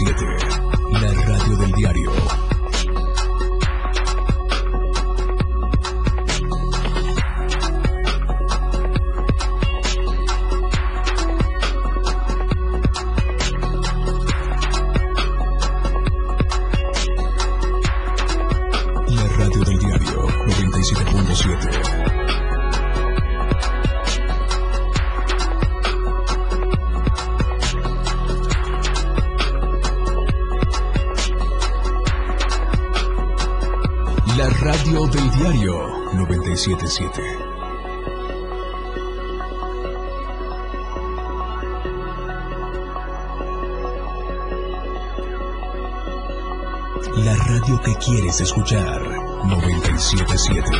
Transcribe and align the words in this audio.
977, 0.00 0.39
977. 36.66 37.22
La 47.16 47.34
radio 47.34 47.80
que 47.80 47.94
quieres 47.94 48.40
escuchar 48.42 49.00
977. 49.46 50.70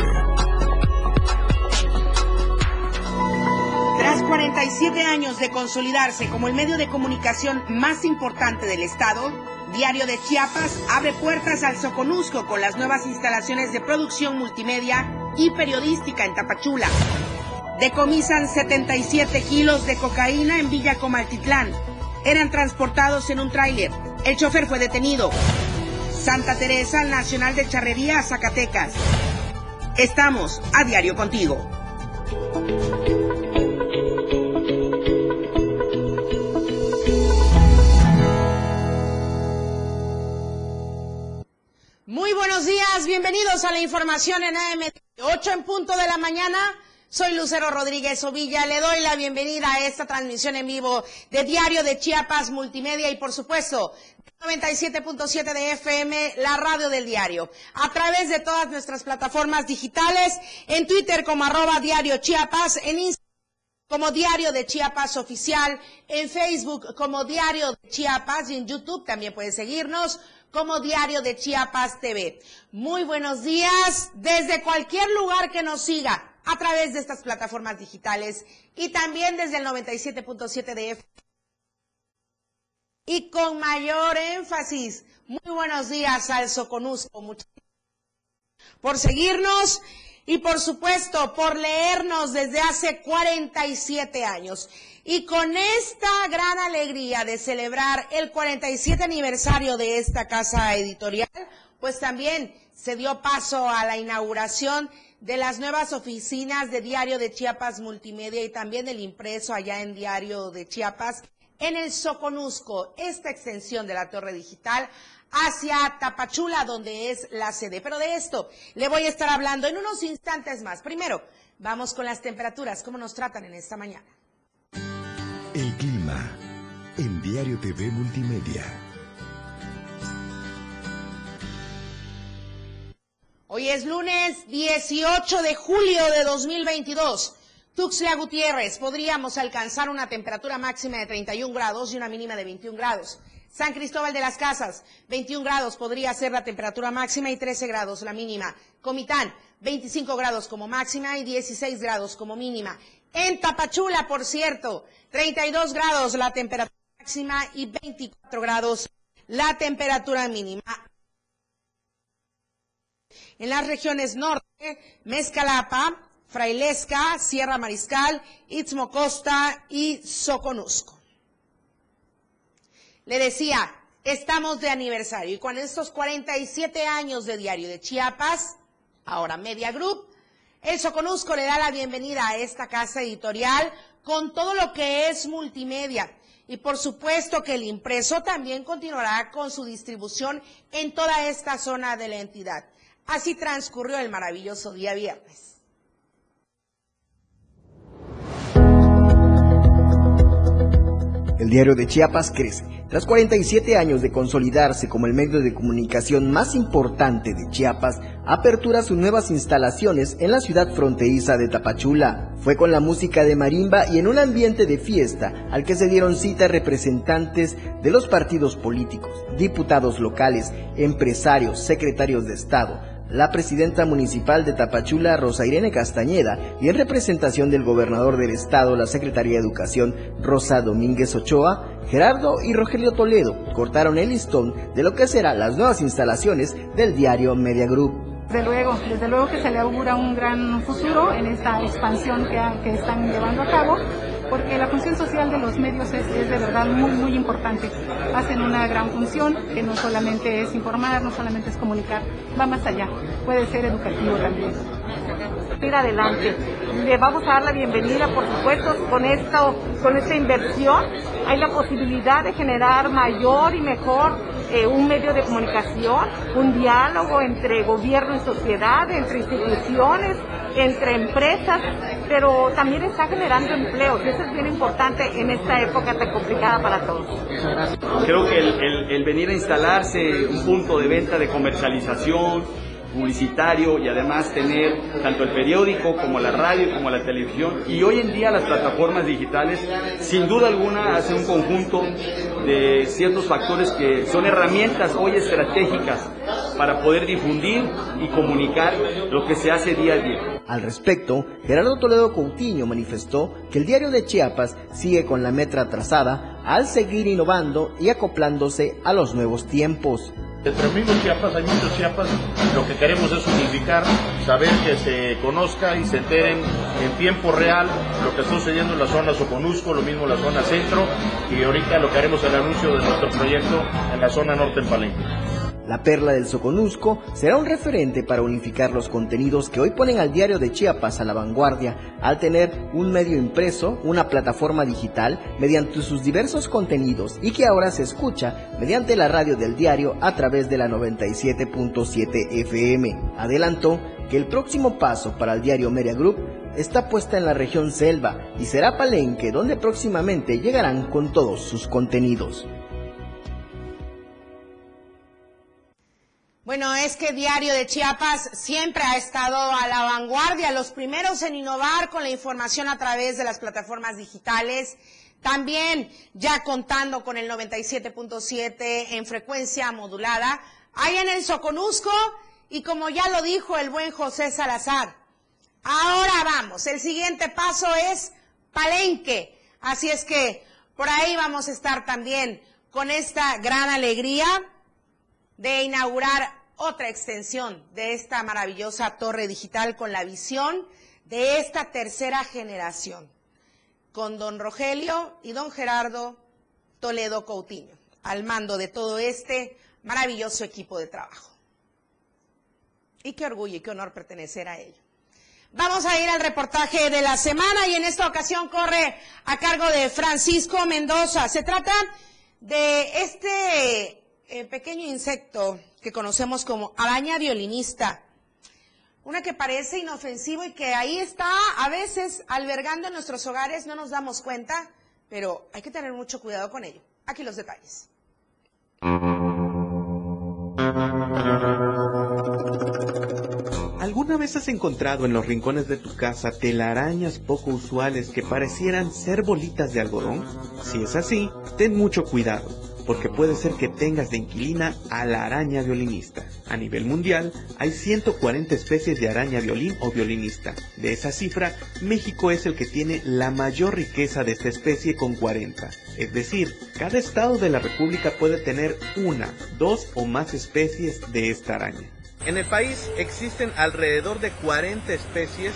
Tras 3.97 4.21
47 4.21 5.01
años 5.01 5.39
de 5.39 5.49
consolidarse 5.49 6.29
como 6.29 6.47
el 6.47 6.53
medio 6.53 6.77
de 6.77 6.89
comunicación 6.89 7.63
más 7.69 8.05
importante 8.05 8.67
del 8.67 8.83
Estado, 8.83 9.31
Diario 9.73 10.05
de 10.05 10.19
Chiapas 10.21 10.79
abre 10.91 11.13
puertas 11.13 11.63
al 11.63 11.77
Soconusco 11.77 12.45
con 12.45 12.61
las 12.61 12.75
nuevas 12.75 13.07
instalaciones 13.07 13.71
de 13.71 13.79
producción 13.79 14.37
multimedia 14.37 15.10
y 15.41 15.49
periodística 15.49 16.25
en 16.25 16.35
Tapachula. 16.35 16.87
Decomisan 17.79 18.47
77 18.47 19.41
kilos 19.41 19.87
de 19.87 19.95
cocaína 19.95 20.59
en 20.59 20.69
Villa 20.69 20.95
Comaltitlán. 20.95 21.71
Eran 22.23 22.51
transportados 22.51 23.29
en 23.31 23.39
un 23.39 23.49
tráiler. 23.49 23.91
El 24.23 24.37
chofer 24.37 24.67
fue 24.67 24.77
detenido. 24.77 25.31
Santa 26.13 26.59
Teresa 26.59 27.03
Nacional 27.05 27.55
de 27.55 27.67
Charrería, 27.67 28.21
Zacatecas. 28.21 28.93
Estamos 29.97 30.61
a 30.75 30.83
diario 30.83 31.15
contigo. 31.15 31.57
Muy 42.05 42.33
buenos 42.33 42.65
días, 42.67 43.07
bienvenidos 43.07 43.65
a 43.65 43.71
la 43.71 43.79
información 43.79 44.43
en 44.43 44.55
AM 44.55 44.90
8 45.41 45.53
en 45.53 45.63
punto 45.63 45.97
de 45.97 46.05
la 46.05 46.19
mañana. 46.19 46.59
Soy 47.09 47.33
Lucero 47.33 47.71
Rodríguez 47.71 48.23
Ovilla, 48.23 48.67
le 48.67 48.79
doy 48.79 48.99
la 48.99 49.15
bienvenida 49.15 49.73
a 49.73 49.87
esta 49.87 50.05
transmisión 50.05 50.55
en 50.55 50.67
vivo 50.67 51.03
de 51.31 51.43
Diario 51.43 51.81
de 51.81 51.97
Chiapas 51.97 52.51
Multimedia 52.51 53.09
y 53.09 53.17
por 53.17 53.33
supuesto 53.33 53.91
97.7 54.39 55.51
de 55.51 55.71
FM, 55.71 56.35
la 56.37 56.57
radio 56.57 56.89
del 56.89 57.07
diario, 57.07 57.49
a 57.73 57.91
través 57.91 58.29
de 58.29 58.39
todas 58.39 58.69
nuestras 58.69 59.01
plataformas 59.01 59.65
digitales, 59.65 60.37
en 60.67 60.85
Twitter 60.85 61.23
como 61.23 61.43
arroba 61.43 61.79
diario 61.79 62.17
Chiapas, 62.17 62.77
en 62.83 62.99
Instagram 62.99 63.31
como 63.91 64.11
Diario 64.11 64.53
de 64.53 64.65
Chiapas 64.65 65.17
Oficial, 65.17 65.77
en 66.07 66.29
Facebook 66.29 66.95
como 66.95 67.25
Diario 67.25 67.71
de 67.71 67.89
Chiapas 67.89 68.49
y 68.49 68.55
en 68.55 68.65
YouTube 68.65 69.05
también 69.05 69.33
puedes 69.33 69.55
seguirnos 69.55 70.21
como 70.51 70.79
Diario 70.79 71.21
de 71.21 71.35
Chiapas 71.35 71.99
TV. 71.99 72.39
Muy 72.71 73.03
buenos 73.03 73.43
días 73.43 74.11
desde 74.15 74.61
cualquier 74.63 75.09
lugar 75.11 75.51
que 75.51 75.63
nos 75.63 75.81
siga 75.81 76.35
a 76.45 76.57
través 76.57 76.93
de 76.93 76.99
estas 76.99 77.21
plataformas 77.21 77.79
digitales 77.79 78.45
y 78.75 78.89
también 78.89 79.37
desde 79.37 79.57
el 79.57 79.65
97.7 79.65 80.73
de 80.73 80.91
FM. 80.91 81.11
Y 83.05 83.29
con 83.29 83.59
mayor 83.59 84.17
énfasis, 84.17 85.05
muy 85.27 85.53
buenos 85.53 85.89
días 85.89 86.29
al 86.29 86.49
Soconusco. 86.49 87.35
Por 88.79 88.97
seguirnos 88.97 89.81
y 90.25 90.37
por 90.37 90.59
supuesto 90.59 91.33
por 91.33 91.57
leernos 91.57 92.33
desde 92.33 92.59
hace 92.59 93.01
47 93.01 94.23
años. 94.23 94.69
Y 95.03 95.25
con 95.25 95.57
esta 95.57 96.27
gran 96.29 96.59
alegría 96.59 97.25
de 97.25 97.39
celebrar 97.39 98.07
el 98.11 98.31
47 98.31 99.03
aniversario 99.03 99.75
de 99.75 99.97
esta 99.97 100.27
casa 100.27 100.75
editorial, 100.75 101.29
pues 101.79 101.99
también 101.99 102.53
se 102.75 102.95
dio 102.95 103.19
paso 103.23 103.67
a 103.67 103.83
la 103.85 103.97
inauguración 103.97 104.91
de 105.19 105.37
las 105.37 105.57
nuevas 105.57 105.91
oficinas 105.93 106.69
de 106.69 106.81
Diario 106.81 107.17
de 107.17 107.31
Chiapas 107.31 107.79
Multimedia 107.79 108.43
y 108.43 108.49
también 108.49 108.87
el 108.87 108.99
impreso 108.99 109.55
allá 109.55 109.81
en 109.81 109.95
Diario 109.95 110.51
de 110.51 110.67
Chiapas 110.67 111.23
en 111.57 111.77
el 111.77 111.91
Soconusco, 111.91 112.93
esta 112.97 113.31
extensión 113.31 113.87
de 113.87 113.95
la 113.95 114.09
torre 114.11 114.33
digital 114.33 114.87
hacia 115.31 115.97
Tapachula, 115.99 116.63
donde 116.65 117.09
es 117.09 117.27
la 117.31 117.51
sede. 117.51 117.81
Pero 117.81 117.97
de 117.97 118.15
esto 118.15 118.49
le 118.75 118.87
voy 118.87 119.03
a 119.03 119.09
estar 119.09 119.29
hablando 119.29 119.67
en 119.67 119.77
unos 119.77 120.03
instantes 120.03 120.61
más. 120.61 120.83
Primero, 120.83 121.23
vamos 121.57 121.95
con 121.95 122.05
las 122.05 122.21
temperaturas, 122.21 122.83
cómo 122.83 122.99
nos 122.99 123.15
tratan 123.15 123.45
en 123.45 123.55
esta 123.55 123.77
mañana. 123.77 124.05
El 125.53 125.75
clima 125.75 126.31
en 126.97 127.21
Diario 127.21 127.59
TV 127.59 127.91
Multimedia. 127.91 128.63
Hoy 133.47 133.67
es 133.67 133.83
lunes 133.83 134.47
18 134.47 135.41
de 135.41 135.55
julio 135.55 136.05
de 136.05 136.23
2022. 136.23 137.35
Tuxtla 137.75 138.15
Gutiérrez, 138.15 138.77
podríamos 138.79 139.37
alcanzar 139.37 139.89
una 139.89 140.07
temperatura 140.07 140.57
máxima 140.57 140.99
de 140.99 141.07
31 141.07 141.53
grados 141.53 141.93
y 141.93 141.97
una 141.97 142.07
mínima 142.07 142.37
de 142.37 142.45
21 142.45 142.77
grados. 142.77 143.19
San 143.51 143.73
Cristóbal 143.73 144.13
de 144.13 144.21
las 144.21 144.37
Casas, 144.37 144.85
21 145.09 145.43
grados 145.43 145.75
podría 145.75 146.13
ser 146.13 146.31
la 146.31 146.45
temperatura 146.45 146.91
máxima 146.91 147.29
y 147.29 147.35
13 147.35 147.67
grados 147.67 148.03
la 148.03 148.13
mínima. 148.13 148.55
Comitán, 148.79 149.35
25 149.59 150.15
grados 150.15 150.47
como 150.47 150.69
máxima 150.69 151.17
y 151.17 151.25
16 151.25 151.81
grados 151.81 152.15
como 152.15 152.37
mínima. 152.37 152.79
En 153.13 153.39
Tapachula, 153.39 154.07
por 154.07 154.25
cierto, 154.25 154.85
32 155.09 155.73
grados 155.73 156.13
la 156.15 156.31
temperatura 156.31 156.77
máxima 156.97 157.45
y 157.53 157.65
24 157.65 158.41
grados 158.41 158.89
la 159.27 159.57
temperatura 159.57 160.27
mínima. 160.27 160.63
En 163.39 163.49
las 163.49 163.67
regiones 163.67 164.15
norte, 164.15 164.99
Mezcalapa, 165.03 165.97
Frailesca, 166.27 167.17
Sierra 167.19 167.57
Mariscal, 167.57 168.21
Istmo 168.47 168.89
Costa 168.89 169.65
y 169.67 169.97
Soconusco. 169.97 170.97
Le 173.05 173.19
decía, 173.19 173.73
estamos 174.03 174.61
de 174.61 174.69
aniversario 174.69 175.35
y 175.35 175.39
con 175.39 175.57
estos 175.57 175.91
47 175.91 176.85
años 176.87 177.25
de 177.25 177.37
Diario 177.37 177.67
de 177.67 177.79
Chiapas, 177.79 178.57
ahora 179.05 179.37
Media 179.37 179.71
Group, 179.71 180.07
el 180.61 180.79
Soconusco 180.79 181.35
le 181.35 181.43
da 181.43 181.57
la 181.57 181.71
bienvenida 181.71 182.27
a 182.27 182.37
esta 182.37 182.67
casa 182.67 183.01
editorial 183.01 183.71
con 184.03 184.33
todo 184.33 184.53
lo 184.53 184.73
que 184.73 185.09
es 185.09 185.27
multimedia. 185.27 186.11
Y 186.47 186.57
por 186.57 186.77
supuesto 186.77 187.41
que 187.43 187.55
el 187.55 187.63
impreso 187.63 188.21
también 188.23 188.63
continuará 188.63 189.31
con 189.31 189.51
su 189.51 189.63
distribución 189.65 190.41
en 190.71 190.93
toda 190.93 191.27
esta 191.27 191.57
zona 191.57 191.97
de 191.97 192.07
la 192.09 192.17
entidad. 192.17 192.65
Así 193.07 193.35
transcurrió 193.35 193.97
el 193.97 194.09
maravilloso 194.09 194.73
día 194.73 194.93
viernes. 194.93 195.61
El 201.39 201.49
diario 201.49 201.73
de 201.73 201.87
Chiapas 201.87 202.31
crece. 202.31 202.80
Tras 202.91 203.05
47 203.05 203.77
años 203.77 204.01
de 204.01 204.11
consolidarse 204.11 204.89
como 204.89 205.05
el 205.05 205.13
medio 205.13 205.39
de 205.39 205.53
comunicación 205.53 206.29
más 206.29 206.55
importante 206.55 207.33
de 207.33 207.49
Chiapas, 207.49 208.01
apertura 208.25 208.81
sus 208.81 208.97
nuevas 208.97 209.31
instalaciones 209.31 210.17
en 210.19 210.29
la 210.29 210.41
ciudad 210.41 210.75
fronteriza 210.75 211.37
de 211.37 211.47
Tapachula. 211.47 212.33
Fue 212.41 212.57
con 212.57 212.69
la 212.69 212.81
música 212.81 213.23
de 213.23 213.37
marimba 213.37 213.87
y 213.87 213.97
en 213.97 214.07
un 214.07 214.19
ambiente 214.19 214.65
de 214.65 214.77
fiesta 214.77 215.31
al 215.51 215.63
que 215.63 215.75
se 215.75 215.87
dieron 215.87 216.17
cita 216.17 216.49
representantes 216.49 217.55
de 217.81 217.91
los 217.91 218.09
partidos 218.09 218.57
políticos, 218.57 219.11
diputados 219.37 220.01
locales, 220.01 220.51
empresarios, 220.75 221.61
secretarios 221.61 222.25
de 222.25 222.33
Estado, 222.33 222.90
la 223.11 223.29
presidenta 223.29 223.85
municipal 223.85 224.45
de 224.45 224.53
Tapachula, 224.53 225.17
Rosa 225.17 225.45
Irene 225.45 225.71
Castañeda, 225.71 226.39
y 226.61 226.69
en 226.69 226.77
representación 226.77 227.51
del 227.51 227.63
gobernador 227.63 228.17
del 228.17 228.31
estado, 228.31 228.75
la 228.75 228.87
secretaria 228.87 229.33
de 229.33 229.39
Educación, 229.39 229.95
Rosa 230.21 230.61
Domínguez 230.61 231.15
Ochoa, 231.15 231.67
Gerardo 231.87 232.41
y 232.41 232.53
Rogelio 232.53 232.91
Toledo 232.93 233.35
cortaron 233.53 233.97
el 233.97 234.09
listón 234.09 234.53
de 234.75 234.83
lo 234.83 234.93
que 234.93 235.07
serán 235.07 235.39
las 235.39 235.57
nuevas 235.57 235.81
instalaciones 235.81 236.55
del 236.75 236.95
diario 236.95 237.35
Media 237.35 237.67
Group. 237.67 238.11
Desde 238.27 238.45
luego, 238.45 238.79
desde 238.87 239.07
luego 239.09 239.27
que 239.27 239.41
se 239.41 239.51
le 239.51 239.59
augura 239.59 239.95
un 239.95 240.15
gran 240.15 240.61
futuro 240.61 241.11
en 241.11 241.25
esta 241.25 241.61
expansión 241.63 242.25
que, 242.29 242.63
que 242.63 242.75
están 242.75 243.11
llevando 243.11 243.41
a 243.41 243.51
cabo 243.51 243.75
porque 244.31 244.57
la 244.57 244.67
función 244.67 244.95
social 244.95 245.29
de 245.29 245.37
los 245.37 245.59
medios 245.59 245.91
es, 245.91 246.07
de 246.07 246.37
verdad 246.37 246.65
muy, 246.65 246.89
muy 246.89 247.15
importante. 247.15 247.69
Hacen 248.15 248.41
una 248.41 248.65
gran 248.65 248.89
función 248.89 249.35
que 249.53 249.61
no 249.61 249.75
solamente 249.75 250.41
es 250.41 250.55
informar, 250.55 251.01
no 251.01 251.11
solamente 251.11 251.49
es 251.49 251.57
comunicar, 251.57 252.01
va 252.39 252.47
más 252.47 252.65
allá, 252.65 252.87
puede 253.25 253.45
ser 253.47 253.65
educativo 253.65 254.15
también. 254.15 254.53
Ir 255.61 255.75
adelante. 255.75 256.33
Le 256.85 256.97
vamos 256.97 257.23
a 257.23 257.33
dar 257.33 257.43
la 257.43 257.51
bienvenida, 257.51 258.07
por 258.15 258.25
supuesto, 258.25 258.87
con, 258.89 259.03
esto, 259.03 259.55
con 259.83 259.97
esta 259.97 260.15
inversión. 260.15 260.85
Hay 261.27 261.37
la 261.37 261.49
posibilidad 261.49 262.23
de 262.23 262.31
generar 262.31 262.89
mayor 262.89 263.53
y 263.53 263.59
mejor 263.59 264.17
eh, 264.53 264.65
un 264.65 264.87
medio 264.87 265.13
de 265.13 265.21
comunicación, 265.23 266.07
un 266.35 266.59
diálogo 266.59 267.21
entre 267.21 267.63
gobierno 267.63 268.15
y 268.15 268.19
sociedad, 268.19 268.89
entre 268.89 269.19
instituciones, 269.19 270.17
entre 270.55 270.95
empresas, 270.95 271.61
pero 272.07 272.51
también 272.55 272.83
está 272.83 273.07
generando 273.07 273.53
empleos 273.53 274.01
y 274.03 274.09
eso 274.09 274.20
es 274.21 274.33
bien 274.33 274.47
importante 274.47 275.03
en 275.19 275.29
esta 275.31 275.61
época 275.61 275.97
tan 275.97 276.11
complicada 276.11 276.61
para 276.61 276.85
todos. 276.85 277.05
Creo 278.05 278.25
que 278.27 278.37
el, 278.37 278.91
el 278.91 279.03
venir 279.03 279.29
a 279.29 279.33
instalarse 279.33 280.27
un 280.27 280.45
punto 280.45 280.79
de 280.79 280.87
venta, 280.87 281.17
de 281.17 281.27
comercialización, 281.27 282.43
publicitario 282.93 283.79
y 283.79 283.87
además 283.87 284.33
tener 284.33 285.01
tanto 285.01 285.23
el 285.23 285.29
periódico 285.31 285.95
como 285.95 286.19
la 286.19 286.31
radio 286.31 286.73
como 286.73 286.89
la 286.89 287.03
televisión 287.03 287.63
y 287.67 287.81
hoy 287.83 287.99
en 287.99 288.13
día 288.13 288.31
las 288.31 288.43
plataformas 288.43 289.05
digitales 289.05 289.65
sin 289.99 290.27
duda 290.27 290.47
alguna 290.49 290.97
hacen 290.97 291.17
un 291.17 291.25
conjunto 291.25 291.83
de 292.45 292.85
ciertos 292.87 293.25
factores 293.25 293.71
que 293.71 294.05
son 294.05 294.25
herramientas 294.25 294.95
hoy 294.95 295.15
estratégicas 295.15 296.09
para 296.57 296.81
poder 296.81 297.05
difundir 297.05 297.63
y 298.01 298.07
comunicar 298.09 298.73
lo 299.09 299.25
que 299.25 299.35
se 299.35 299.51
hace 299.51 299.73
día 299.73 299.93
a 299.93 299.97
día. 299.97 300.30
Al 300.47 300.61
respecto, 300.61 301.25
Gerardo 301.45 301.77
Toledo 301.79 302.13
Coutinho 302.13 302.65
manifestó 302.65 303.33
que 303.51 303.59
el 303.59 303.65
diario 303.65 303.91
de 303.91 304.05
Chiapas 304.05 304.57
sigue 304.73 305.05
con 305.05 305.23
la 305.23 305.31
metra 305.31 305.69
trazada 305.69 306.41
al 306.45 306.67
seguir 306.67 307.07
innovando 307.07 307.73
y 307.79 307.89
acoplándose 307.89 308.79
a 308.83 308.93
los 308.93 309.13
nuevos 309.13 309.45
tiempos. 309.47 310.13
Entre 310.43 310.65
amigos 310.65 310.95
Chiapas 311.03 311.35
hay 311.35 311.43
muchos 311.43 311.77
Chiapas, 311.77 312.09
lo 312.55 312.65
que 312.65 312.73
queremos 312.73 313.11
es 313.11 313.25
unificar, 313.27 313.83
saber 314.25 314.49
que 314.65 314.75
se 314.75 315.17
conozca 315.21 315.77
y 315.77 315.85
se 315.85 315.97
enteren 315.97 316.39
en 316.83 316.91
tiempo 316.97 317.31
real 317.31 317.67
lo 318.03 318.15
que 318.15 318.21
está 318.21 318.33
sucediendo 318.33 318.73
en 318.73 318.79
la 318.79 318.87
zona 318.87 319.13
Soconusco, 319.13 319.71
lo 319.71 319.83
mismo 319.83 320.03
en 320.03 320.09
la 320.09 320.17
zona 320.17 320.41
centro 320.41 320.87
y 321.29 321.43
ahorita 321.43 321.77
lo 321.77 321.91
que 321.91 321.97
haremos 321.99 322.23
el 322.23 322.33
anuncio 322.33 322.69
de 322.69 322.79
nuestro 322.79 323.09
proyecto 323.09 323.61
en 323.93 324.01
la 324.01 324.09
zona 324.09 324.35
norte 324.35 324.61
en 324.61 324.67
Palenque. 324.67 325.30
La 325.71 325.83
perla 325.83 326.11
del 326.11 326.25
Soconusco 326.25 327.01
será 327.13 327.37
un 327.37 327.45
referente 327.45 328.03
para 328.03 328.21
unificar 328.21 328.71
los 328.71 328.89
contenidos 328.89 329.49
que 329.49 329.61
hoy 329.61 329.69
ponen 329.69 329.99
al 329.99 330.11
diario 330.11 330.37
de 330.37 330.51
Chiapas 330.51 330.99
a 330.99 331.05
la 331.05 331.13
vanguardia 331.13 331.95
al 332.01 332.19
tener 332.19 332.51
un 332.73 332.91
medio 332.91 333.17
impreso, 333.17 333.79
una 333.85 334.09
plataforma 334.09 334.65
digital 334.65 335.17
mediante 335.39 335.81
sus 335.81 336.03
diversos 336.03 336.49
contenidos 336.49 337.19
y 337.21 337.31
que 337.31 337.45
ahora 337.45 337.71
se 337.71 337.83
escucha 337.83 338.49
mediante 338.59 338.97
la 338.97 339.07
radio 339.07 339.37
del 339.37 339.55
diario 339.55 339.95
a 340.01 340.13
través 340.13 340.49
de 340.49 340.57
la 340.57 340.67
97.7 340.67 342.41
FM. 342.41 343.13
Adelantó 343.15 343.79
que 344.09 344.17
el 344.17 344.27
próximo 344.27 344.77
paso 344.77 345.17
para 345.17 345.35
el 345.35 345.41
diario 345.41 345.71
Media 345.71 345.93
Group 345.93 346.17
está 346.57 346.89
puesta 346.89 347.17
en 347.17 347.23
la 347.23 347.33
región 347.33 347.71
Selva 347.71 348.17
y 348.37 348.43
será 348.43 348.75
Palenque 348.75 349.31
donde 349.31 349.55
próximamente 349.55 350.41
llegarán 350.41 350.89
con 350.89 351.13
todos 351.13 351.39
sus 351.39 351.69
contenidos. 351.69 352.45
Bueno, 356.43 356.73
es 356.73 356.97
que 356.97 357.13
Diario 357.13 357.53
de 357.53 357.67
Chiapas 357.67 358.31
siempre 358.33 358.81
ha 358.81 358.97
estado 358.97 359.37
a 359.37 359.67
la 359.67 359.83
vanguardia, 359.83 360.49
los 360.49 360.71
primeros 360.71 361.21
en 361.21 361.35
innovar 361.35 361.91
con 361.91 362.01
la 362.01 362.09
información 362.09 362.67
a 362.67 362.79
través 362.79 363.15
de 363.19 363.23
las 363.23 363.37
plataformas 363.37 363.95
digitales. 363.95 364.75
También 365.21 365.95
ya 366.15 366.43
contando 366.43 367.03
con 367.03 367.15
el 367.17 367.29
97.7 367.29 368.87
en 368.93 369.05
frecuencia 369.05 369.71
modulada. 369.71 370.41
Hay 370.73 370.97
en 370.97 371.09
el 371.09 371.23
Soconusco 371.23 371.91
y 372.49 372.63
como 372.63 372.89
ya 372.89 373.07
lo 373.09 373.21
dijo 373.21 373.55
el 373.59 373.69
buen 373.69 373.91
José 373.91 374.31
Salazar. 374.31 374.95
Ahora 375.61 376.23
vamos, 376.25 376.65
el 376.65 376.79
siguiente 376.79 377.29
paso 377.29 377.67
es 377.91 378.13
Palenque. 378.51 379.39
Así 379.59 379.91
es 379.91 380.05
que 380.05 380.43
por 380.75 380.89
ahí 380.89 381.15
vamos 381.15 381.49
a 381.49 381.51
estar 381.51 381.85
también 381.85 382.41
con 382.71 382.89
esta 382.89 383.37
gran 383.37 383.69
alegría 383.69 384.25
de 385.41 385.63
inaugurar 385.63 386.39
otra 386.55 386.87
extensión 386.87 387.65
de 387.73 387.93
esta 387.93 388.21
maravillosa 388.21 388.97
torre 388.97 389.27
digital 389.27 389.75
con 389.75 389.91
la 389.91 390.03
visión 390.03 390.67
de 391.05 391.39
esta 391.39 391.71
tercera 391.71 392.23
generación, 392.23 393.09
con 393.91 394.19
don 394.19 394.37
Rogelio 394.37 395.17
y 395.23 395.31
don 395.31 395.49
Gerardo 395.49 396.15
Toledo 396.79 397.25
Coutinho, 397.25 397.75
al 398.03 398.23
mando 398.23 398.59
de 398.59 398.67
todo 398.67 398.99
este 398.99 399.57
maravilloso 399.81 400.43
equipo 400.43 400.77
de 400.77 400.85
trabajo. 400.85 401.31
Y 403.01 403.13
qué 403.13 403.25
orgullo 403.25 403.55
y 403.55 403.61
qué 403.61 403.71
honor 403.71 403.93
pertenecer 403.93 404.47
a 404.47 404.59
ello. 404.59 404.77
Vamos 405.53 405.87
a 405.87 405.99
ir 405.99 406.07
al 406.07 406.21
reportaje 406.21 406.91
de 406.91 407.01
la 407.01 407.17
semana 407.17 407.65
y 407.65 407.73
en 407.73 407.83
esta 407.83 408.07
ocasión 408.07 408.47
corre 408.47 408.95
a 409.25 409.39
cargo 409.39 409.65
de 409.71 409.89
Francisco 409.89 410.67
Mendoza. 410.67 411.27
Se 411.27 411.41
trata 411.41 411.73
de 412.39 413.01
este 413.01 414.00
eh, 414.31 414.45
pequeño 414.45 414.87
insecto 414.87 415.59
que 415.81 415.91
conocemos 415.91 416.45
como 416.45 416.73
araña 416.77 417.17
violinista. 417.17 418.01
Una 419.03 419.21
que 419.21 419.33
parece 419.33 419.79
inofensivo 419.79 420.45
y 420.45 420.53
que 420.53 420.73
ahí 420.73 420.99
está 420.99 421.29
a 421.57 421.67
veces 421.67 422.23
albergando 422.29 422.87
en 422.87 422.93
nuestros 422.93 423.27
hogares, 423.27 423.67
no 423.67 423.75
nos 423.75 423.89
damos 423.89 424.21
cuenta, 424.21 424.69
pero 425.09 425.49
hay 425.51 425.61
que 425.61 425.69
tener 425.69 425.91
mucho 425.91 426.21
cuidado 426.21 426.49
con 426.49 426.63
ello. 426.63 426.79
Aquí 427.07 427.23
los 427.23 427.35
detalles. 427.35 427.89
¿Alguna 433.81 434.15
vez 434.15 434.37
has 434.37 434.47
encontrado 434.47 435.05
en 435.05 435.11
los 435.11 435.25
rincones 435.25 435.67
de 435.67 435.75
tu 435.75 435.97
casa 435.97 436.31
telarañas 436.31 437.19
poco 437.19 437.51
usuales 437.51 438.11
que 438.11 438.23
parecieran 438.23 438.93
ser 438.93 439.23
bolitas 439.23 439.73
de 439.73 439.81
algodón? 439.81 440.25
Si 440.63 440.81
es 440.81 440.95
así, 440.95 441.29
ten 441.57 441.75
mucho 441.75 442.05
cuidado 442.05 442.70
porque 442.85 443.09
puede 443.09 443.35
ser 443.35 443.53
que 443.53 443.67
tengas 443.67 444.09
de 444.09 444.17
inquilina 444.17 444.75
a 444.89 445.05
la 445.05 445.25
araña 445.25 445.61
violinista. 445.61 446.25
A 446.49 446.57
nivel 446.57 446.85
mundial 446.85 447.31
hay 447.57 447.71
140 447.71 448.53
especies 448.53 448.99
de 448.99 449.09
araña 449.09 449.39
violín 449.39 449.75
o 449.79 449.91
violinista. 449.91 450.53
De 450.77 450.93
esa 450.93 451.11
cifra, 451.11 451.55
México 451.81 452.31
es 452.31 452.45
el 452.45 452.55
que 452.55 452.65
tiene 452.65 453.01
la 453.05 453.31
mayor 453.31 453.75
riqueza 453.75 454.23
de 454.23 454.33
esta 454.33 454.49
especie 454.49 454.95
con 454.95 455.15
40. 455.15 455.69
Es 455.97 456.13
decir, 456.13 456.55
cada 456.77 456.97
estado 456.97 457.37
de 457.37 457.49
la 457.49 457.59
República 457.59 458.11
puede 458.19 458.37
tener 458.39 458.77
una, 458.95 459.29
dos 459.57 459.87
o 459.95 460.05
más 460.05 460.33
especies 460.33 461.11
de 461.11 461.29
esta 461.29 461.55
araña. 461.55 461.89
En 462.25 462.37
el 462.37 462.45
país 462.45 462.89
existen 462.97 463.51
alrededor 463.57 464.19
de 464.19 464.31
40 464.31 464.93
especies 464.93 465.53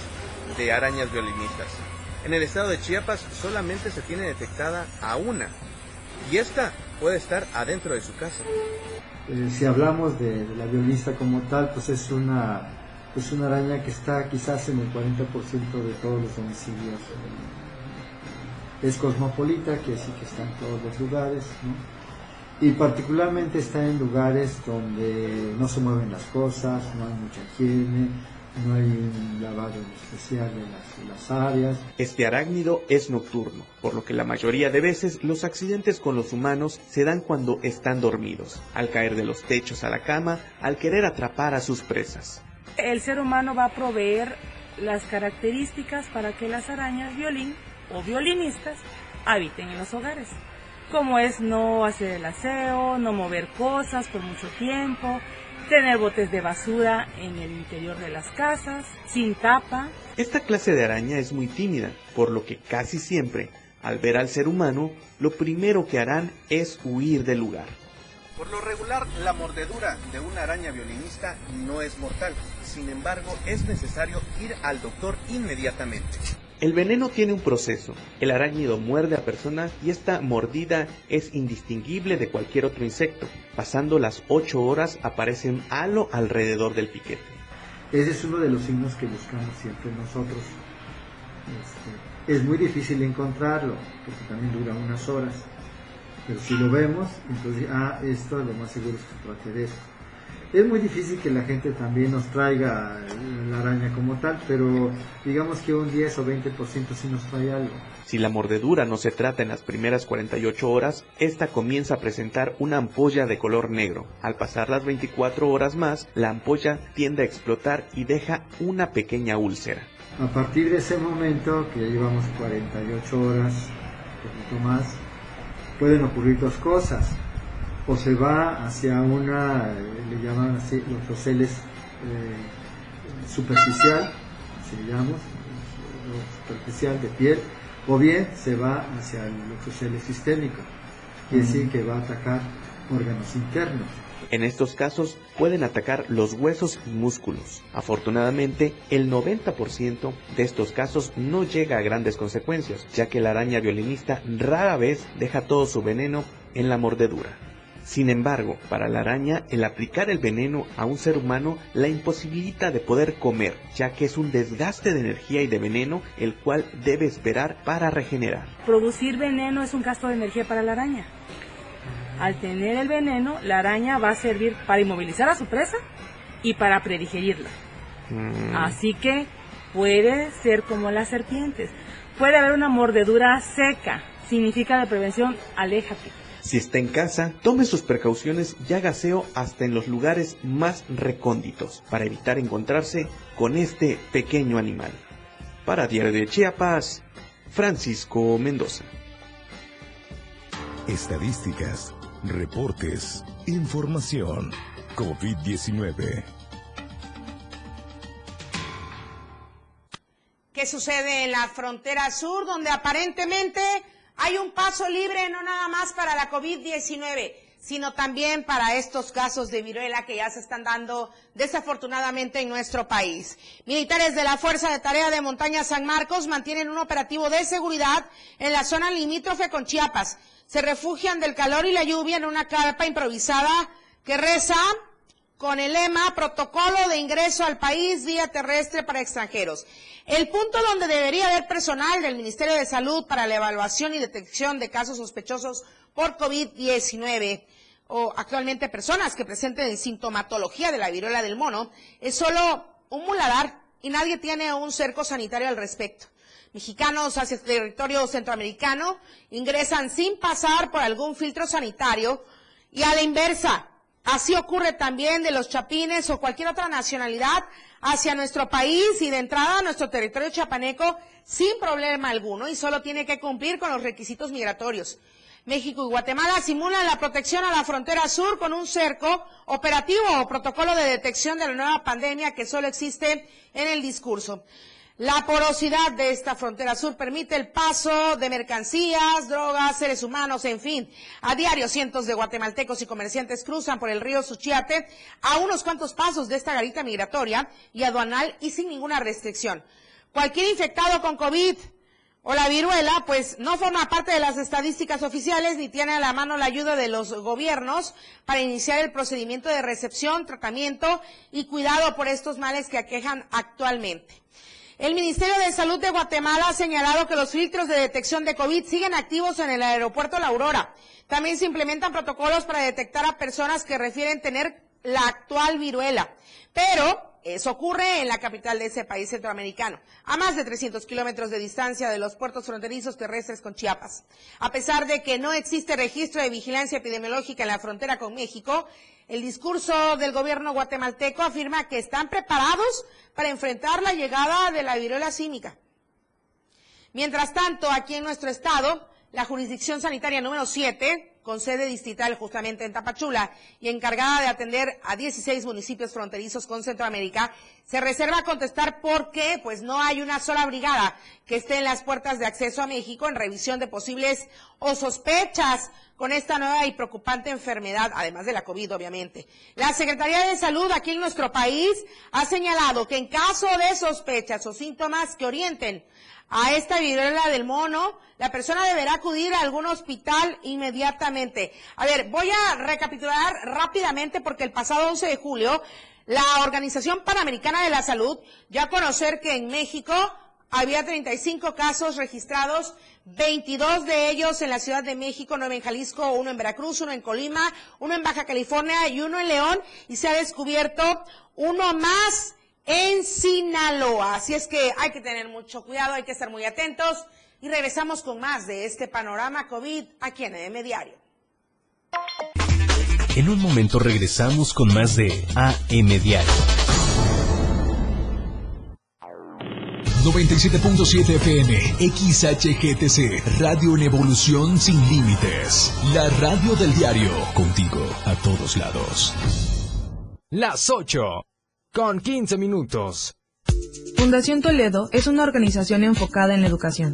de 0.57 0.71
arañas 0.71 1.11
violinistas. 1.11 1.67
En 2.25 2.33
el 2.33 2.41
estado 2.41 2.69
de 2.69 2.79
Chiapas 2.79 3.23
solamente 3.39 3.91
se 3.91 4.01
tiene 4.01 4.23
detectada 4.23 4.88
a 5.00 5.15
una. 5.15 5.50
Y 6.31 6.38
esta 6.38 6.73
puede 6.99 7.17
estar 7.17 7.45
adentro 7.53 7.93
de 7.93 8.01
su 8.01 8.15
casa. 8.15 8.43
Eh, 9.27 9.49
si 9.51 9.65
hablamos 9.65 10.19
de, 10.19 10.47
la 10.57 10.65
violinista 10.65 11.13
como 11.13 11.41
tal, 11.41 11.71
pues 11.73 11.89
es 11.89 12.11
una, 12.11 12.61
es 13.15 13.31
una 13.31 13.47
araña 13.47 13.83
que 13.83 13.91
está 13.91 14.29
quizás 14.29 14.69
en 14.69 14.79
el 14.79 14.93
40% 14.93 14.99
de 15.01 15.93
todos 16.01 16.21
los 16.21 16.35
domicilios. 16.35 16.99
Es 18.81 18.97
cosmopolita, 18.97 19.77
que 19.79 19.97
sí 19.97 20.11
que 20.19 20.25
está 20.25 20.43
en 20.43 20.53
todos 20.59 20.81
los 20.83 20.99
lugares, 20.99 21.43
y 22.61 22.71
particularmente 22.71 23.59
está 23.59 23.85
en 23.85 23.99
lugares 23.99 24.59
donde 24.65 25.55
no 25.59 25.67
se 25.67 25.79
mueven 25.79 26.11
las 26.11 26.23
cosas, 26.25 26.83
no 26.95 27.05
hay 27.05 27.13
mucha 27.13 27.41
higiene, 27.53 28.09
no 28.63 28.75
hay 28.75 28.83
un 28.83 29.39
lavado 29.41 29.74
especial 30.03 30.50
en 30.50 31.09
las, 31.09 31.31
áreas. 31.31 31.77
Este 31.97 32.25
arácnido 32.25 32.83
es 32.89 33.09
nocturno, 33.09 33.65
por 33.81 33.93
lo 33.93 34.03
que 34.03 34.13
la 34.13 34.24
mayoría 34.24 34.69
de 34.69 34.81
veces 34.81 35.24
los 35.24 35.43
accidentes 35.43 36.00
con 36.00 36.15
los 36.15 36.31
humanos 36.33 36.79
se 36.88 37.03
dan 37.03 37.21
cuando 37.21 37.59
están 37.63 38.01
dormidos, 38.01 38.62
al 38.74 38.89
caer 38.89 39.15
de 39.15 39.25
los 39.25 39.43
techos 39.43 39.83
a 39.83 39.89
la 39.89 40.03
cama, 40.03 40.39
al 40.62 40.77
querer 40.77 41.05
atrapar 41.05 41.53
a 41.53 41.59
sus 41.59 41.81
presas. 41.81 42.43
El 42.77 43.01
ser 43.01 43.19
humano 43.19 43.55
va 43.55 43.65
a 43.65 43.75
proveer 43.75 44.35
las 44.77 45.03
características 45.05 46.07
para 46.07 46.33
que 46.38 46.47
las 46.47 46.69
arañas 46.69 47.15
violín 47.15 47.55
o 47.93 48.01
violinistas 48.03 48.77
habiten 49.25 49.69
en 49.69 49.77
los 49.77 49.93
hogares, 49.93 50.29
como 50.91 51.19
es 51.19 51.39
no 51.39 51.85
hacer 51.85 52.12
el 52.12 52.25
aseo, 52.25 52.97
no 52.97 53.12
mover 53.12 53.47
cosas 53.57 54.07
por 54.07 54.21
mucho 54.21 54.47
tiempo, 54.59 55.19
tener 55.67 55.98
botes 55.98 56.31
de 56.31 56.41
basura 56.41 57.07
en 57.17 57.38
el 57.38 57.51
interior 57.51 57.98
de 57.98 58.10
las 58.10 58.27
casas, 58.31 58.86
sin 59.07 59.36
tapa. 59.36 59.89
Esta 60.17 60.39
clase 60.39 60.74
de 60.74 60.86
araña 60.86 61.17
es 61.17 61.34
muy 61.34 61.48
tímida, 61.48 61.91
por 62.15 62.31
lo 62.31 62.45
que 62.45 62.57
casi 62.57 63.00
siempre, 63.00 63.50
al 63.81 64.00
ver 64.00 64.17
al 64.17 64.29
ser 64.29 64.48
humano, 64.48 64.91
lo 65.19 65.31
primero 65.31 65.88
que 65.88 66.00
harán 66.00 66.31
es 66.50 66.79
huir 66.84 67.24
del 67.24 67.39
lugar. 67.39 67.67
Por 68.38 68.50
lo 68.50 68.60
regular, 68.62 69.07
la 69.24 69.34
mordedura 69.34 69.98
de 70.12 70.19
una 70.19 70.43
araña 70.43 70.72
violinista 70.72 71.38
no 71.65 71.81
es 71.81 71.98
mortal. 72.00 72.34
Sin 72.63 72.89
embargo, 72.89 73.34
es 73.45 73.65
necesario 73.65 74.22
ir 74.41 74.55
al 74.62 74.81
doctor 74.81 75.15
inmediatamente. 75.29 76.17
El 76.62 76.71
veneno 76.71 77.09
tiene 77.09 77.33
un 77.33 77.41
proceso. 77.41 77.93
El 78.21 78.31
arácnido 78.31 78.77
muerde 78.77 79.15
a 79.15 79.25
persona 79.25 79.69
y 79.83 79.89
esta 79.89 80.21
mordida 80.21 80.88
es 81.09 81.35
indistinguible 81.35 82.15
de 82.15 82.29
cualquier 82.29 82.63
otro 82.63 82.85
insecto. 82.85 83.27
Pasando 83.57 84.00
las 84.00 84.24
8 84.29 84.62
horas 84.62 84.97
aparece 85.03 85.50
un 85.50 85.62
halo 85.69 86.07
alrededor 86.13 86.74
del 86.74 86.88
piquete. 86.88 87.21
Ese 87.91 88.12
es 88.12 88.24
uno 88.24 88.38
de 88.38 88.50
los 88.50 88.62
signos 88.62 88.95
que 88.95 89.05
buscamos 89.05 89.53
siempre 89.62 89.91
nosotros. 89.91 90.39
Este, 91.62 92.33
es 92.33 92.43
muy 92.43 92.57
difícil 92.57 93.03
encontrarlo, 93.03 93.75
porque 94.05 94.24
también 94.29 94.53
dura 94.53 94.74
unas 94.74 95.09
horas. 95.09 95.35
Pero 96.25 96.39
si 96.39 96.53
lo 96.55 96.71
vemos, 96.71 97.07
entonces, 97.29 97.67
ah, 97.69 98.00
esto 98.01 98.38
lo 98.39 98.53
más 98.53 98.71
seguro 98.71 98.97
es 98.97 99.03
que 99.03 99.27
trate 99.27 99.51
de 99.51 99.65
esto. 99.65 99.94
Es 100.53 100.65
muy 100.65 100.79
difícil 100.79 101.19
que 101.19 101.29
la 101.29 101.41
gente 101.41 101.71
también 101.71 102.11
nos 102.11 102.25
traiga 102.27 102.97
la 103.49 103.59
araña 103.59 103.93
como 103.93 104.15
tal, 104.19 104.39
pero 104.47 104.91
digamos 105.25 105.59
que 105.59 105.73
un 105.73 105.91
10 105.91 106.19
o 106.19 106.25
20% 106.25 106.93
sí 106.95 107.07
nos 107.09 107.23
trae 107.25 107.51
algo. 107.51 107.73
Si 108.05 108.17
la 108.17 108.29
mordedura 108.29 108.85
no 108.85 108.97
se 108.97 109.11
trata 109.11 109.43
en 109.43 109.49
las 109.49 109.63
primeras 109.63 110.05
48 110.05 110.69
horas, 110.69 111.03
esta 111.19 111.47
comienza 111.47 111.95
a 111.95 111.99
presentar 111.99 112.55
una 112.59 112.77
ampolla 112.77 113.25
de 113.25 113.37
color 113.37 113.69
negro. 113.69 114.07
Al 114.21 114.35
pasar 114.35 114.69
las 114.69 114.85
24 114.85 115.49
horas 115.49 115.75
más, 115.75 116.07
la 116.15 116.29
ampolla 116.29 116.79
tiende 116.93 117.23
a 117.23 117.25
explotar 117.25 117.87
y 117.93 118.05
deja 118.05 118.45
una 118.59 118.91
pequeña 118.91 119.37
úlcera. 119.37 119.81
A 120.19 120.27
partir 120.27 120.69
de 120.69 120.77
ese 120.77 120.97
momento, 120.97 121.67
que 121.73 121.81
ya 121.81 121.87
llevamos 121.87 122.23
48 122.37 123.21
horas, 123.21 123.53
un 124.23 124.31
poquito 124.31 124.67
más, 124.67 124.95
pueden 125.79 126.03
ocurrir 126.05 126.39
dos 126.39 126.53
cosas 126.55 127.17
o 127.87 127.95
se 127.95 128.15
va 128.15 128.65
hacia 128.65 129.01
una, 129.01 129.73
le 130.09 130.21
llaman 130.23 130.55
así, 130.55 130.81
los 130.89 131.07
roseles 131.07 131.51
eh, 131.51 133.27
superficial, 133.27 134.11
se 134.69 134.81
le 134.81 134.91
llama, 134.91 135.17
superficial 136.47 137.01
de 137.01 137.07
piel, 137.09 137.39
o 137.87 137.97
bien 137.97 138.27
se 138.35 138.55
va 138.55 138.85
hacia 138.97 139.25
el 139.25 139.33
rosel 139.65 139.99
sistémico, 139.99 140.61
quiere 141.29 141.45
decir 141.45 141.69
que 141.69 141.83
va 141.83 141.95
a 141.95 141.99
atacar 141.99 142.41
órganos 142.91 143.35
internos. 143.35 143.87
En 144.31 144.43
estos 144.43 144.73
casos 144.73 145.17
pueden 145.37 145.63
atacar 145.63 146.05
los 146.09 146.33
huesos 146.33 146.79
y 146.87 146.89
músculos. 146.89 147.61
Afortunadamente, 147.73 148.73
el 148.89 149.11
90% 149.11 150.13
de 150.35 150.43
estos 150.43 150.71
casos 150.71 151.13
no 151.15 151.43
llega 151.43 151.77
a 151.77 151.83
grandes 151.83 152.17
consecuencias, 152.17 152.87
ya 152.95 153.07
que 153.07 153.21
la 153.21 153.31
araña 153.31 153.59
violinista 153.59 154.23
rara 154.25 154.77
vez 154.77 155.05
deja 155.19 155.41
todo 155.41 155.67
su 155.67 155.83
veneno 155.83 156.23
en 156.55 156.69
la 156.69 156.77
mordedura. 156.79 157.44
Sin 157.85 158.09
embargo, 158.09 158.57
para 158.67 158.89
la 158.89 159.01
araña, 159.01 159.43
el 159.51 159.63
aplicar 159.63 160.09
el 160.09 160.17
veneno 160.17 160.65
a 160.75 160.85
un 160.85 160.97
ser 160.97 161.19
humano 161.19 161.59
la 161.75 161.87
imposibilita 161.87 162.71
de 162.71 162.79
poder 162.79 163.19
comer, 163.19 163.53
ya 163.75 163.91
que 163.91 164.05
es 164.05 164.17
un 164.17 164.31
desgaste 164.31 164.91
de 164.91 165.01
energía 165.01 165.43
y 165.43 165.47
de 165.47 165.59
veneno 165.59 166.01
el 166.17 166.33
cual 166.33 166.65
debe 166.83 167.05
esperar 167.05 167.57
para 167.63 167.91
regenerar. 167.91 168.47
Producir 168.65 169.17
veneno 169.17 169.61
es 169.61 169.75
un 169.75 169.83
gasto 169.83 170.07
de 170.07 170.15
energía 170.15 170.45
para 170.45 170.63
la 170.63 170.71
araña. 170.71 171.05
Al 172.19 172.33
tener 172.39 172.75
el 172.77 172.87
veneno, 172.87 173.37
la 173.43 173.59
araña 173.59 173.99
va 173.99 174.09
a 174.09 174.15
servir 174.15 174.55
para 174.65 174.81
inmovilizar 174.81 175.29
a 175.29 175.35
su 175.35 175.45
presa 175.45 175.77
y 176.41 176.55
para 176.55 176.81
predigerirla. 176.81 177.49
Mm. 178.09 178.55
Así 178.55 178.95
que 178.95 179.27
puede 179.73 180.31
ser 180.41 180.63
como 180.63 180.89
las 180.89 181.09
serpientes. 181.09 181.69
Puede 182.17 182.35
haber 182.35 182.53
una 182.53 182.67
mordedura 182.67 183.39
seca. 183.41 184.01
Significa 184.27 184.79
de 184.79 184.87
prevención, 184.87 185.35
aléjate 185.55 186.25
si 186.45 186.57
está 186.57 186.77
en 186.77 186.87
casa, 186.87 187.33
tome 187.41 187.65
sus 187.65 187.81
precauciones 187.81 188.55
y 188.69 188.73
haga 188.73 188.91
aseo 188.91 189.25
hasta 189.33 189.65
en 189.65 189.73
los 189.73 189.87
lugares 189.87 190.37
más 190.43 190.83
recónditos 190.89 191.83
para 191.89 192.05
evitar 192.05 192.37
encontrarse 192.37 193.07
con 193.35 193.57
este 193.57 193.97
pequeño 194.11 194.59
animal. 194.59 194.91
Para 195.65 195.87
Diario 195.87 196.11
de 196.11 196.27
Chiapas, 196.27 197.01
Francisco 197.49 198.37
Mendoza. 198.37 198.83
Estadísticas, 200.87 201.95
reportes, 202.23 203.23
información. 203.47 204.51
COVID-19. 204.95 206.23
¿Qué 210.53 210.65
sucede 210.65 211.25
en 211.25 211.31
la 211.31 211.49
frontera 211.49 212.09
sur 212.11 212.45
donde 212.45 212.69
aparentemente 212.69 213.61
hay 214.17 214.38
un 214.38 214.51
paso 214.51 214.88
libre 214.89 215.29
no 215.29 215.43
nada 215.43 215.67
más 215.67 215.93
para 215.93 216.15
la 216.15 216.29
COVID-19, 216.29 217.34
sino 217.60 217.93
también 217.93 218.43
para 218.43 218.75
estos 218.75 219.12
casos 219.12 219.50
de 219.50 219.63
viruela 219.63 220.05
que 220.05 220.17
ya 220.17 220.29
se 220.29 220.39
están 220.39 220.63
dando 220.63 221.12
desafortunadamente 221.34 222.39
en 222.39 222.50
nuestro 222.50 222.88
país. 222.88 223.39
Militares 223.65 224.15
de 224.15 224.24
la 224.24 224.38
Fuerza 224.38 224.69
de 224.69 224.79
Tarea 224.79 225.10
de 225.10 225.22
Montaña 225.22 225.63
San 225.63 225.86
Marcos 225.86 226.27
mantienen 226.27 226.69
un 226.69 226.77
operativo 226.77 227.29
de 227.29 227.43
seguridad 227.43 228.05
en 228.38 228.53
la 228.53 228.63
zona 228.63 228.91
limítrofe 228.91 229.50
con 229.50 229.65
Chiapas. 229.65 230.19
Se 230.45 230.62
refugian 230.62 231.19
del 231.19 231.34
calor 231.34 231.65
y 231.65 231.72
la 231.72 231.84
lluvia 231.84 232.17
en 232.17 232.25
una 232.25 232.48
carpa 232.48 232.86
improvisada 232.86 233.69
que 234.03 234.15
reza 234.15 234.55
con 235.37 235.59
el 235.59 235.73
lema 235.73 236.15
Protocolo 236.15 236.87
de 236.89 236.97
ingreso 236.97 237.43
al 237.43 237.57
país 237.57 238.05
vía 238.05 238.27
terrestre 238.27 238.83
para 238.83 239.01
extranjeros. 239.01 239.65
El 240.05 240.29
punto 240.29 240.61
donde 240.61 240.87
debería 240.87 241.27
haber 241.27 241.47
personal 241.47 242.01
del 242.01 242.15
Ministerio 242.15 242.53
de 242.53 242.65
Salud 242.65 243.05
para 243.05 243.27
la 243.27 243.35
evaluación 243.35 243.93
y 243.93 243.99
detección 243.99 244.59
de 244.59 244.69
casos 244.69 244.97
sospechosos 244.97 245.63
por 245.93 246.17
COVID-19 246.17 247.43
o 247.87 248.13
actualmente 248.15 248.69
personas 248.69 249.15
que 249.15 249.25
presenten 249.25 249.77
sintomatología 249.77 250.71
de 250.71 250.77
la 250.77 250.89
viruela 250.89 251.21
del 251.21 251.35
mono 251.35 251.71
es 251.99 252.15
solo 252.15 252.65
un 252.89 253.05
muladar 253.05 253.61
y 253.81 253.89
nadie 253.89 254.17
tiene 254.17 254.53
un 254.53 254.71
cerco 254.71 255.03
sanitario 255.03 255.47
al 255.47 255.57
respecto. 255.57 256.07
Mexicanos 256.53 257.17
hacia 257.17 257.35
el 257.35 257.41
territorio 257.41 258.07
centroamericano 258.07 258.97
ingresan 259.31 259.89
sin 259.89 260.17
pasar 260.17 260.71
por 260.71 260.81
algún 260.81 261.15
filtro 261.15 261.45
sanitario 261.45 262.23
y 262.71 262.83
a 262.83 262.95
la 262.95 263.01
inversa, 263.01 263.67
Así 264.05 264.35
ocurre 264.35 264.74
también 264.74 265.24
de 265.24 265.31
los 265.31 265.50
chapines 265.50 266.09
o 266.12 266.19
cualquier 266.19 266.47
otra 266.47 266.69
nacionalidad 266.69 267.43
hacia 267.81 268.13
nuestro 268.13 268.47
país 268.50 269.01
y 269.01 269.09
de 269.09 269.17
entrada 269.17 269.59
a 269.59 269.62
nuestro 269.63 269.89
territorio 269.89 270.29
chapaneco 270.29 270.97
sin 271.24 271.59
problema 271.59 272.09
alguno 272.09 272.47
y 272.47 272.55
solo 272.55 272.83
tiene 272.83 273.05
que 273.05 273.19
cumplir 273.19 273.57
con 273.57 273.71
los 273.71 273.81
requisitos 273.81 274.31
migratorios. 274.31 275.00
México 275.45 275.85
y 275.85 275.89
Guatemala 275.89 276.39
simulan 276.41 276.85
la 276.85 277.00
protección 277.00 277.43
a 277.45 277.51
la 277.51 277.63
frontera 277.63 278.07
sur 278.07 278.38
con 278.38 278.53
un 278.53 278.67
cerco 278.67 279.25
operativo 279.45 280.03
o 280.19 280.27
protocolo 280.27 280.75
de 280.75 280.83
detección 280.83 281.38
de 281.39 281.47
la 281.47 281.53
nueva 281.53 281.83
pandemia 281.83 282.33
que 282.35 282.45
solo 282.45 282.67
existe 282.67 283.27
en 283.53 283.67
el 283.67 283.81
discurso. 283.81 284.43
La 284.97 285.25
porosidad 285.25 285.91
de 285.97 286.11
esta 286.11 286.35
frontera 286.35 286.73
sur 286.73 286.95
permite 286.95 287.35
el 287.35 287.49
paso 287.49 288.15
de 288.15 288.29
mercancías, 288.29 289.27
drogas, 289.27 289.77
seres 289.77 290.03
humanos, 290.03 290.45
en 290.45 290.61
fin. 290.61 290.89
A 291.19 291.35
diario 291.35 291.67
cientos 291.67 292.05
de 292.05 292.13
guatemaltecos 292.13 292.81
y 292.81 292.85
comerciantes 292.85 293.43
cruzan 293.43 293.77
por 293.77 293.89
el 293.89 293.99
río 293.99 294.23
Suchiate 294.23 294.87
a 295.21 295.39
unos 295.39 295.65
cuantos 295.65 295.93
pasos 295.93 296.29
de 296.29 296.37
esta 296.37 296.53
garita 296.53 296.81
migratoria 296.81 297.49
y 297.73 297.83
aduanal 297.83 298.37
y 298.39 298.51
sin 298.51 298.69
ninguna 298.69 299.01
restricción. 299.01 299.65
Cualquier 300.13 300.47
infectado 300.47 301.01
con 301.01 301.17
COVID 301.17 301.57
o 302.23 302.33
la 302.33 302.47
viruela, 302.47 303.03
pues 303.05 303.37
no 303.37 303.57
forma 303.57 303.89
parte 303.89 304.13
de 304.13 304.21
las 304.21 304.37
estadísticas 304.37 305.03
oficiales 305.03 305.57
ni 305.57 305.67
tiene 305.67 305.91
a 305.91 305.99
la 305.99 306.13
mano 306.13 306.37
la 306.37 306.45
ayuda 306.45 306.77
de 306.77 306.87
los 306.87 307.11
gobiernos 307.11 307.95
para 308.23 308.39
iniciar 308.39 308.79
el 308.79 308.93
procedimiento 308.93 309.49
de 309.49 309.61
recepción, 309.61 310.25
tratamiento 310.25 311.01
y 311.33 311.47
cuidado 311.47 311.97
por 311.97 312.07
estos 312.07 312.37
males 312.37 312.69
que 312.69 312.77
aquejan 312.77 313.27
actualmente. 313.31 314.23
El 314.77 314.94
Ministerio 314.94 315.38
de 315.38 315.53
Salud 315.53 315.79
de 315.79 315.89
Guatemala 315.89 316.50
ha 316.50 316.53
señalado 316.53 317.08
que 317.08 317.15
los 317.15 317.32
filtros 317.32 317.70
de 317.70 317.79
detección 317.79 318.25
de 318.25 318.36
COVID 318.36 318.65
siguen 318.65 318.94
activos 318.94 319.39
en 319.39 319.50
el 319.50 319.63
aeropuerto 319.63 320.20
La 320.20 320.27
Aurora. 320.27 320.74
También 321.08 321.38
se 321.38 321.46
implementan 321.46 321.94
protocolos 321.94 322.44
para 322.44 322.60
detectar 322.60 323.05
a 323.05 323.17
personas 323.17 323.63
que 323.63 323.77
refieren 323.77 324.22
tener 324.22 324.62
la 324.84 325.08
actual 325.08 325.60
viruela. 325.60 326.13
Pero 326.51 327.15
eso 327.24 327.51
ocurre 327.51 328.01
en 328.01 328.10
la 328.10 328.17
capital 328.17 328.60
de 328.60 328.65
ese 328.65 328.84
país 328.84 329.10
centroamericano, 329.10 329.79
a 330.03 330.17
más 330.17 330.36
de 330.36 330.44
300 330.44 330.86
kilómetros 330.86 331.29
de 331.29 331.39
distancia 331.39 331.89
de 331.89 331.98
los 331.98 332.17
puertos 332.17 332.46
fronterizos 332.46 332.98
terrestres 332.98 333.39
con 333.39 333.55
Chiapas. 333.55 334.03
A 334.39 334.51
pesar 334.51 334.88
de 334.88 335.03
que 335.03 335.17
no 335.20 335.32
existe 335.32 335.77
registro 335.77 336.22
de 336.22 336.29
vigilancia 336.29 336.79
epidemiológica 336.79 337.44
en 337.44 337.50
la 337.50 337.60
frontera 337.60 337.98
con 337.98 338.13
México, 338.13 338.67
el 339.07 339.21
discurso 339.21 339.97
del 339.97 340.12
gobierno 340.12 340.53
guatemalteco 340.53 341.21
afirma 341.21 341.67
que 341.67 341.77
están 341.77 342.09
preparados 342.09 342.85
para 343.13 343.29
enfrentar 343.29 343.81
la 343.81 343.93
llegada 343.93 344.51
de 344.51 344.63
la 344.63 344.75
viruela 344.75 345.12
símica. 345.12 345.57
Mientras 346.93 347.33
tanto, 347.33 347.69
aquí 347.69 347.95
en 347.95 348.03
nuestro 348.03 348.29
estado, 348.29 348.89
la 349.12 349.25
jurisdicción 349.25 349.81
sanitaria 349.81 350.21
número 350.21 350.45
7, 350.45 351.14
con 351.25 351.41
sede 351.41 351.65
distrital 351.65 352.15
justamente 352.15 352.65
en 352.65 352.72
Tapachula 352.72 353.32
y 353.60 353.70
encargada 353.70 354.22
de 354.22 354.27
atender 354.27 354.79
a 354.84 354.96
16 354.96 355.44
municipios 355.46 355.91
fronterizos 355.91 356.46
con 356.46 356.63
Centroamérica, 356.63 357.34
se 357.65 357.82
reserva 357.82 358.20
a 358.20 358.24
contestar 358.24 358.79
por 358.79 359.10
qué 359.10 359.39
pues 359.41 359.63
no 359.63 359.82
hay 359.82 360.03
una 360.03 360.20
sola 360.20 360.46
brigada 360.46 360.96
que 361.25 361.38
esté 361.38 361.58
en 361.58 361.63
las 361.63 361.82
puertas 361.82 362.20
de 362.20 362.27
acceso 362.27 362.62
a 362.62 362.67
México 362.67 363.10
en 363.10 363.15
revisión 363.15 363.60
de 363.60 363.65
posibles 363.65 364.27
o 364.60 364.75
sospechas 364.75 365.72
con 365.98 366.12
esta 366.12 366.38
nueva 366.38 366.67
y 366.67 366.74
preocupante 366.74 367.32
enfermedad, 367.32 367.91
además 367.96 368.27
de 368.27 368.34
la 368.34 368.44
COVID, 368.44 368.75
obviamente. 368.75 369.27
La 369.55 369.74
Secretaría 369.74 370.27
de 370.27 370.38
Salud 370.38 370.70
aquí 370.72 370.91
en 370.91 371.00
nuestro 371.00 371.32
país 371.32 371.86
ha 372.12 372.25
señalado 372.25 372.88
que 372.88 372.98
en 372.98 373.08
caso 373.08 373.48
de 373.48 373.75
sospechas 373.75 374.46
o 374.46 374.53
síntomas 374.53 375.15
que 375.15 375.25
orienten 375.25 375.84
a 376.29 376.53
esta 376.53 376.79
viruela 376.79 377.29
del 377.29 377.44
mono, 377.44 377.98
la 378.17 378.32
persona 378.32 378.63
deberá 378.65 378.94
acudir 378.94 379.34
a 379.34 379.41
algún 379.41 379.65
hospital 379.65 380.38
inmediatamente. 380.44 381.53
A 381.75 381.86
ver, 381.86 382.10
voy 382.10 382.29
a 382.29 382.55
recapitular 382.55 383.34
rápidamente 383.44 384.22
porque 384.22 384.44
el 384.44 384.51
pasado 384.51 384.89
11 384.89 385.08
de 385.08 385.17
julio 385.17 385.62
la 386.05 386.24
Organización 386.44 387.03
Panamericana 387.03 387.63
de 387.63 387.72
la 387.72 387.82
Salud 387.82 388.20
dio 388.50 388.62
a 388.62 388.70
conocer 388.70 389.20
que 389.22 389.36
en 389.36 389.48
México 389.48 389.94
había 390.51 390.86
35 390.86 391.55
casos 391.55 391.96
registrados, 391.96 392.75
22 393.05 393.86
de 393.86 394.12
ellos 394.12 394.41
en 394.41 394.51
la 394.51 394.60
Ciudad 394.60 394.84
de 394.84 394.96
México, 394.96 395.36
9 395.38 395.55
en 395.55 395.62
Jalisco, 395.62 396.12
uno 396.12 396.29
en 396.29 396.38
Veracruz, 396.38 396.82
uno 396.82 396.91
en 396.91 397.01
Colima, 397.01 397.51
uno 397.79 397.96
en 397.96 398.03
Baja 398.03 398.25
California 398.25 398.88
y 398.88 399.01
uno 399.01 399.20
en 399.20 399.27
León. 399.27 399.60
Y 399.88 399.96
se 399.96 400.08
ha 400.08 400.13
descubierto 400.13 400.84
uno 401.36 401.74
más 401.74 402.36
en 402.65 403.03
Sinaloa. 403.03 404.15
Así 404.15 404.34
es 404.34 404.48
que 404.48 404.74
hay 404.77 404.91
que 404.91 405.01
tener 405.01 405.27
mucho 405.27 405.63
cuidado, 405.63 405.93
hay 405.93 406.03
que 406.03 406.12
estar 406.12 406.29
muy 406.29 406.43
atentos. 406.45 407.05
Y 407.41 407.50
regresamos 407.50 408.01
con 408.01 408.19
más 408.19 408.48
de 408.48 408.65
este 408.65 408.88
panorama 408.88 409.48
COVID 409.48 409.86
aquí 410.00 410.25
en 410.25 410.36
EM 410.36 410.63
Diario. 410.63 410.95
En 413.15 413.29
un 413.29 413.39
momento 413.39 413.79
regresamos 413.79 414.53
con 414.53 414.74
más 414.74 414.95
de 414.95 415.25
AM 415.36 415.88
Diario. 416.01 416.34
97.7 420.05 421.15
FM, 421.15 421.60
XHGTC, 421.79 423.39
Radio 423.39 423.75
en 423.75 423.84
Evolución 423.84 424.60
Sin 424.60 424.79
Límites. 424.88 425.74
La 425.95 426.07
radio 426.10 426.55
del 426.55 426.75
diario, 426.75 427.10
contigo 427.34 427.84
a 428.05 428.13
todos 428.15 428.55
lados. 428.55 429.15
Las 430.29 430.69
8, 430.69 431.25
con 431.75 432.00
15 432.00 432.38
minutos. 432.38 433.15
Fundación 433.98 434.41
Toledo 434.41 434.88
es 434.94 435.08
una 435.08 435.24
organización 435.24 435.84
enfocada 435.84 436.34
en 436.34 436.39
la 436.39 436.48
educación. 436.48 436.94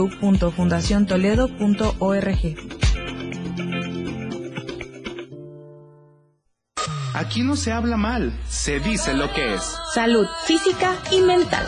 www.fundaciontoledo.org. 0.01 2.55
Aquí 7.13 7.43
no 7.43 7.55
se 7.55 7.71
habla 7.71 7.97
mal, 7.97 8.35
se 8.49 8.79
dice 8.79 9.13
lo 9.13 9.31
que 9.33 9.53
es. 9.53 9.61
Salud 9.93 10.25
física 10.45 10.95
y 11.11 11.21
mental. 11.21 11.67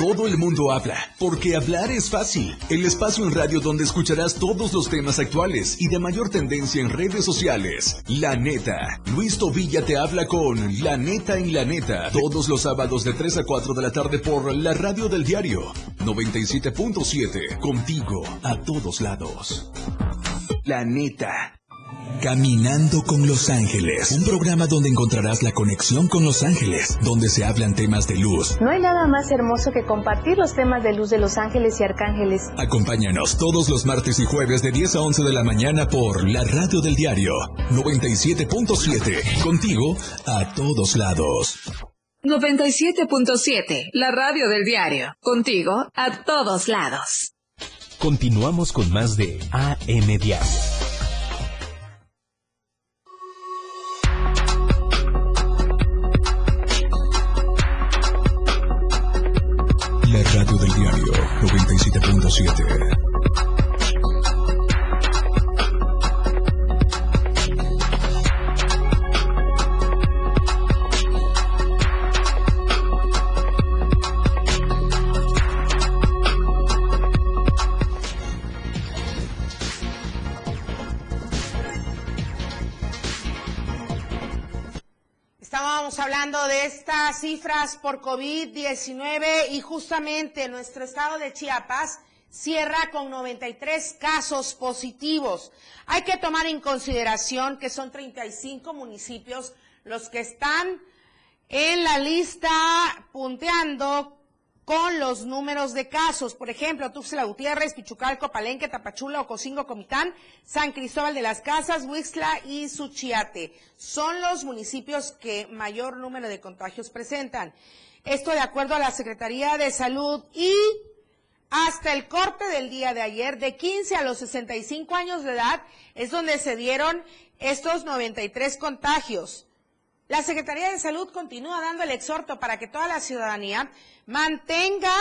Todo 0.00 0.26
el 0.26 0.38
mundo 0.38 0.72
habla, 0.72 0.96
porque 1.18 1.54
hablar 1.54 1.90
es 1.90 2.08
fácil. 2.08 2.56
El 2.70 2.86
espacio 2.86 3.22
en 3.22 3.34
radio 3.34 3.60
donde 3.60 3.84
escucharás 3.84 4.36
todos 4.36 4.72
los 4.72 4.88
temas 4.88 5.18
actuales 5.18 5.76
y 5.78 5.88
de 5.88 5.98
mayor 5.98 6.30
tendencia 6.30 6.80
en 6.80 6.88
redes 6.88 7.22
sociales. 7.22 8.02
La 8.06 8.34
neta. 8.34 8.78
Luis 9.14 9.36
Tobilla 9.36 9.84
te 9.84 9.98
habla 9.98 10.26
con 10.26 10.82
La 10.82 10.96
neta 10.96 11.36
en 11.36 11.52
la 11.52 11.66
neta. 11.66 12.10
Todos 12.12 12.48
los 12.48 12.62
sábados 12.62 13.04
de 13.04 13.12
3 13.12 13.36
a 13.36 13.44
4 13.44 13.74
de 13.74 13.82
la 13.82 13.92
tarde 13.92 14.20
por 14.20 14.56
la 14.56 14.72
radio 14.72 15.10
del 15.10 15.22
diario 15.22 15.70
97.7. 15.98 17.58
Contigo 17.58 18.22
a 18.42 18.56
todos 18.56 19.02
lados. 19.02 19.70
La 20.64 20.82
neta. 20.82 21.59
Caminando 22.18 23.02
con 23.02 23.26
Los 23.26 23.48
Ángeles, 23.48 24.12
un 24.12 24.24
programa 24.24 24.66
donde 24.66 24.90
encontrarás 24.90 25.42
la 25.42 25.52
conexión 25.52 26.06
con 26.08 26.24
Los 26.24 26.42
Ángeles, 26.42 26.98
donde 27.02 27.28
se 27.28 27.44
hablan 27.44 27.74
temas 27.74 28.06
de 28.06 28.16
luz. 28.16 28.58
No 28.60 28.70
hay 28.70 28.80
nada 28.80 29.06
más 29.06 29.30
hermoso 29.30 29.70
que 29.72 29.84
compartir 29.86 30.36
los 30.36 30.54
temas 30.54 30.82
de 30.82 30.92
luz 30.92 31.10
de 31.10 31.18
Los 31.18 31.38
Ángeles 31.38 31.80
y 31.80 31.84
Arcángeles. 31.84 32.42
Acompáñanos 32.58 33.38
todos 33.38 33.70
los 33.70 33.86
martes 33.86 34.18
y 34.18 34.24
jueves 34.26 34.60
de 34.62 34.72
10 34.72 34.96
a 34.96 35.00
11 35.00 35.22
de 35.22 35.32
la 35.32 35.44
mañana 35.44 35.86
por 35.86 36.28
la 36.28 36.44
radio 36.44 36.80
del 36.80 36.94
diario 36.94 37.34
97.7, 37.70 39.42
contigo 39.42 39.96
a 40.26 40.52
todos 40.54 40.96
lados. 40.96 41.58
97.7, 42.22 43.90
la 43.94 44.10
radio 44.10 44.48
del 44.50 44.64
diario, 44.64 45.14
contigo 45.20 45.72
a 45.94 46.22
todos 46.24 46.68
lados. 46.68 47.32
Continuamos 47.98 48.72
con 48.72 48.90
más 48.92 49.16
de 49.16 49.40
AM 49.52 50.18
Diario. 50.18 50.79
Del 60.58 60.72
diario 60.72 61.12
97.7. 61.42 63.49
hablando 85.98 86.46
de 86.46 86.66
estas 86.66 87.20
cifras 87.20 87.76
por 87.76 88.00
COVID-19 88.00 89.50
y 89.50 89.60
justamente 89.60 90.48
nuestro 90.48 90.84
estado 90.84 91.18
de 91.18 91.32
Chiapas 91.32 91.98
cierra 92.30 92.90
con 92.92 93.10
93 93.10 93.96
casos 93.98 94.54
positivos. 94.54 95.50
Hay 95.86 96.02
que 96.02 96.16
tomar 96.18 96.46
en 96.46 96.60
consideración 96.60 97.58
que 97.58 97.70
son 97.70 97.90
35 97.90 98.72
municipios 98.72 99.52
los 99.84 100.08
que 100.08 100.20
están 100.20 100.80
en 101.48 101.82
la 101.82 101.98
lista 101.98 102.48
punteando 103.10 104.19
con 104.70 105.00
los 105.00 105.26
números 105.26 105.74
de 105.74 105.88
casos. 105.88 106.36
Por 106.36 106.48
ejemplo, 106.48 106.92
Tuxtla 106.92 107.24
Gutiérrez, 107.24 107.74
Pichucalco, 107.74 108.30
Palenque, 108.30 108.68
Tapachula, 108.68 109.22
Ocosingo, 109.22 109.66
Comitán, 109.66 110.14
San 110.44 110.70
Cristóbal 110.70 111.12
de 111.12 111.22
las 111.22 111.40
Casas, 111.40 111.82
Huixla 111.86 112.40
y 112.46 112.68
Suchiate. 112.68 113.52
Son 113.76 114.20
los 114.20 114.44
municipios 114.44 115.10
que 115.10 115.48
mayor 115.48 115.96
número 115.96 116.28
de 116.28 116.40
contagios 116.40 116.88
presentan. 116.88 117.52
Esto 118.04 118.30
de 118.30 118.38
acuerdo 118.38 118.76
a 118.76 118.78
la 118.78 118.92
Secretaría 118.92 119.58
de 119.58 119.72
Salud 119.72 120.22
y 120.32 120.54
hasta 121.50 121.92
el 121.92 122.06
corte 122.06 122.46
del 122.46 122.70
día 122.70 122.94
de 122.94 123.02
ayer, 123.02 123.40
de 123.40 123.56
15 123.56 123.96
a 123.96 124.04
los 124.04 124.18
65 124.18 124.94
años 124.94 125.24
de 125.24 125.32
edad, 125.32 125.62
es 125.96 126.12
donde 126.12 126.38
se 126.38 126.54
dieron 126.54 127.02
estos 127.40 127.84
93 127.84 128.56
contagios. 128.56 129.48
La 130.10 130.24
Secretaría 130.24 130.72
de 130.72 130.80
Salud 130.80 131.12
continúa 131.12 131.60
dando 131.60 131.84
el 131.84 131.92
exhorto 131.92 132.40
para 132.40 132.58
que 132.58 132.66
toda 132.66 132.88
la 132.88 132.98
ciudadanía 132.98 133.70
mantenga 134.06 134.92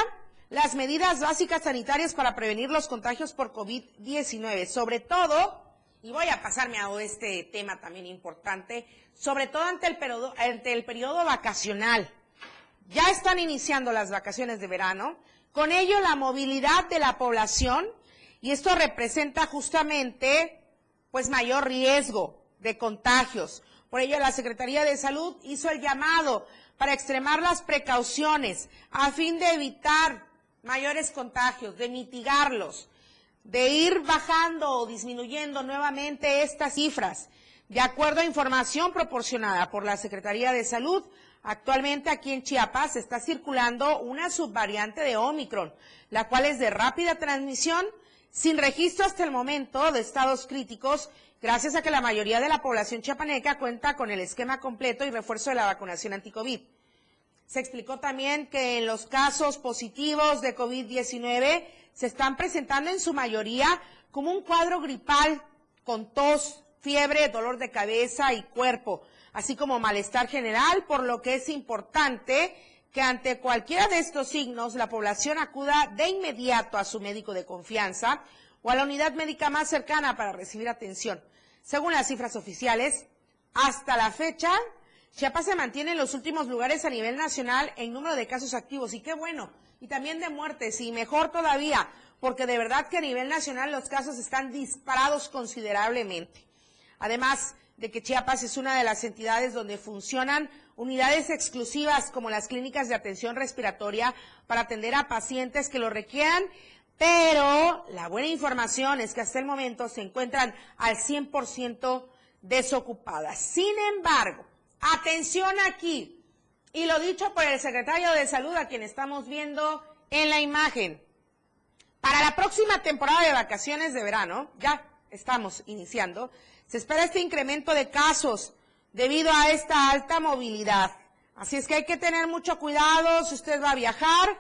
las 0.52 0.76
medidas 0.76 1.20
básicas 1.20 1.64
sanitarias 1.64 2.14
para 2.14 2.36
prevenir 2.36 2.70
los 2.70 2.88
contagios 2.88 3.34
por 3.34 3.52
COVID-19. 3.52 4.68
Sobre 4.68 5.00
todo, 5.00 5.64
y 6.04 6.12
voy 6.12 6.28
a 6.28 6.44
pasarme 6.44 6.78
a 6.78 6.92
este 7.02 7.44
tema 7.46 7.82
también 7.82 8.06
importante, 8.06 8.86
sobre 9.16 9.48
todo 9.48 9.64
ante 9.64 9.88
el, 9.88 10.86
periodo, 10.86 11.26
vacacional. 11.26 12.08
Ya 12.90 13.10
están 13.10 13.40
iniciando 13.40 13.92
las 13.92 14.12
vacaciones 14.12 14.60
de 14.60 14.68
verano, 14.68 15.18
con 15.52 15.72
ello 15.72 16.00
la 16.02 16.16
movilidad 16.16 16.88
de 16.88 17.00
la 17.00 17.18
población, 17.18 17.88
y 18.42 18.52
esto 18.52 18.76
representa 18.76 19.48
justamente 19.48 20.62
pues 21.10 21.30
mayor 21.30 21.66
riesgo 21.66 22.46
de 22.60 22.78
contagios. 22.78 23.64
Por 23.90 24.02
ello 24.02 24.20
la 24.20 24.32
Secretaría 24.32 24.84
de 24.84 24.98
Salud 24.98 25.36
hizo 25.44 25.70
el 25.70 25.82
llamado 25.82 26.48
para 26.78 26.94
extremar 26.94 27.42
las 27.42 27.62
precauciones 27.62 28.70
a 28.92 29.12
fin 29.12 29.40
de 29.40 29.50
evitar 29.54 30.26
mayores 30.64 31.12
contagios, 31.12 31.78
de 31.78 31.90
mitigarlos. 31.90 32.90
de 33.44 33.70
ir 33.70 34.02
bajando 34.02 34.70
o 34.70 34.86
disminuyendo 34.86 35.64
nuevamente 35.64 36.44
estas 36.44 36.76
cifras. 36.76 37.30
De 37.68 37.80
acuerdo 37.80 38.22
a 38.22 38.26
información 38.26 38.94
proporcionada 38.94 39.72
por 39.72 39.84
la 39.86 39.98
Secretaría 39.98 40.52
de 40.52 40.64
Salud, 40.64 41.04
actualmente 41.42 42.10
aquí 42.10 42.32
en 42.32 42.44
Chiapas 42.44 42.96
está 42.96 43.20
circulando 43.20 44.00
una 44.00 44.30
subvariante 44.30 45.02
de 45.02 45.18
Omicron, 45.18 45.74
la 46.12 46.28
cual 46.28 46.46
es 46.46 46.60
de 46.60 46.70
rápida 46.70 47.16
transmisión, 47.16 47.86
sin 48.30 48.58
registro 48.58 49.06
hasta 49.06 49.24
el 49.24 49.32
momento 49.32 49.92
de 49.92 50.02
estados 50.02 50.46
críticos, 50.46 51.10
gracias 51.42 51.76
a 51.76 51.82
que 51.82 51.92
la 51.92 52.02
mayoría 52.02 52.40
de 52.40 52.50
la 52.50 52.62
población 52.62 53.02
chiapaneca 53.02 53.58
cuenta 53.58 53.96
con 53.96 54.12
el 54.12 54.20
esquema 54.20 54.60
completo 54.60 55.06
y 55.06 55.12
refuerzo 55.12 55.50
de 55.50 55.56
la 55.56 55.66
vacunación 55.66 56.14
anti-COVID. 56.14 56.62
Se 57.46 57.60
explicó 57.60 58.00
también 58.00 58.48
que 58.48 58.78
en 58.78 58.86
los 58.86 59.06
casos 59.06 59.58
positivos 59.58 60.42
de 60.42 60.56
COVID-19 60.56 61.66
se 61.94 62.06
están 62.06 62.38
presentando 62.38 62.90
en 62.92 63.00
su 63.00 63.14
mayoría 63.14 63.82
como 64.12 64.32
un 64.32 64.44
cuadro 64.44 64.82
gripal 64.82 65.42
con 65.84 66.14
tos, 66.14 66.64
fiebre, 66.82 67.30
dolor 67.30 67.58
de 67.58 67.72
cabeza 67.72 68.34
y 68.34 68.44
cuerpo, 68.44 69.02
así 69.34 69.56
como 69.56 69.80
malestar 69.80 70.28
general, 70.28 70.86
por 70.88 71.04
lo 71.04 71.22
que 71.22 71.36
es 71.36 71.50
importante 71.50 72.56
que 72.92 73.02
ante 73.02 73.40
cualquiera 73.40 73.88
de 73.88 74.00
estos 74.00 74.28
signos 74.28 74.76
la 74.76 74.90
población 74.90 75.38
acuda 75.38 75.92
de 75.96 76.10
inmediato 76.10 76.78
a 76.78 76.84
su 76.84 77.00
médico 77.00 77.34
de 77.34 77.46
confianza 77.46 78.22
o 78.62 78.70
a 78.70 78.76
la 78.76 78.84
unidad 78.84 79.14
médica 79.14 79.50
más 79.50 79.70
cercana 79.70 80.16
para 80.18 80.32
recibir 80.32 80.70
atención. 80.70 81.22
Según 81.62 81.94
las 81.94 82.08
cifras 82.08 82.36
oficiales, 82.36 83.06
hasta 83.54 83.98
la 83.98 84.12
fecha 84.12 84.52
Chiapas 85.16 85.46
se 85.46 85.56
mantiene 85.56 85.92
en 85.92 85.98
los 85.98 86.14
últimos 86.14 86.48
lugares 86.48 86.86
a 86.86 86.90
nivel 86.90 87.18
nacional 87.18 87.72
en 87.76 87.92
número 87.92 88.16
de 88.16 88.28
casos 88.28 88.54
activos 88.54 88.94
y 88.94 89.02
qué 89.02 89.14
bueno, 89.14 89.52
y 89.82 89.88
también 89.88 90.20
de 90.20 90.30
muertes 90.30 90.80
y 90.80 90.92
mejor 90.92 91.32
todavía, 91.32 91.90
porque 92.20 92.46
de 92.46 92.58
verdad 92.58 92.88
que 92.88 92.98
a 92.98 93.02
nivel 93.02 93.28
nacional 93.28 93.72
los 93.72 93.90
casos 93.90 94.18
están 94.18 94.52
disparados 94.52 95.28
considerablemente. 95.30 96.48
Además 97.00 97.56
de 97.78 97.92
que 97.92 98.04
Chiapas 98.04 98.44
es 98.44 98.58
una 98.58 98.78
de 98.78 98.84
las 98.84 99.04
entidades 99.04 99.54
donde 99.54 99.78
funcionan 99.78 100.50
unidades 100.76 101.30
exclusivas 101.30 102.12
como 102.12 102.30
las 102.30 102.48
clínicas 102.48 102.88
de 102.88 102.96
atención 102.96 103.36
respiratoria 103.36 104.14
para 104.48 104.62
atender 104.62 104.96
a 104.96 105.08
pacientes 105.08 105.70
que 105.70 105.80
lo 105.80 105.90
requieran, 105.90 106.44
pero 107.00 107.86
la 107.90 108.08
buena 108.10 108.28
información 108.28 109.02
es 109.02 109.16
que 109.16 109.22
hasta 109.22 109.40
el 109.40 109.46
momento 109.46 109.90
se 109.90 110.02
encuentran 110.02 110.54
al 110.78 110.98
100% 110.98 112.06
desocupadas. 112.42 113.40
Sin 113.40 113.74
embargo, 113.96 114.46
Atención 114.82 115.56
aquí. 115.68 116.24
Y 116.72 116.86
lo 116.86 117.00
dicho 117.00 117.34
por 117.34 117.44
el 117.44 117.60
secretario 117.60 118.12
de 118.12 118.28
Salud, 118.28 118.56
a 118.56 118.68
quien 118.68 118.84
estamos 118.84 119.28
viendo 119.28 119.84
en 120.10 120.30
la 120.30 120.40
imagen. 120.40 121.02
Para 122.00 122.22
la 122.22 122.36
próxima 122.36 122.82
temporada 122.82 123.22
de 123.22 123.34
vacaciones 123.34 123.94
de 123.94 124.04
verano, 124.04 124.52
ya 124.60 124.86
estamos 125.10 125.64
iniciando, 125.66 126.32
se 126.68 126.78
espera 126.78 127.04
este 127.04 127.20
incremento 127.20 127.74
de 127.74 127.90
casos 127.90 128.54
debido 128.94 129.32
a 129.34 129.50
esta 129.50 129.90
alta 129.90 130.20
movilidad. 130.20 130.96
Así 131.36 131.58
es 131.58 131.68
que 131.68 131.76
hay 131.76 131.86
que 131.86 131.98
tener 131.98 132.28
mucho 132.28 132.60
cuidado 132.60 133.26
si 133.26 133.36
usted 133.36 133.62
va 133.62 133.72
a 133.72 133.76
viajar, 133.76 134.38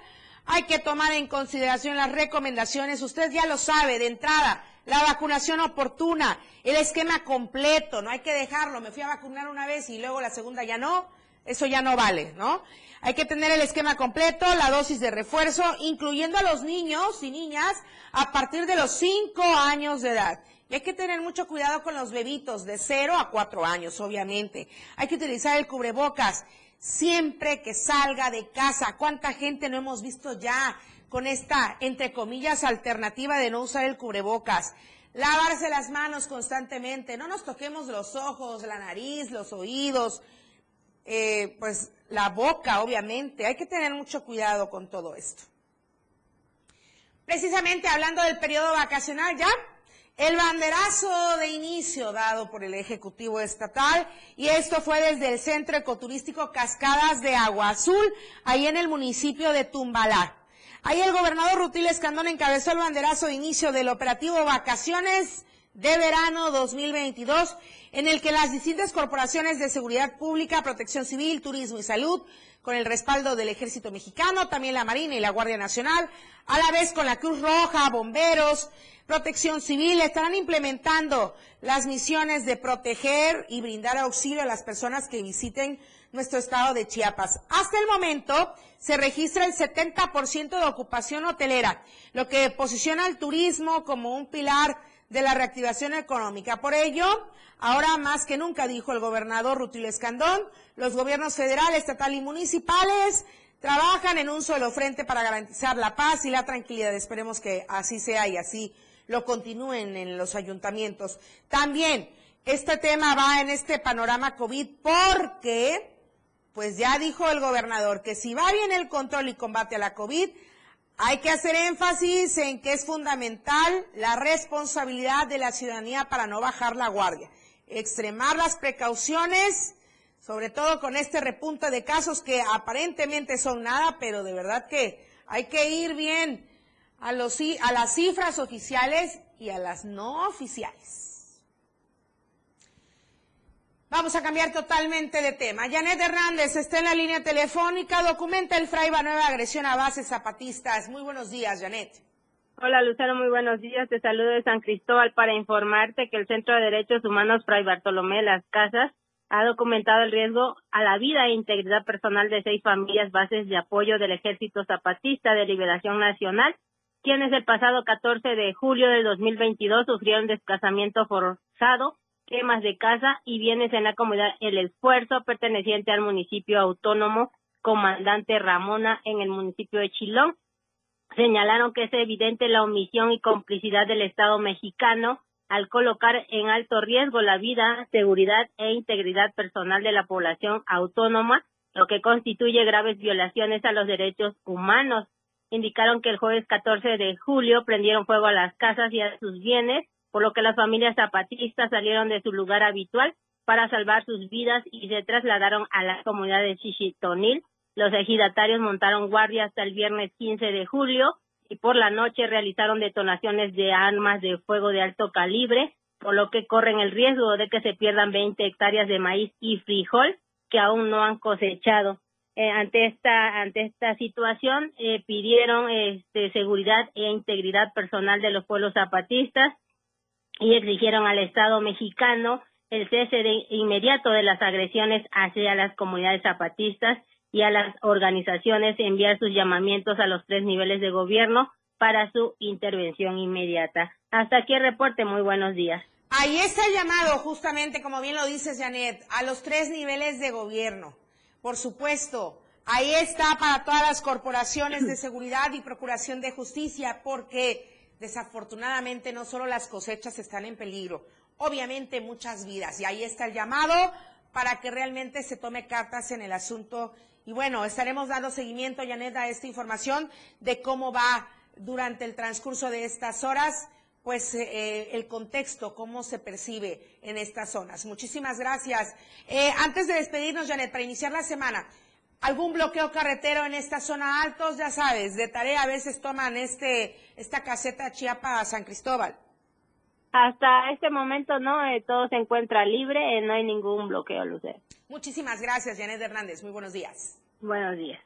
hay 0.51 0.63
que 0.63 0.79
tomar 0.79 1.13
en 1.13 1.27
consideración 1.27 1.95
las 1.95 2.11
recomendaciones, 2.11 3.03
usted 3.03 3.31
ya 3.31 3.45
lo 3.45 3.55
sabe 3.55 3.99
de 3.99 4.07
entrada, 4.07 4.63
la 4.85 5.03
vacunación 5.03 5.59
oportuna, 5.59 6.39
el 6.63 6.75
esquema 6.75 7.23
completo, 7.23 8.01
no 8.01 8.09
hay 8.09 8.21
que 8.21 8.33
dejarlo, 8.33 8.81
me 8.81 8.89
fui 8.89 9.03
a 9.03 9.09
vacunar 9.09 9.47
una 9.47 9.67
vez 9.67 9.91
y 9.91 9.99
luego 9.99 10.19
la 10.21 10.31
segunda 10.31 10.63
ya 10.63 10.79
no, 10.79 11.07
eso 11.45 11.67
ya 11.67 11.83
no 11.83 11.95
vale, 11.95 12.33
¿no? 12.35 12.63
Hay 13.01 13.13
que 13.13 13.25
tener 13.25 13.51
el 13.51 13.61
esquema 13.61 13.95
completo, 13.95 14.47
la 14.55 14.71
dosis 14.71 14.99
de 14.99 15.11
refuerzo, 15.11 15.63
incluyendo 15.81 16.39
a 16.39 16.41
los 16.41 16.63
niños 16.63 17.21
y 17.21 17.29
niñas 17.29 17.75
a 18.11 18.31
partir 18.31 18.65
de 18.65 18.75
los 18.75 18.91
5 18.93 19.43
años 19.43 20.01
de 20.01 20.09
edad. 20.09 20.43
Y 20.67 20.73
hay 20.73 20.81
que 20.81 20.93
tener 20.93 21.21
mucho 21.21 21.47
cuidado 21.47 21.83
con 21.83 21.93
los 21.93 22.11
bebitos 22.11 22.65
de 22.65 22.77
0 22.79 23.15
a 23.17 23.29
4 23.29 23.65
años, 23.65 23.99
obviamente. 24.01 24.67
Hay 24.97 25.07
que 25.07 25.15
utilizar 25.15 25.57
el 25.57 25.67
cubrebocas 25.67 26.45
siempre 26.79 27.61
que 27.61 27.73
salga 27.73 28.31
de 28.31 28.49
casa. 28.49 28.95
¿Cuánta 28.97 29.33
gente 29.33 29.69
no 29.69 29.77
hemos 29.77 30.01
visto 30.01 30.39
ya 30.39 30.79
con 31.09 31.25
esta, 31.27 31.75
entre 31.79 32.13
comillas, 32.13 32.63
alternativa 32.63 33.37
de 33.37 33.49
no 33.49 33.61
usar 33.61 33.85
el 33.85 33.97
cubrebocas. 33.97 34.75
Lavarse 35.13 35.69
las 35.69 35.89
manos 35.89 36.27
constantemente, 36.27 37.17
no 37.17 37.27
nos 37.27 37.43
toquemos 37.43 37.87
los 37.87 38.15
ojos, 38.15 38.61
la 38.63 38.77
nariz, 38.77 39.31
los 39.31 39.51
oídos, 39.51 40.21
eh, 41.03 41.57
pues 41.59 41.91
la 42.09 42.29
boca, 42.29 42.81
obviamente. 42.81 43.47
Hay 43.47 43.55
que 43.55 43.65
tener 43.65 43.91
mucho 43.93 44.23
cuidado 44.23 44.69
con 44.69 44.87
todo 44.87 45.15
esto. 45.15 45.43
Precisamente 47.25 47.87
hablando 47.87 48.21
del 48.21 48.39
periodo 48.39 48.71
vacacional 48.71 49.35
ya, 49.35 49.49
el 50.19 50.35
banderazo 50.35 51.37
de 51.37 51.47
inicio 51.47 52.11
dado 52.11 52.51
por 52.51 52.65
el 52.65 52.73
Ejecutivo 52.73 53.39
Estatal 53.39 54.05
y 54.35 54.49
esto 54.49 54.81
fue 54.81 55.01
desde 55.01 55.31
el 55.31 55.39
Centro 55.39 55.77
Ecoturístico 55.77 56.51
Cascadas 56.51 57.21
de 57.21 57.37
Agua 57.37 57.69
Azul, 57.69 58.13
ahí 58.43 58.67
en 58.67 58.75
el 58.75 58.89
municipio 58.89 59.53
de 59.53 59.63
Tumbalá. 59.63 60.35
Ahí 60.83 60.99
el 60.99 61.13
gobernador 61.13 61.59
Rutil 61.59 61.87
Escandón 61.87 62.27
encabezó 62.27 62.73
el 62.73 62.79
banderazo 62.79 63.27
de 63.27 63.33
inicio 63.33 63.71
del 63.71 63.87
operativo 63.87 64.43
Vacaciones 64.43 65.45
de 65.73 65.97
Verano 65.97 66.51
2022, 66.51 67.55
en 67.93 68.09
el 68.09 68.19
que 68.19 68.33
las 68.33 68.51
distintas 68.51 68.91
corporaciones 68.91 69.57
de 69.57 69.69
seguridad 69.69 70.17
pública, 70.17 70.63
protección 70.63 71.05
civil, 71.05 71.41
turismo 71.41 71.79
y 71.79 71.83
salud, 71.83 72.23
con 72.61 72.75
el 72.75 72.83
respaldo 72.83 73.37
del 73.37 73.47
Ejército 73.47 73.89
Mexicano, 73.89 74.49
también 74.49 74.73
la 74.73 74.83
Marina 74.83 75.15
y 75.15 75.21
la 75.21 75.29
Guardia 75.29 75.57
Nacional, 75.57 76.09
a 76.45 76.57
la 76.57 76.71
vez 76.71 76.91
con 76.91 77.05
la 77.05 77.19
Cruz 77.19 77.39
Roja, 77.39 77.89
bomberos, 77.89 78.69
protección 79.09 79.59
civil, 79.59 79.99
estarán 80.01 80.35
implementando 80.35 81.35
las 81.61 81.87
misiones 81.87 82.45
de 82.45 82.57
proteger 82.57 83.47
y 83.49 83.59
brindar 83.59 83.97
auxilio 83.97 84.43
a 84.43 84.45
las 84.45 84.61
personas 84.61 85.07
que 85.07 85.23
visiten 85.23 85.79
nuestro 86.11 86.37
estado 86.37 86.75
de 86.75 86.87
Chiapas. 86.87 87.39
Hasta 87.49 87.79
el 87.79 87.87
momento 87.87 88.53
se 88.77 88.97
registra 88.97 89.45
el 89.45 89.53
70% 89.53 90.49
de 90.49 90.63
ocupación 90.63 91.25
hotelera, 91.25 91.81
lo 92.13 92.27
que 92.27 92.51
posiciona 92.51 93.07
al 93.07 93.17
turismo 93.17 93.83
como 93.83 94.15
un 94.15 94.27
pilar 94.27 94.77
de 95.09 95.23
la 95.23 95.33
reactivación 95.33 95.95
económica. 95.95 96.57
Por 96.57 96.75
ello, 96.75 97.07
ahora 97.57 97.97
más 97.97 98.27
que 98.27 98.37
nunca, 98.37 98.67
dijo 98.67 98.91
el 98.91 98.99
gobernador 98.99 99.57
Rutilio 99.57 99.89
Escandón, 99.89 100.43
los 100.75 100.93
gobiernos 100.93 101.33
federal, 101.33 101.73
estatal 101.73 102.13
y 102.13 102.21
municipales 102.21 103.25
trabajan 103.59 104.19
en 104.19 104.29
un 104.29 104.43
solo 104.43 104.69
frente 104.69 105.03
para 105.03 105.23
garantizar 105.23 105.75
la 105.77 105.95
paz 105.95 106.25
y 106.25 106.29
la 106.29 106.45
tranquilidad. 106.45 106.93
Esperemos 106.93 107.39
que 107.39 107.65
así 107.67 107.99
sea 107.99 108.27
y 108.27 108.37
así 108.37 108.71
lo 109.09 109.25
continúen 109.25 109.97
en 109.97 110.19
los 110.19 110.35
ayuntamientos. 110.35 111.19
También 111.47 112.09
este 112.45 112.77
tema 112.77 113.15
va 113.15 113.41
en 113.41 113.49
este 113.49 113.79
panorama 113.79 114.35
COVID 114.35 114.67
porque 114.83 115.97
pues 116.53 116.77
ya 116.77 116.99
dijo 116.99 117.27
el 117.27 117.39
gobernador 117.39 118.03
que 118.03 118.13
si 118.13 118.35
va 118.35 118.51
bien 118.51 118.71
el 118.71 118.87
control 118.87 119.29
y 119.29 119.33
combate 119.33 119.75
a 119.75 119.79
la 119.79 119.95
COVID, 119.95 120.29
hay 120.97 121.17
que 121.17 121.31
hacer 121.31 121.55
énfasis 121.55 122.37
en 122.37 122.61
que 122.61 122.73
es 122.73 122.85
fundamental 122.85 123.87
la 123.95 124.15
responsabilidad 124.15 125.25
de 125.25 125.39
la 125.39 125.51
ciudadanía 125.51 126.07
para 126.07 126.27
no 126.27 126.39
bajar 126.39 126.75
la 126.75 126.89
guardia, 126.89 127.31
extremar 127.65 128.37
las 128.37 128.57
precauciones, 128.57 129.73
sobre 130.19 130.51
todo 130.51 130.79
con 130.79 130.95
este 130.95 131.19
repunte 131.19 131.71
de 131.71 131.83
casos 131.83 132.21
que 132.21 132.43
aparentemente 132.53 133.39
son 133.39 133.63
nada, 133.63 133.97
pero 133.99 134.23
de 134.23 134.33
verdad 134.33 134.67
que 134.67 135.03
hay 135.25 135.45
que 135.45 135.69
ir 135.69 135.95
bien 135.95 136.48
a, 137.01 137.11
los, 137.11 137.39
a 137.39 137.71
las 137.73 137.95
cifras 137.95 138.39
oficiales 138.39 139.21
y 139.39 139.49
a 139.49 139.59
las 139.59 139.85
no 139.85 140.27
oficiales. 140.27 141.09
Vamos 143.89 144.15
a 144.15 144.21
cambiar 144.21 144.51
totalmente 144.51 145.21
de 145.21 145.33
tema. 145.33 145.63
Janet 145.63 145.99
Hernández 145.99 146.55
está 146.55 146.77
en 146.77 146.85
la 146.85 146.93
línea 146.93 147.23
telefónica. 147.23 148.03
Documenta 148.03 148.57
el 148.57 148.67
Fraiba 148.67 149.01
nueva 149.01 149.25
agresión 149.25 149.65
a 149.65 149.75
bases 149.75 150.07
zapatistas. 150.07 150.89
Muy 150.89 151.01
buenos 151.01 151.31
días, 151.31 151.59
Janet. 151.59 151.89
Hola, 152.61 152.83
Lucero. 152.83 153.15
Muy 153.15 153.29
buenos 153.29 153.61
días. 153.61 153.89
Te 153.89 153.99
saludo 153.99 154.29
de 154.29 154.43
San 154.43 154.59
Cristóbal 154.59 155.13
para 155.13 155.33
informarte 155.33 156.09
que 156.09 156.17
el 156.17 156.27
Centro 156.27 156.53
de 156.53 156.61
Derechos 156.61 157.03
Humanos 157.03 157.43
Fray 157.45 157.63
Bartolomé 157.63 158.21
Las 158.21 158.45
Casas 158.51 158.91
ha 159.29 159.43
documentado 159.45 160.03
el 160.03 160.11
riesgo 160.11 160.57
a 160.71 160.83
la 160.83 160.97
vida 160.97 161.25
e 161.25 161.33
integridad 161.33 161.85
personal 161.85 162.29
de 162.29 162.43
seis 162.43 162.61
familias 162.61 163.11
bases 163.11 163.47
de 163.47 163.57
apoyo 163.57 163.97
del 163.97 164.11
Ejército 164.11 164.65
Zapatista 164.65 165.33
de 165.33 165.45
Liberación 165.45 165.99
Nacional, 165.99 166.55
quienes 167.01 167.31
el 167.31 167.43
pasado 167.43 167.83
14 167.83 168.35
de 168.35 168.53
julio 168.53 168.89
del 168.89 169.03
2022 169.03 169.85
sufrieron 169.85 170.27
desplazamiento 170.27 171.05
forzado 171.07 171.97
quemas 172.29 172.61
de 172.61 172.77
casa 172.77 173.21
y 173.25 173.39
bienes 173.39 173.73
en 173.73 173.83
la 173.83 173.95
comunidad 173.95 174.35
El 174.39 174.59
Esfuerzo, 174.59 175.23
perteneciente 175.25 175.91
al 175.91 176.01
municipio 176.01 176.59
autónomo 176.59 177.31
Comandante 177.61 178.37
Ramona 178.37 179.01
en 179.03 179.21
el 179.21 179.29
municipio 179.29 179.79
de 179.79 179.89
Chilón. 179.89 180.35
Señalaron 181.15 181.73
que 181.73 181.85
es 181.85 181.93
evidente 181.93 182.47
la 182.47 182.63
omisión 182.63 183.11
y 183.11 183.19
complicidad 183.19 183.87
del 183.87 184.03
Estado 184.03 184.37
mexicano 184.37 185.19
al 185.49 185.67
colocar 185.67 186.27
en 186.29 186.49
alto 186.49 186.79
riesgo 186.79 187.21
la 187.21 187.39
vida, 187.39 187.87
seguridad 187.91 188.47
e 188.57 188.73
integridad 188.73 189.33
personal 189.33 189.81
de 189.81 189.91
la 189.91 190.05
población 190.05 190.61
autónoma, 190.67 191.43
lo 191.73 191.87
que 191.87 192.01
constituye 192.01 192.63
graves 192.63 192.99
violaciones 192.99 193.65
a 193.65 193.71
los 193.71 193.87
derechos 193.87 194.35
humanos. 194.45 195.07
Indicaron 195.51 196.01
que 196.01 196.09
el 196.09 196.17
jueves 196.17 196.45
14 196.47 196.97
de 196.97 197.17
julio 197.17 197.63
prendieron 197.65 198.05
fuego 198.05 198.27
a 198.27 198.31
las 198.31 198.55
casas 198.55 198.91
y 198.93 199.01
a 199.01 199.17
sus 199.19 199.39
bienes, 199.39 199.85
por 200.11 200.21
lo 200.21 200.33
que 200.33 200.41
las 200.41 200.55
familias 200.55 200.95
zapatistas 200.95 201.69
salieron 201.69 202.09
de 202.09 202.21
su 202.21 202.31
lugar 202.31 202.63
habitual 202.63 203.13
para 203.45 203.69
salvar 203.69 204.05
sus 204.05 204.29
vidas 204.29 204.63
y 204.71 204.89
se 204.89 205.03
trasladaron 205.03 205.65
a 205.71 205.83
la 205.83 206.03
comunidad 206.03 206.41
de 206.41 206.55
Chichitonil. 206.57 207.41
Los 207.75 207.93
ejidatarios 207.93 208.59
montaron 208.59 209.09
guardia 209.09 209.45
hasta 209.45 209.63
el 209.63 209.73
viernes 209.73 210.11
15 210.17 210.45
de 210.45 210.65
julio 210.65 211.15
y 211.49 211.55
por 211.55 211.75
la 211.75 211.89
noche 211.89 212.27
realizaron 212.27 212.79
detonaciones 212.79 213.55
de 213.55 213.73
armas 213.73 214.21
de 214.21 214.37
fuego 214.39 214.69
de 214.69 214.81
alto 214.81 215.11
calibre, 215.11 215.73
por 215.99 216.13
lo 216.13 216.29
que 216.29 216.45
corren 216.45 216.79
el 216.79 216.91
riesgo 216.91 217.37
de 217.37 217.49
que 217.49 217.61
se 217.61 217.73
pierdan 217.73 218.11
20 218.11 218.45
hectáreas 218.45 218.87
de 218.87 218.99
maíz 218.99 219.31
y 219.39 219.57
frijol 219.57 220.15
que 220.49 220.59
aún 220.59 220.89
no 220.89 221.03
han 221.03 221.17
cosechado. 221.17 221.99
Eh, 222.39 222.49
ante 222.51 222.85
esta 222.85 223.41
ante 223.41 223.65
esta 223.65 223.95
situación 223.95 224.71
eh, 224.77 225.03
pidieron 225.05 225.69
este, 225.69 226.31
seguridad 226.31 226.89
e 226.95 227.01
integridad 227.09 227.73
personal 227.73 228.21
de 228.21 228.31
los 228.31 228.45
pueblos 228.45 228.73
zapatistas 228.73 229.57
y 230.39 230.53
exigieron 230.53 231.05
al 231.05 231.19
Estado 231.19 231.59
mexicano 231.59 232.41
el 232.69 232.89
cese 232.89 233.17
de 233.17 233.45
inmediato 233.49 234.09
de 234.11 234.23
las 234.23 234.41
agresiones 234.41 235.05
hacia 235.11 235.53
las 235.53 235.75
comunidades 235.75 236.21
zapatistas 236.21 236.97
y 237.33 237.41
a 237.41 237.49
las 237.49 237.75
organizaciones 237.81 238.79
enviar 238.79 239.19
sus 239.19 239.35
llamamientos 239.35 239.99
a 239.99 240.07
los 240.07 240.25
tres 240.25 240.45
niveles 240.45 240.79
de 240.79 240.91
gobierno 240.91 241.51
para 241.77 242.09
su 242.13 242.35
intervención 242.39 243.17
inmediata. 243.17 243.91
Hasta 244.11 244.37
aquí 244.37 244.53
el 244.53 244.61
reporte. 244.61 245.03
Muy 245.03 245.23
buenos 245.23 245.55
días. 245.55 245.83
Ahí 246.09 246.37
está 246.37 246.65
el 246.67 246.73
llamado, 246.73 247.17
justamente, 247.17 247.81
como 247.81 247.99
bien 247.99 248.15
lo 248.15 248.25
dices, 248.25 248.61
Janet, 248.61 249.03
a 249.09 249.23
los 249.23 249.43
tres 249.43 249.69
niveles 249.69 250.21
de 250.21 250.31
gobierno. 250.31 250.95
Por 251.41 251.57
supuesto, 251.57 252.41
ahí 252.65 252.93
está 252.95 253.37
para 253.39 253.63
todas 253.63 253.81
las 253.81 254.01
corporaciones 254.01 254.85
de 254.85 254.95
seguridad 254.95 255.51
y 255.53 255.61
procuración 255.61 256.21
de 256.21 256.31
justicia, 256.31 257.01
porque 257.03 257.91
desafortunadamente 257.99 259.13
no 259.13 259.25
solo 259.25 259.45
las 259.45 259.67
cosechas 259.67 260.19
están 260.19 260.45
en 260.45 260.57
peligro, 260.57 261.05
obviamente 261.37 262.01
muchas 262.01 262.45
vidas. 262.45 262.79
Y 262.79 262.85
ahí 262.85 263.03
está 263.03 263.25
el 263.25 263.33
llamado 263.33 263.73
para 264.31 264.59
que 264.61 264.71
realmente 264.71 265.23
se 265.23 265.37
tome 265.37 265.67
cartas 265.67 266.11
en 266.11 266.21
el 266.21 266.31
asunto 266.31 266.93
y 267.29 267.31
bueno, 267.31 267.63
estaremos 267.63 268.07
dando 268.07 268.31
seguimiento, 268.31 268.81
Janet, 268.81 269.15
a 269.15 269.29
esta 269.29 269.45
información 269.45 270.09
de 270.39 270.63
cómo 270.63 270.91
va 270.91 271.27
durante 271.57 272.03
el 272.03 272.15
transcurso 272.15 272.71
de 272.71 272.85
estas 272.85 273.23
horas, 273.23 273.67
pues 274.03 274.33
eh, 274.33 274.89
el 274.95 275.07
contexto, 275.07 275.75
cómo 275.75 276.03
se 276.03 276.19
percibe 276.19 276.81
en 277.01 277.17
estas 277.17 277.51
zonas. 277.51 277.85
Muchísimas 277.85 278.39
gracias. 278.39 278.95
Eh, 279.27 279.51
antes 279.57 279.87
de 279.87 279.95
despedirnos, 279.95 280.47
Janet, 280.47 280.71
para 280.71 280.83
iniciar 280.83 281.11
la 281.11 281.23
semana, 281.23 281.67
algún 282.21 282.53
bloqueo 282.53 282.91
carretero 282.91 283.45
en 283.45 283.53
esta 283.53 283.79
zona 283.79 284.21
altos, 284.21 284.57
ya 284.57 284.69
sabes, 284.69 285.15
de 285.15 285.27
tarea 285.27 285.61
a 285.61 285.67
veces 285.67 286.01
toman 286.01 286.37
este 286.37 286.95
esta 287.15 287.43
caseta 287.43 287.91
Chiapa 287.91 288.39
a 288.39 288.45
San 288.45 288.63
Cristóbal. 288.63 289.15
Hasta 290.11 290.71
este 290.71 290.89
momento 290.89 291.39
no, 291.39 291.63
eh, 291.65 291.83
todo 291.85 292.07
se 292.07 292.15
encuentra 292.15 292.65
libre, 292.65 293.21
no 293.21 293.33
hay 293.33 293.43
ningún 293.43 293.89
bloqueo, 293.89 294.25
Lucero. 294.25 294.59
Muchísimas 294.87 295.39
gracias, 295.39 295.77
Janet 295.77 296.01
Hernández. 296.01 296.41
Muy 296.41 296.51
buenos 296.51 296.73
días. 296.73 297.19
Buenos 297.41 297.77
días. 297.77 298.01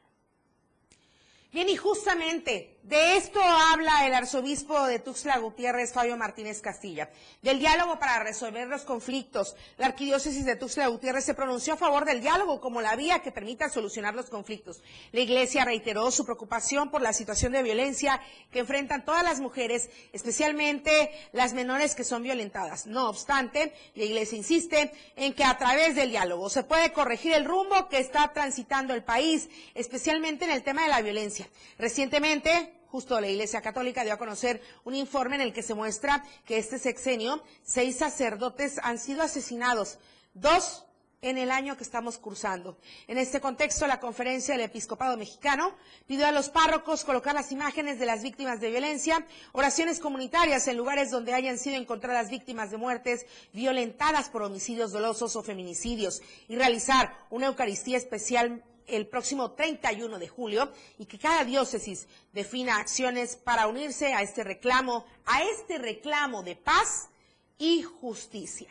Bien, 1.53 1.69
y 1.69 1.77
justamente 1.77 2.72
de 2.83 3.15
esto 3.15 3.41
habla 3.41 4.05
el 4.05 4.13
arzobispo 4.13 4.85
de 4.85 4.99
Tuxtla 4.99 5.37
Gutiérrez, 5.37 5.93
Fabio 5.93 6.17
Martínez 6.17 6.61
Castilla, 6.61 7.09
del 7.41 7.59
diálogo 7.59 7.97
para 7.97 8.21
resolver 8.23 8.67
los 8.67 8.83
conflictos. 8.83 9.55
La 9.77 9.87
arquidiócesis 9.87 10.45
de 10.45 10.57
Tuxtla 10.57 10.87
Gutiérrez 10.87 11.23
se 11.23 11.33
pronunció 11.33 11.73
a 11.73 11.77
favor 11.77 12.03
del 12.03 12.19
diálogo 12.19 12.59
como 12.59 12.81
la 12.81 12.97
vía 12.97 13.19
que 13.19 13.31
permita 13.31 13.69
solucionar 13.69 14.15
los 14.15 14.29
conflictos. 14.29 14.83
La 15.13 15.21
iglesia 15.21 15.63
reiteró 15.63 16.11
su 16.11 16.25
preocupación 16.25 16.91
por 16.91 17.01
la 17.01 17.13
situación 17.13 17.53
de 17.53 17.63
violencia 17.63 18.21
que 18.51 18.59
enfrentan 18.59 19.05
todas 19.05 19.23
las 19.23 19.39
mujeres, 19.39 19.89
especialmente 20.11 21.09
las 21.31 21.53
menores 21.53 21.95
que 21.95 22.03
son 22.03 22.21
violentadas. 22.21 22.85
No 22.85 23.07
obstante, 23.07 23.73
la 23.95 24.03
iglesia 24.03 24.37
insiste 24.37 24.91
en 25.15 25.33
que 25.33 25.45
a 25.45 25.57
través 25.57 25.95
del 25.95 26.09
diálogo 26.09 26.49
se 26.49 26.63
puede 26.63 26.91
corregir 26.91 27.33
el 27.33 27.45
rumbo 27.45 27.87
que 27.87 27.99
está 27.99 28.33
transitando 28.33 28.93
el 28.93 29.03
país, 29.03 29.49
especialmente 29.73 30.43
en 30.43 30.51
el 30.51 30.63
tema 30.63 30.83
de 30.83 30.89
la 30.89 31.01
violencia. 31.01 31.47
Recientemente, 31.77 32.72
justo 32.93 33.19
la 33.19 33.27
Iglesia 33.27 33.59
Católica 33.59 34.03
dio 34.03 34.13
a 34.13 34.19
conocer 34.19 34.61
un 34.83 34.93
informe 34.93 35.33
en 35.33 35.41
el 35.41 35.51
que 35.51 35.63
se 35.63 35.73
muestra 35.73 36.23
que 36.45 36.59
este 36.59 36.77
sexenio, 36.77 37.41
seis 37.63 37.97
sacerdotes 37.97 38.79
han 38.83 38.99
sido 38.99 39.23
asesinados, 39.23 39.97
dos 40.35 40.85
en 41.23 41.39
el 41.39 41.49
año 41.49 41.75
que 41.75 41.83
estamos 41.83 42.19
cursando. 42.19 42.77
En 43.07 43.17
este 43.17 43.41
contexto, 43.41 43.87
la 43.87 43.99
Conferencia 43.99 44.53
del 44.53 44.65
Episcopado 44.65 45.17
Mexicano 45.17 45.73
pidió 46.05 46.27
a 46.27 46.31
los 46.31 46.49
párrocos 46.49 47.03
colocar 47.03 47.33
las 47.33 47.51
imágenes 47.51 47.97
de 47.97 48.05
las 48.05 48.21
víctimas 48.21 48.61
de 48.61 48.69
violencia, 48.69 49.25
oraciones 49.53 49.99
comunitarias 49.99 50.67
en 50.67 50.77
lugares 50.77 51.09
donde 51.09 51.33
hayan 51.33 51.57
sido 51.57 51.77
encontradas 51.77 52.29
víctimas 52.29 52.69
de 52.69 52.77
muertes 52.77 53.25
violentadas 53.53 54.29
por 54.29 54.43
homicidios 54.43 54.91
dolosos 54.91 55.35
o 55.35 55.41
feminicidios 55.41 56.21
y 56.47 56.57
realizar 56.57 57.11
una 57.31 57.47
Eucaristía 57.47 57.97
especial 57.97 58.63
el 58.87 59.07
próximo 59.07 59.51
31 59.51 60.19
de 60.19 60.27
julio 60.27 60.71
y 60.97 61.05
que 61.05 61.19
cada 61.19 61.43
diócesis 61.43 62.07
defina 62.31 62.77
acciones 62.77 63.35
para 63.35 63.67
unirse 63.67 64.13
a 64.13 64.21
este 64.21 64.43
reclamo, 64.43 65.05
a 65.25 65.43
este 65.43 65.77
reclamo 65.77 66.43
de 66.43 66.55
paz 66.55 67.09
y 67.57 67.83
justicia. 67.83 68.69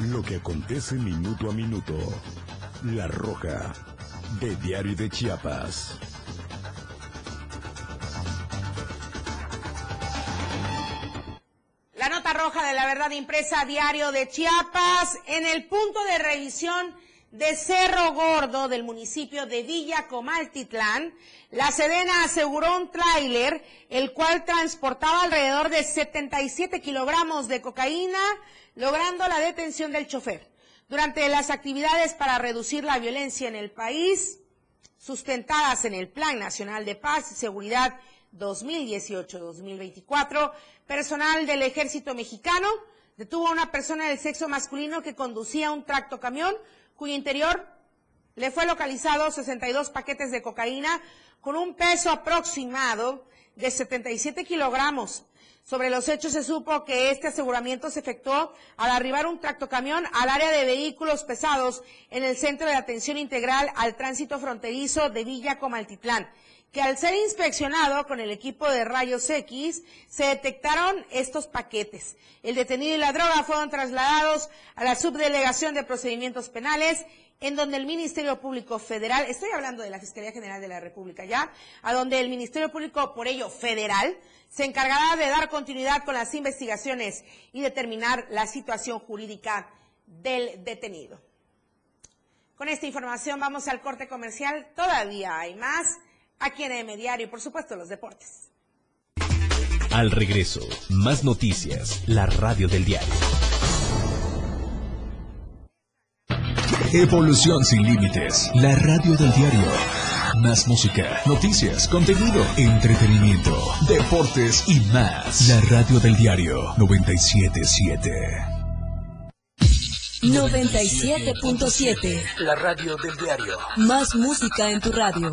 Lo 0.00 0.22
que 0.22 0.36
acontece 0.36 0.94
minuto 0.94 1.50
a 1.50 1.52
minuto. 1.52 1.94
La 2.84 3.08
Roja, 3.08 3.72
de 4.40 4.54
Diario 4.56 4.94
de 4.94 5.10
Chiapas. 5.10 5.98
Roja 12.48 12.66
de 12.66 12.72
la 12.72 12.86
verdad 12.86 13.10
impresa 13.10 13.66
diario 13.66 14.10
de 14.10 14.26
Chiapas 14.26 15.18
en 15.26 15.44
el 15.44 15.66
punto 15.66 16.02
de 16.04 16.16
revisión 16.16 16.96
de 17.30 17.54
Cerro 17.54 18.14
Gordo 18.14 18.68
del 18.68 18.84
municipio 18.84 19.44
de 19.44 19.62
Villa 19.64 20.06
Comaltitlán, 20.08 21.12
la 21.50 21.70
Sedena 21.70 22.24
aseguró 22.24 22.74
un 22.78 22.90
tráiler 22.90 23.62
el 23.90 24.14
cual 24.14 24.46
transportaba 24.46 25.24
alrededor 25.24 25.68
de 25.68 25.84
77 25.84 26.80
kilogramos 26.80 27.48
de 27.48 27.60
cocaína, 27.60 28.18
logrando 28.76 29.28
la 29.28 29.40
detención 29.40 29.92
del 29.92 30.06
chofer. 30.06 30.50
Durante 30.88 31.28
las 31.28 31.50
actividades 31.50 32.14
para 32.14 32.38
reducir 32.38 32.82
la 32.82 32.98
violencia 32.98 33.46
en 33.46 33.56
el 33.56 33.70
país, 33.70 34.38
sustentadas 34.96 35.84
en 35.84 35.92
el 35.92 36.08
Plan 36.08 36.38
Nacional 36.38 36.86
de 36.86 36.94
Paz 36.94 37.30
y 37.30 37.34
Seguridad 37.34 38.00
2018-2024, 38.36 40.52
personal 40.86 41.46
del 41.46 41.62
ejército 41.62 42.14
mexicano 42.14 42.68
detuvo 43.16 43.48
a 43.48 43.52
una 43.52 43.70
persona 43.70 44.08
del 44.08 44.18
sexo 44.18 44.48
masculino 44.48 45.02
que 45.02 45.14
conducía 45.14 45.72
un 45.72 45.84
tracto 45.84 46.20
camión 46.20 46.54
cuyo 46.96 47.14
interior 47.14 47.66
le 48.36 48.50
fue 48.50 48.66
localizado 48.66 49.30
62 49.30 49.90
paquetes 49.90 50.30
de 50.30 50.42
cocaína 50.42 51.00
con 51.40 51.56
un 51.56 51.74
peso 51.74 52.10
aproximado 52.10 53.26
de 53.56 53.70
77 53.70 54.44
kilogramos. 54.44 55.24
Sobre 55.64 55.90
los 55.90 56.08
hechos 56.08 56.32
se 56.32 56.44
supo 56.44 56.84
que 56.84 57.10
este 57.10 57.28
aseguramiento 57.28 57.90
se 57.90 58.00
efectuó 58.00 58.54
al 58.76 58.90
arribar 58.90 59.26
un 59.26 59.38
tractocamión 59.38 60.04
al 60.14 60.28
área 60.28 60.50
de 60.50 60.64
vehículos 60.64 61.24
pesados 61.24 61.82
en 62.10 62.24
el 62.24 62.36
Centro 62.36 62.66
de 62.66 62.74
Atención 62.74 63.18
Integral 63.18 63.70
al 63.76 63.96
Tránsito 63.96 64.38
Fronterizo 64.38 65.10
de 65.10 65.24
Villa 65.24 65.58
Comaltitlán 65.58 66.28
que 66.72 66.82
al 66.82 66.98
ser 66.98 67.14
inspeccionado 67.14 68.06
con 68.06 68.20
el 68.20 68.30
equipo 68.30 68.68
de 68.70 68.84
rayos 68.84 69.28
X, 69.30 69.82
se 70.08 70.24
detectaron 70.24 71.04
estos 71.10 71.46
paquetes. 71.46 72.16
El 72.42 72.54
detenido 72.54 72.94
y 72.94 72.98
la 72.98 73.12
droga 73.12 73.42
fueron 73.44 73.70
trasladados 73.70 74.50
a 74.74 74.84
la 74.84 74.94
Subdelegación 74.94 75.74
de 75.74 75.84
Procedimientos 75.84 76.48
Penales, 76.48 77.04
en 77.40 77.56
donde 77.56 77.76
el 77.76 77.86
Ministerio 77.86 78.40
Público 78.40 78.78
Federal, 78.78 79.24
estoy 79.28 79.50
hablando 79.52 79.82
de 79.82 79.90
la 79.90 80.00
Fiscalía 80.00 80.32
General 80.32 80.60
de 80.60 80.68
la 80.68 80.80
República 80.80 81.24
ya, 81.24 81.50
a 81.82 81.92
donde 81.92 82.20
el 82.20 82.28
Ministerio 82.28 82.70
Público, 82.70 83.14
por 83.14 83.28
ello 83.28 83.48
federal, 83.48 84.18
se 84.48 84.64
encargará 84.64 85.16
de 85.16 85.28
dar 85.28 85.48
continuidad 85.48 86.04
con 86.04 86.14
las 86.14 86.34
investigaciones 86.34 87.24
y 87.52 87.60
determinar 87.60 88.26
la 88.30 88.46
situación 88.46 88.98
jurídica 88.98 89.70
del 90.06 90.64
detenido. 90.64 91.20
Con 92.56 92.68
esta 92.68 92.86
información 92.86 93.38
vamos 93.38 93.68
al 93.68 93.80
corte 93.80 94.08
comercial. 94.08 94.66
Todavía 94.74 95.38
hay 95.38 95.54
más 95.54 95.98
aquí 96.38 96.64
en 96.64 96.72
M 96.72 96.96
Diario 96.96 97.26
y 97.26 97.30
por 97.30 97.40
supuesto 97.40 97.76
los 97.76 97.88
deportes. 97.88 98.50
Al 99.90 100.10
regreso, 100.10 100.60
más 100.90 101.24
noticias, 101.24 102.02
la 102.06 102.26
radio 102.26 102.68
del 102.68 102.84
diario. 102.84 103.08
Evolución 106.92 107.64
sin 107.64 107.82
límites, 107.82 108.50
la 108.54 108.74
radio 108.74 109.16
del 109.16 109.32
diario. 109.32 109.64
Más 110.42 110.68
música, 110.68 111.20
noticias, 111.26 111.88
contenido, 111.88 112.44
entretenimiento, 112.56 113.56
deportes 113.88 114.64
y 114.68 114.78
más. 114.92 115.48
La 115.48 115.60
radio 115.62 115.98
del 116.00 116.16
diario 116.16 116.74
977. 116.76 118.10
97.7. 120.22 122.22
La 122.38 122.54
radio 122.54 122.96
del 122.96 123.16
diario. 123.16 123.58
Más 123.76 124.14
música 124.14 124.70
en 124.70 124.80
tu 124.80 124.92
radio. 124.92 125.32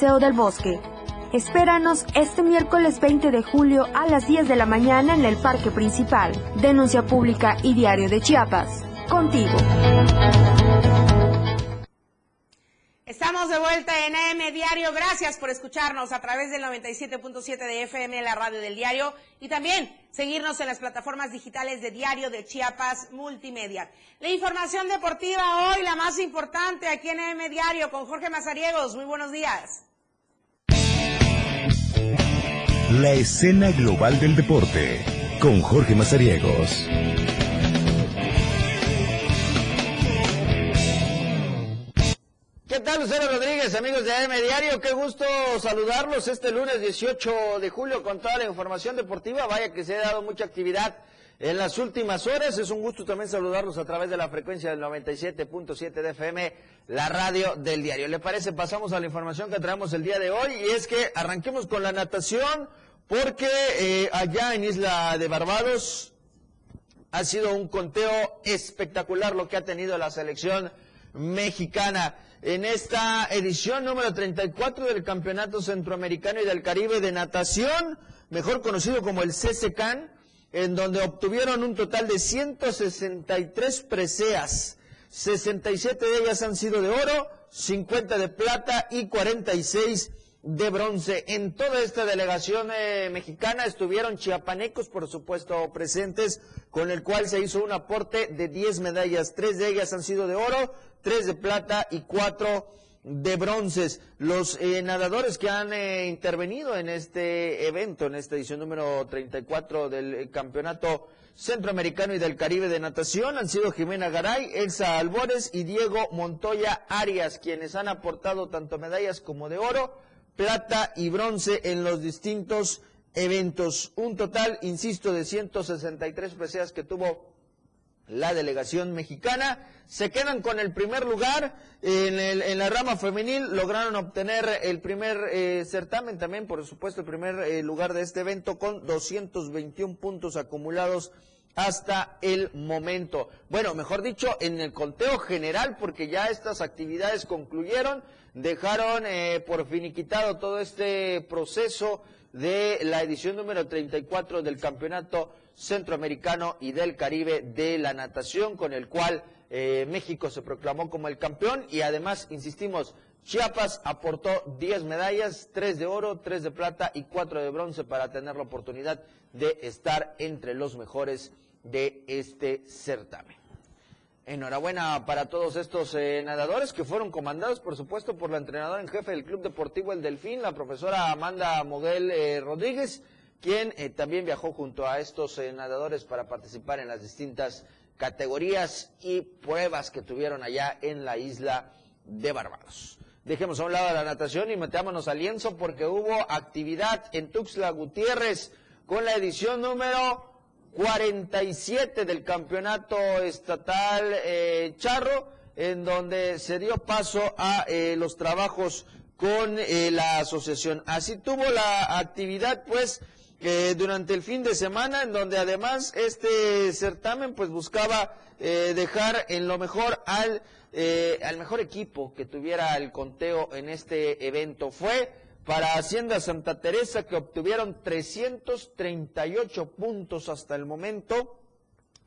Paseo 0.00 0.18
del 0.18 0.32
Bosque. 0.32 0.80
Espéranos 1.34 2.06
este 2.14 2.42
miércoles 2.42 3.00
20 3.00 3.30
de 3.30 3.42
julio 3.42 3.84
a 3.94 4.06
las 4.06 4.26
10 4.26 4.48
de 4.48 4.56
la 4.56 4.64
mañana 4.64 5.14
en 5.14 5.26
el 5.26 5.36
Parque 5.36 5.70
Principal. 5.70 6.32
Denuncia 6.62 7.02
Pública 7.02 7.58
y 7.62 7.74
Diario 7.74 8.08
de 8.08 8.22
Chiapas. 8.22 8.82
Contigo. 9.10 9.54
Estamos 13.04 13.50
de 13.50 13.58
vuelta 13.58 14.06
en 14.06 14.16
AM 14.16 14.54
Diario. 14.54 14.90
Gracias 14.92 15.36
por 15.36 15.50
escucharnos 15.50 16.12
a 16.12 16.20
través 16.22 16.50
del 16.50 16.62
97.7 16.62 17.58
de 17.58 17.82
FM, 17.82 18.22
la 18.22 18.34
radio 18.34 18.58
del 18.58 18.76
diario, 18.76 19.12
y 19.38 19.50
también 19.50 19.94
seguirnos 20.12 20.58
en 20.60 20.68
las 20.68 20.78
plataformas 20.78 21.30
digitales 21.30 21.82
de 21.82 21.90
Diario 21.90 22.30
de 22.30 22.46
Chiapas 22.46 23.12
Multimedia. 23.12 23.90
La 24.20 24.30
información 24.30 24.88
deportiva 24.88 25.74
hoy, 25.74 25.82
la 25.82 25.94
más 25.94 26.18
importante 26.18 26.88
aquí 26.88 27.10
en 27.10 27.20
AM 27.20 27.50
Diario, 27.50 27.90
con 27.90 28.06
Jorge 28.06 28.30
Mazariegos. 28.30 28.96
Muy 28.96 29.04
buenos 29.04 29.30
días. 29.30 29.89
La 32.92 33.12
escena 33.12 33.70
global 33.72 34.18
del 34.18 34.34
deporte 34.34 35.04
con 35.40 35.60
Jorge 35.60 35.94
Mazariegos. 35.94 36.86
¿Qué 42.66 42.80
tal, 42.80 43.00
Lucero 43.00 43.28
Rodríguez, 43.30 43.74
amigos 43.74 44.04
de 44.04 44.12
AM 44.12 44.32
Diario? 44.32 44.80
Qué 44.80 44.92
gusto 44.92 45.24
saludarlos 45.60 46.28
este 46.28 46.50
lunes 46.50 46.80
18 46.80 47.60
de 47.60 47.70
julio 47.70 48.02
con 48.02 48.20
toda 48.20 48.38
la 48.38 48.44
información 48.44 48.96
deportiva. 48.96 49.46
Vaya 49.46 49.72
que 49.72 49.84
se 49.84 49.96
ha 49.96 50.00
dado 50.00 50.22
mucha 50.22 50.44
actividad 50.44 50.96
en 51.40 51.56
las 51.56 51.78
últimas 51.78 52.26
horas. 52.26 52.58
Es 52.58 52.70
un 52.70 52.82
gusto 52.82 53.04
también 53.04 53.28
saludarlos 53.28 53.78
a 53.78 53.84
través 53.84 54.10
de 54.10 54.16
la 54.16 54.28
frecuencia 54.28 54.70
del 54.70 54.80
97.7 54.80 55.90
de 55.90 56.10
FM, 56.10 56.54
la 56.88 57.08
radio 57.08 57.56
del 57.56 57.82
diario. 57.82 58.06
¿Le 58.06 58.20
parece? 58.20 58.52
Pasamos 58.52 58.92
a 58.92 59.00
la 59.00 59.06
información 59.06 59.50
que 59.50 59.58
traemos 59.58 59.92
el 59.94 60.04
día 60.04 60.18
de 60.18 60.30
hoy 60.30 60.52
y 60.52 60.70
es 60.70 60.86
que 60.86 61.10
arranquemos 61.14 61.66
con 61.66 61.82
la 61.82 61.92
natación 61.92 62.68
porque 63.08 63.48
eh, 63.78 64.10
allá 64.12 64.54
en 64.54 64.64
Isla 64.64 65.16
de 65.18 65.26
Barbados 65.26 66.12
ha 67.10 67.24
sido 67.24 67.54
un 67.54 67.66
conteo 67.66 68.40
espectacular 68.44 69.34
lo 69.34 69.48
que 69.48 69.56
ha 69.56 69.64
tenido 69.64 69.98
la 69.98 70.12
selección 70.12 70.70
mexicana 71.12 72.14
en 72.42 72.64
esta 72.64 73.26
edición 73.30 73.84
número 73.84 74.14
34 74.14 74.86
del 74.86 75.02
Campeonato 75.02 75.60
Centroamericano 75.60 76.40
y 76.40 76.44
del 76.44 76.62
Caribe 76.62 77.00
de 77.00 77.10
Natación, 77.10 77.98
mejor 78.28 78.62
conocido 78.62 79.02
como 79.02 79.22
el 79.22 79.32
CCCAN, 79.32 80.08
en 80.52 80.74
donde 80.74 81.02
obtuvieron 81.02 81.62
un 81.62 81.74
total 81.74 82.08
de 82.08 82.18
163 82.18 83.80
preseas. 83.82 84.78
67 85.10 86.04
de 86.04 86.18
ellas 86.18 86.42
han 86.42 86.56
sido 86.56 86.82
de 86.82 86.88
oro, 86.90 87.28
50 87.50 88.18
de 88.18 88.28
plata 88.28 88.86
y 88.90 89.08
46 89.08 90.10
de 90.42 90.70
bronce. 90.70 91.24
En 91.28 91.54
toda 91.54 91.80
esta 91.80 92.04
delegación 92.04 92.70
eh, 92.74 93.10
mexicana 93.12 93.64
estuvieron 93.64 94.16
chiapanecos, 94.16 94.88
por 94.88 95.08
supuesto, 95.08 95.72
presentes, 95.72 96.40
con 96.70 96.90
el 96.90 97.02
cual 97.02 97.28
se 97.28 97.40
hizo 97.40 97.62
un 97.62 97.72
aporte 97.72 98.28
de 98.28 98.48
10 98.48 98.80
medallas. 98.80 99.34
Tres 99.34 99.58
de 99.58 99.68
ellas 99.68 99.92
han 99.92 100.02
sido 100.02 100.26
de 100.26 100.36
oro, 100.36 100.74
tres 101.02 101.26
de 101.26 101.34
plata 101.34 101.86
y 101.90 102.00
cuatro 102.00 102.66
de 103.02 103.36
bronces. 103.36 104.00
Los 104.18 104.58
eh, 104.60 104.82
nadadores 104.82 105.38
que 105.38 105.48
han 105.48 105.72
eh, 105.72 106.06
intervenido 106.06 106.76
en 106.76 106.88
este 106.88 107.66
evento, 107.66 108.06
en 108.06 108.14
esta 108.14 108.36
edición 108.36 108.60
número 108.60 109.06
34 109.06 109.88
del 109.88 110.14
eh, 110.14 110.30
Campeonato 110.30 111.08
Centroamericano 111.34 112.14
y 112.14 112.18
del 112.18 112.36
Caribe 112.36 112.68
de 112.68 112.80
Natación, 112.80 113.38
han 113.38 113.48
sido 113.48 113.72
Jimena 113.72 114.10
Garay, 114.10 114.50
Elsa 114.54 114.98
Albores 114.98 115.50
y 115.54 115.64
Diego 115.64 116.08
Montoya 116.12 116.84
Arias, 116.88 117.38
quienes 117.38 117.74
han 117.74 117.88
aportado 117.88 118.48
tanto 118.48 118.78
medallas 118.78 119.20
como 119.20 119.48
de 119.48 119.58
oro, 119.58 119.98
plata 120.36 120.92
y 120.96 121.08
bronce 121.08 121.60
en 121.64 121.82
los 121.82 122.02
distintos 122.02 122.82
eventos. 123.14 123.92
Un 123.96 124.16
total, 124.16 124.58
insisto, 124.62 125.12
de 125.12 125.24
163 125.24 126.34
preseas 126.34 126.72
que 126.72 126.84
tuvo 126.84 127.29
la 128.10 128.34
delegación 128.34 128.92
mexicana. 128.92 129.66
Se 129.86 130.10
quedan 130.10 130.42
con 130.42 130.60
el 130.60 130.72
primer 130.72 131.04
lugar 131.04 131.54
en, 131.82 132.18
el, 132.18 132.42
en 132.42 132.58
la 132.58 132.68
rama 132.68 132.96
femenil. 132.96 133.56
Lograron 133.56 133.96
obtener 133.96 134.60
el 134.62 134.80
primer 134.80 135.18
eh, 135.32 135.64
certamen, 135.66 136.18
también 136.18 136.46
por 136.46 136.64
supuesto 136.66 137.00
el 137.00 137.06
primer 137.06 137.36
eh, 137.40 137.62
lugar 137.62 137.94
de 137.94 138.02
este 138.02 138.20
evento 138.20 138.58
con 138.58 138.86
221 138.86 139.96
puntos 139.96 140.36
acumulados 140.36 141.12
hasta 141.54 142.18
el 142.22 142.50
momento. 142.54 143.28
Bueno, 143.48 143.74
mejor 143.74 144.02
dicho, 144.02 144.36
en 144.40 144.60
el 144.60 144.72
conteo 144.72 145.18
general, 145.18 145.76
porque 145.78 146.08
ya 146.08 146.26
estas 146.26 146.60
actividades 146.60 147.26
concluyeron, 147.26 148.02
dejaron 148.34 149.04
eh, 149.06 149.42
por 149.44 149.66
finiquitado 149.66 150.38
todo 150.38 150.60
este 150.60 151.20
proceso 151.22 152.02
de 152.32 152.78
la 152.82 153.02
edición 153.02 153.36
número 153.36 153.66
34 153.66 154.42
del 154.42 154.58
Campeonato 154.58 155.32
Centroamericano 155.54 156.56
y 156.60 156.72
del 156.72 156.96
Caribe 156.96 157.42
de 157.42 157.78
la 157.78 157.92
Natación, 157.92 158.56
con 158.56 158.72
el 158.72 158.88
cual 158.88 159.22
eh, 159.50 159.86
México 159.88 160.30
se 160.30 160.42
proclamó 160.42 160.88
como 160.90 161.08
el 161.08 161.18
campeón 161.18 161.66
y 161.70 161.80
además, 161.80 162.28
insistimos, 162.30 162.94
Chiapas 163.24 163.80
aportó 163.84 164.30
10 164.58 164.84
medallas, 164.84 165.50
3 165.52 165.78
de 165.78 165.86
oro, 165.86 166.20
3 166.20 166.42
de 166.42 166.50
plata 166.50 166.90
y 166.94 167.02
4 167.04 167.42
de 167.42 167.50
bronce 167.50 167.84
para 167.84 168.10
tener 168.10 168.36
la 168.36 168.42
oportunidad 168.42 169.02
de 169.32 169.58
estar 169.62 170.14
entre 170.18 170.54
los 170.54 170.76
mejores 170.76 171.32
de 171.62 172.04
este 172.06 172.62
certamen. 172.66 173.39
Enhorabuena 174.30 175.06
para 175.06 175.28
todos 175.28 175.56
estos 175.56 175.92
eh, 175.96 176.22
nadadores 176.24 176.72
que 176.72 176.84
fueron 176.84 177.10
comandados, 177.10 177.58
por 177.58 177.74
supuesto, 177.74 178.16
por 178.16 178.30
la 178.30 178.36
entrenadora 178.36 178.80
en 178.80 178.86
jefe 178.86 179.10
del 179.10 179.24
Club 179.24 179.42
Deportivo 179.42 179.92
El 179.92 180.02
Delfín, 180.02 180.40
la 180.40 180.52
profesora 180.52 181.10
Amanda 181.10 181.64
Moguel 181.64 182.12
eh, 182.12 182.38
Rodríguez, 182.40 183.02
quien 183.40 183.74
eh, 183.76 183.90
también 183.90 184.24
viajó 184.24 184.52
junto 184.52 184.86
a 184.86 185.00
estos 185.00 185.40
nadadores 185.56 186.04
para 186.04 186.28
participar 186.28 186.78
en 186.78 186.86
las 186.86 187.02
distintas 187.02 187.66
categorías 187.96 188.92
y 189.00 189.22
pruebas 189.22 189.90
que 189.90 190.00
tuvieron 190.00 190.44
allá 190.44 190.78
en 190.80 191.04
la 191.04 191.18
isla 191.18 191.72
de 192.04 192.30
Barbados. 192.30 193.00
Dejemos 193.24 193.58
a 193.58 193.64
un 193.64 193.72
lado 193.72 193.92
la 193.92 194.04
natación 194.04 194.48
y 194.52 194.56
metámonos 194.56 195.08
al 195.08 195.18
lienzo 195.18 195.56
porque 195.56 195.86
hubo 195.86 196.14
actividad 196.28 197.06
en 197.10 197.32
Tuxtla 197.32 197.70
Gutiérrez 197.70 198.52
con 198.86 199.04
la 199.04 199.14
edición 199.14 199.60
número 199.60 200.29
47 200.72 202.04
del 202.04 202.22
campeonato 202.22 202.96
estatal 203.22 204.14
eh, 204.24 204.74
Charro, 204.78 205.28
en 205.56 205.84
donde 205.84 206.38
se 206.38 206.58
dio 206.58 206.76
paso 206.78 207.34
a 207.36 207.64
eh, 207.68 207.96
los 207.98 208.16
trabajos 208.16 208.86
con 209.16 209.58
eh, 209.58 209.90
la 209.90 210.18
asociación. 210.18 210.82
Así 210.86 211.16
tuvo 211.16 211.44
la 211.50 211.98
actividad, 211.98 212.64
pues, 212.64 213.00
durante 213.78 214.12
el 214.12 214.22
fin 214.22 214.42
de 214.42 214.54
semana, 214.54 215.02
en 215.02 215.12
donde 215.14 215.38
además 215.38 215.94
este 215.96 216.70
certamen, 216.74 217.34
pues, 217.34 217.48
buscaba 217.48 218.14
dejar 218.38 219.24
en 219.30 219.48
lo 219.48 219.56
mejor 219.56 220.02
al, 220.04 220.42
al 221.22 221.36
mejor 221.38 221.60
equipo 221.60 222.12
que 222.14 222.26
tuviera 222.26 222.76
el 222.76 222.92
conteo 222.92 223.48
en 223.54 223.70
este 223.70 224.26
evento. 224.26 224.70
Fue 224.70 225.10
para 225.50 225.74
Hacienda 225.74 226.20
Santa 226.20 226.60
Teresa 226.60 227.02
que 227.08 227.16
obtuvieron 227.16 227.82
338 227.82 229.66
puntos 229.72 230.28
hasta 230.28 230.54
el 230.54 230.64
momento 230.64 231.40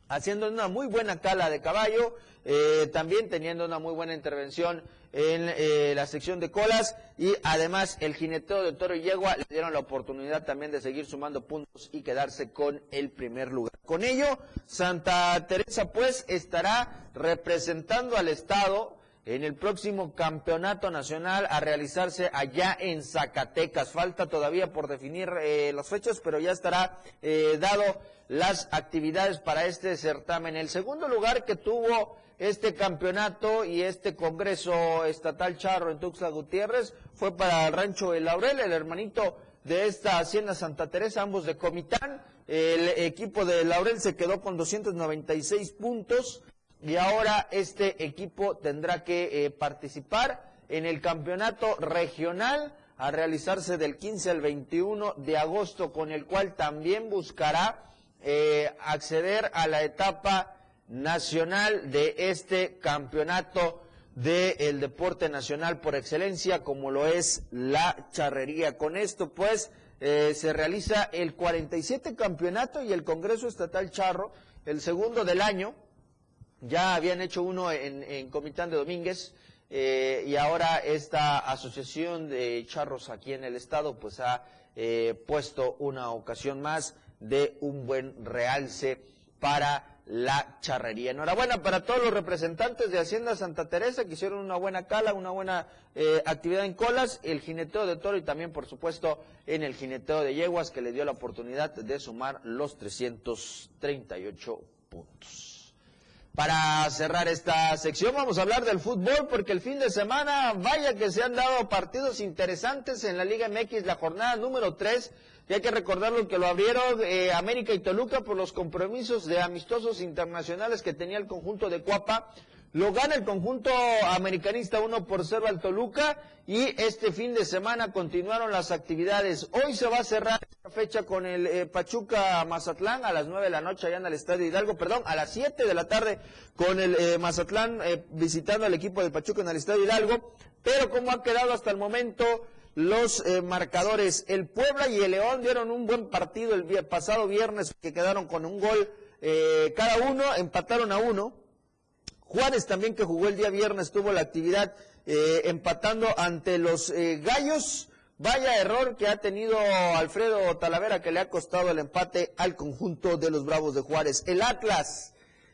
haciendo 0.07 0.47
una 0.47 0.69
muy 0.69 0.87
buena 0.87 1.19
cala 1.19 1.49
de 1.49 1.59
caballo, 1.59 2.15
eh, 2.45 2.89
también 2.93 3.27
teniendo 3.27 3.65
una 3.65 3.79
muy 3.79 3.93
buena 3.93 4.13
intervención 4.13 4.81
en 5.11 5.51
eh, 5.57 5.91
la 5.93 6.07
sección 6.07 6.39
de 6.39 6.51
colas 6.51 6.95
y 7.17 7.33
además 7.43 7.97
el 7.99 8.15
jineteo 8.15 8.63
de 8.63 8.71
toro 8.71 8.95
y 8.95 9.01
yegua 9.01 9.35
le 9.35 9.43
dieron 9.49 9.73
la 9.73 9.79
oportunidad 9.79 10.45
también 10.45 10.71
de 10.71 10.79
seguir 10.79 11.05
sumando 11.05 11.45
puntos 11.45 11.89
y 11.91 12.01
quedarse 12.01 12.53
con 12.53 12.81
el 12.91 13.09
primer 13.09 13.51
lugar. 13.51 13.73
Con 13.85 14.05
ello, 14.05 14.39
Santa 14.67 15.45
Teresa 15.47 15.91
pues 15.91 16.23
estará 16.29 17.09
representando 17.13 18.15
al 18.15 18.29
Estado 18.29 19.02
en 19.25 19.43
el 19.43 19.55
próximo 19.55 20.13
campeonato 20.13 20.91
nacional 20.91 21.47
a 21.49 21.59
realizarse 21.59 22.29
allá 22.33 22.75
en 22.79 23.03
Zacatecas. 23.03 23.91
Falta 23.91 24.27
todavía 24.27 24.73
por 24.73 24.87
definir 24.87 25.29
eh, 25.41 25.71
las 25.73 25.87
fechas, 25.87 26.19
pero 26.21 26.39
ya 26.39 26.51
estará 26.51 26.97
eh, 27.21 27.57
dado 27.59 27.83
las 28.27 28.67
actividades 28.71 29.39
para 29.39 29.65
este 29.65 29.95
certamen. 29.95 30.55
El 30.55 30.69
segundo 30.69 31.07
lugar 31.07 31.45
que 31.45 31.55
tuvo 31.55 32.17
este 32.37 32.73
campeonato 32.73 33.63
y 33.63 33.81
este 33.81 34.15
congreso 34.15 35.05
estatal 35.05 35.57
charro 35.57 35.91
en 35.91 35.99
Tuxtla 35.99 36.29
Gutiérrez 36.29 36.93
fue 37.13 37.37
para 37.37 37.67
el 37.67 37.73
rancho 37.73 38.13
El 38.13 38.25
Laurel, 38.25 38.59
el 38.59 38.73
hermanito 38.73 39.37
de 39.63 39.87
esta 39.87 40.19
hacienda 40.19 40.53
Santa 40.53 40.89
Teresa, 40.89 41.21
ambos 41.21 41.45
de 41.45 41.55
Comitán. 41.55 42.21
El 42.45 42.89
equipo 42.97 43.45
de 43.45 43.63
Laurel 43.63 44.01
se 44.01 44.17
quedó 44.17 44.41
con 44.41 44.57
296 44.57 45.71
puntos 45.73 46.43
y 46.83 46.97
ahora 46.97 47.47
este 47.51 48.03
equipo 48.03 48.57
tendrá 48.57 49.03
que 49.03 49.45
eh, 49.45 49.51
participar 49.51 50.51
en 50.67 50.85
el 50.85 51.01
campeonato 51.01 51.75
regional 51.77 52.73
a 52.97 53.09
realizarse 53.11 53.77
del 53.77 53.97
15 53.97 54.31
al 54.31 54.41
21 54.41 55.13
de 55.17 55.37
agosto, 55.37 55.93
con 55.93 56.11
el 56.11 56.25
cual 56.25 56.55
también 56.55 57.09
buscará 57.09 57.83
eh, 58.21 58.75
acceder 58.81 59.49
a 59.53 59.67
la 59.67 59.83
etapa 59.83 60.55
nacional 60.87 61.89
de 61.89 62.15
este 62.17 62.77
campeonato 62.79 63.81
del 64.15 64.79
deporte 64.79 65.29
nacional 65.29 65.79
por 65.79 65.95
excelencia, 65.95 66.63
como 66.63 66.91
lo 66.91 67.07
es 67.07 67.43
la 67.51 68.07
charrería. 68.11 68.77
Con 68.77 68.95
esto, 68.95 69.33
pues, 69.33 69.71
eh, 70.01 70.33
se 70.35 70.53
realiza 70.53 71.09
el 71.13 71.33
47 71.33 72.15
campeonato 72.15 72.83
y 72.83 72.93
el 72.93 73.03
Congreso 73.03 73.47
Estatal 73.47 73.89
Charro, 73.89 74.31
el 74.65 74.81
segundo 74.81 75.25
del 75.25 75.41
año, 75.41 75.73
ya 76.67 76.95
habían 76.95 77.21
hecho 77.21 77.43
uno 77.43 77.71
en, 77.71 78.29
Comitán 78.29 78.69
de 78.69 78.77
Domínguez 78.77 79.33
eh, 79.69 80.23
y 80.27 80.35
ahora 80.35 80.77
esta 80.77 81.39
asociación 81.39 82.29
de 82.29 82.65
charros 82.67 83.09
aquí 83.09 83.33
en 83.33 83.43
el 83.43 83.55
estado 83.55 83.99
pues 83.99 84.19
ha 84.19 84.43
eh, 84.75 85.21
puesto 85.27 85.75
una 85.79 86.11
ocasión 86.11 86.61
más 86.61 86.95
de 87.19 87.57
un 87.61 87.85
buen 87.85 88.25
realce 88.25 88.99
para 89.39 89.93
la 90.05 90.57
charrería. 90.61 91.11
Enhorabuena 91.11 91.63
para 91.63 91.85
todos 91.85 92.03
los 92.03 92.13
representantes 92.13 92.91
de 92.91 92.99
Hacienda 92.99 93.35
Santa 93.35 93.69
Teresa 93.69 94.05
que 94.05 94.13
hicieron 94.13 94.39
una 94.39 94.57
buena 94.57 94.87
cala, 94.87 95.13
una 95.13 95.29
buena 95.29 95.67
eh, 95.95 96.21
actividad 96.25 96.65
en 96.65 96.73
colas, 96.73 97.19
el 97.23 97.39
jineteo 97.39 97.85
de 97.85 97.95
toro 97.95 98.17
y 98.17 98.21
también, 98.21 98.51
por 98.51 98.65
supuesto, 98.65 99.23
en 99.47 99.63
el 99.63 99.75
jineteo 99.75 100.21
de 100.21 100.33
yeguas 100.33 100.71
que 100.71 100.81
le 100.81 100.91
dio 100.91 101.05
la 101.05 101.11
oportunidad 101.11 101.73
de 101.73 101.99
sumar 101.99 102.41
los 102.43 102.77
338 102.77 104.61
puntos. 104.89 105.52
Para 106.35 106.89
cerrar 106.89 107.27
esta 107.27 107.77
sección 107.77 108.15
vamos 108.15 108.39
a 108.39 108.41
hablar 108.41 108.65
del 108.65 108.79
fútbol 108.79 109.27
porque 109.29 109.51
el 109.51 109.61
fin 109.61 109.77
de 109.77 109.91
semana, 109.91 110.53
vaya 110.53 110.95
que 110.95 111.11
se 111.11 111.21
han 111.21 111.35
dado 111.35 111.69
partidos 111.69 112.19
interesantes 112.19 113.03
en 113.03 113.17
la 113.17 113.23
Liga 113.23 113.47
MX, 113.49 113.85
la 113.85 113.97
jornada 113.97 114.35
número 114.35 114.73
3, 114.73 115.11
y 115.47 115.53
hay 115.53 115.61
que 115.61 115.69
recordarlo 115.69 116.27
que 116.27 116.39
lo 116.39 116.47
abrieron 116.47 117.01
eh, 117.03 117.31
América 117.31 117.71
y 117.71 117.79
Toluca 117.81 118.21
por 118.21 118.35
los 118.35 118.51
compromisos 118.51 119.27
de 119.27 119.41
amistosos 119.41 120.01
internacionales 120.01 120.81
que 120.81 120.93
tenía 120.93 121.19
el 121.19 121.27
conjunto 121.27 121.69
de 121.69 121.83
Cuapa. 121.83 122.33
Lo 122.73 122.91
gana 122.91 123.13
el 123.13 123.23
conjunto 123.23 123.69
americanista 124.15 124.79
1 124.79 125.05
por 125.05 125.23
0 125.23 125.45
al 125.47 125.59
Toluca 125.59 126.17
y 126.47 126.73
este 126.81 127.11
fin 127.11 127.35
de 127.35 127.45
semana 127.45 127.93
continuaron 127.93 128.49
las 128.49 128.71
actividades. 128.71 129.47
Hoy 129.51 129.75
se 129.75 129.85
va 129.85 129.99
a 129.99 130.03
cerrar 130.03 130.39
esta 130.49 130.71
fecha 130.71 131.03
con 131.03 131.27
el 131.27 131.45
eh, 131.45 131.67
Pachuca 131.67 132.43
Mazatlán 132.45 133.05
a 133.05 133.13
las 133.13 133.27
9 133.27 133.43
de 133.43 133.49
la 133.51 133.61
noche 133.61 133.85
allá 133.85 133.97
en 133.97 134.07
el 134.07 134.13
Estadio 134.13 134.47
Hidalgo, 134.47 134.75
perdón, 134.75 135.03
a 135.05 135.15
las 135.15 135.31
7 135.33 135.67
de 135.67 135.73
la 135.75 135.87
tarde 135.87 136.17
con 136.55 136.79
el 136.79 136.95
eh, 136.95 137.19
Mazatlán 137.19 137.79
eh, 137.83 138.05
visitando 138.09 138.65
al 138.65 138.73
equipo 138.73 139.03
del 139.03 139.11
Pachuca 139.11 139.41
en 139.41 139.49
el 139.49 139.57
Estadio 139.57 139.83
Hidalgo. 139.83 140.33
Pero 140.63 140.89
como 140.89 141.11
ha 141.11 141.21
quedado 141.21 141.53
hasta 141.53 141.69
el 141.69 141.77
momento 141.77 142.25
los 142.73 143.23
marcadores, 143.43 144.25
el 144.27 144.47
Puebla 144.47 144.87
y 144.87 144.99
el 144.99 145.11
León 145.11 145.43
dieron 145.43 145.69
un 145.69 145.85
buen 145.85 146.09
partido 146.09 146.55
el 146.55 146.65
pasado 146.87 147.27
viernes 147.27 147.75
que 147.79 147.93
quedaron 147.93 148.25
con 148.25 148.45
un 148.45 148.59
gol 148.59 148.89
cada 149.75 150.09
uno, 150.09 150.23
empataron 150.35 150.91
a 150.91 150.97
uno 150.97 151.42
Juárez 152.33 152.65
también 152.65 152.95
que 152.95 153.03
jugó 153.03 153.27
el 153.27 153.37
día 153.37 153.51
viernes 153.51 153.91
tuvo 153.91 154.11
la 154.11 154.21
actividad 154.21 154.73
eh, 155.05 155.41
empatando 155.45 156.07
ante 156.17 156.57
los 156.57 156.89
eh, 156.89 157.21
Gallos. 157.23 157.89
Vaya 158.17 158.57
error 158.59 158.97
que 158.97 159.07
ha 159.07 159.17
tenido 159.17 159.55
Alfredo 159.95 160.57
Talavera 160.57 160.99
que 160.99 161.11
le 161.11 161.19
ha 161.19 161.29
costado 161.29 161.69
el 161.69 161.77
empate 161.77 162.33
al 162.37 162.55
conjunto 162.55 163.17
de 163.17 163.29
los 163.29 163.45
Bravos 163.45 163.75
de 163.75 163.81
Juárez. 163.81 164.23
El 164.25 164.41
Atlas, 164.41 165.13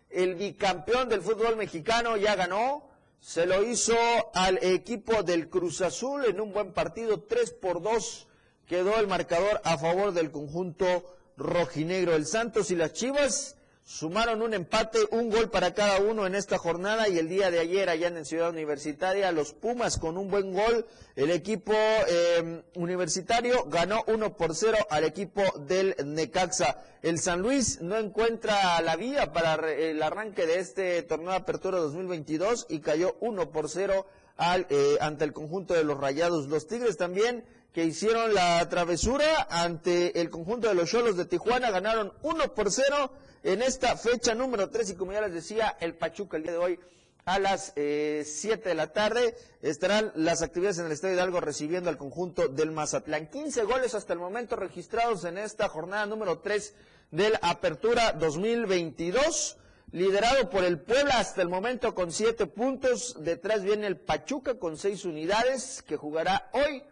el 0.09 0.35
bicampeón 0.35 1.09
del 1.09 1.21
fútbol 1.21 1.57
mexicano, 1.57 2.15
ya 2.15 2.35
ganó. 2.35 2.89
Se 3.19 3.45
lo 3.45 3.61
hizo 3.63 3.97
al 4.33 4.57
equipo 4.63 5.23
del 5.23 5.49
Cruz 5.49 5.81
Azul 5.81 6.23
en 6.23 6.39
un 6.39 6.53
buen 6.53 6.71
partido, 6.71 7.21
3 7.23 7.51
por 7.61 7.81
2 7.81 8.27
quedó 8.65 8.97
el 8.99 9.07
marcador 9.07 9.59
a 9.65 9.77
favor 9.77 10.13
del 10.13 10.31
conjunto 10.31 11.17
rojinegro. 11.35 12.15
El 12.15 12.25
Santos 12.25 12.71
y 12.71 12.75
las 12.75 12.93
Chivas 12.93 13.57
sumaron 13.89 14.43
un 14.43 14.53
empate, 14.53 14.99
un 15.09 15.31
gol 15.31 15.49
para 15.49 15.73
cada 15.73 15.99
uno 15.99 16.27
en 16.27 16.35
esta 16.35 16.59
jornada 16.59 17.09
y 17.09 17.17
el 17.17 17.27
día 17.27 17.49
de 17.49 17.57
ayer 17.57 17.89
allá 17.89 18.09
en 18.09 18.23
Ciudad 18.23 18.51
Universitaria, 18.51 19.31
los 19.31 19.53
Pumas 19.53 19.97
con 19.97 20.15
un 20.15 20.29
buen 20.29 20.53
gol, 20.53 20.85
el 21.15 21.31
equipo 21.31 21.73
eh, 21.73 22.61
universitario 22.75 23.65
ganó 23.65 24.03
1 24.05 24.37
por 24.37 24.53
0 24.55 24.77
al 24.91 25.05
equipo 25.05 25.41
del 25.65 25.95
Necaxa. 26.05 26.77
El 27.01 27.17
San 27.17 27.41
Luis 27.41 27.81
no 27.81 27.97
encuentra 27.97 28.79
la 28.83 28.95
vía 28.95 29.33
para 29.33 29.55
el 29.71 30.03
arranque 30.03 30.45
de 30.45 30.59
este 30.59 31.01
torneo 31.01 31.31
de 31.31 31.37
apertura 31.37 31.79
2022 31.79 32.67
y 32.69 32.81
cayó 32.81 33.17
1 33.21 33.49
por 33.49 33.69
0 33.69 34.05
al, 34.37 34.67
eh, 34.69 34.97
ante 35.01 35.25
el 35.25 35.33
conjunto 35.33 35.73
de 35.73 35.83
los 35.83 35.97
Rayados. 35.97 36.47
Los 36.47 36.67
Tigres 36.67 36.95
también 36.95 37.43
que 37.73 37.85
hicieron 37.85 38.33
la 38.33 38.67
travesura 38.69 39.47
ante 39.49 40.19
el 40.19 40.29
conjunto 40.29 40.67
de 40.67 40.75
los 40.75 40.89
Cholos 40.89 41.17
de 41.17 41.25
Tijuana, 41.25 41.71
ganaron 41.71 42.13
1 42.23 42.55
por 42.55 42.71
0 42.71 43.11
en 43.43 43.61
esta 43.61 43.95
fecha 43.95 44.33
número 44.33 44.69
3 44.69 44.91
y 44.91 44.95
como 44.95 45.13
ya 45.13 45.21
les 45.21 45.33
decía, 45.33 45.77
el 45.79 45.95
Pachuca 45.95 46.37
el 46.37 46.43
día 46.43 46.53
de 46.53 46.57
hoy 46.57 46.79
a 47.25 47.37
las 47.37 47.73
eh, 47.75 48.23
7 48.25 48.69
de 48.69 48.75
la 48.75 48.91
tarde 48.91 49.35
estarán 49.61 50.11
las 50.15 50.41
actividades 50.41 50.79
en 50.79 50.87
el 50.87 50.91
Estadio 50.91 51.13
Hidalgo 51.13 51.39
recibiendo 51.39 51.89
al 51.89 51.97
conjunto 51.97 52.47
del 52.47 52.71
Mazatlán. 52.71 53.27
15 53.27 53.63
goles 53.63 53.93
hasta 53.93 54.13
el 54.13 54.19
momento 54.19 54.55
registrados 54.55 55.23
en 55.25 55.37
esta 55.37 55.69
jornada 55.69 56.07
número 56.07 56.39
3 56.39 56.73
del 57.11 57.37
Apertura 57.41 58.13
2022 58.13 59.57
liderado 59.91 60.49
por 60.49 60.63
el 60.63 60.79
Puebla 60.79 61.19
hasta 61.19 61.41
el 61.41 61.49
momento 61.49 61.93
con 61.93 62.11
7 62.11 62.47
puntos. 62.47 63.15
Detrás 63.19 63.63
viene 63.63 63.87
el 63.87 63.97
Pachuca 63.97 64.55
con 64.55 64.77
6 64.77 65.05
unidades 65.05 65.83
que 65.83 65.97
jugará 65.97 66.49
hoy 66.53 66.83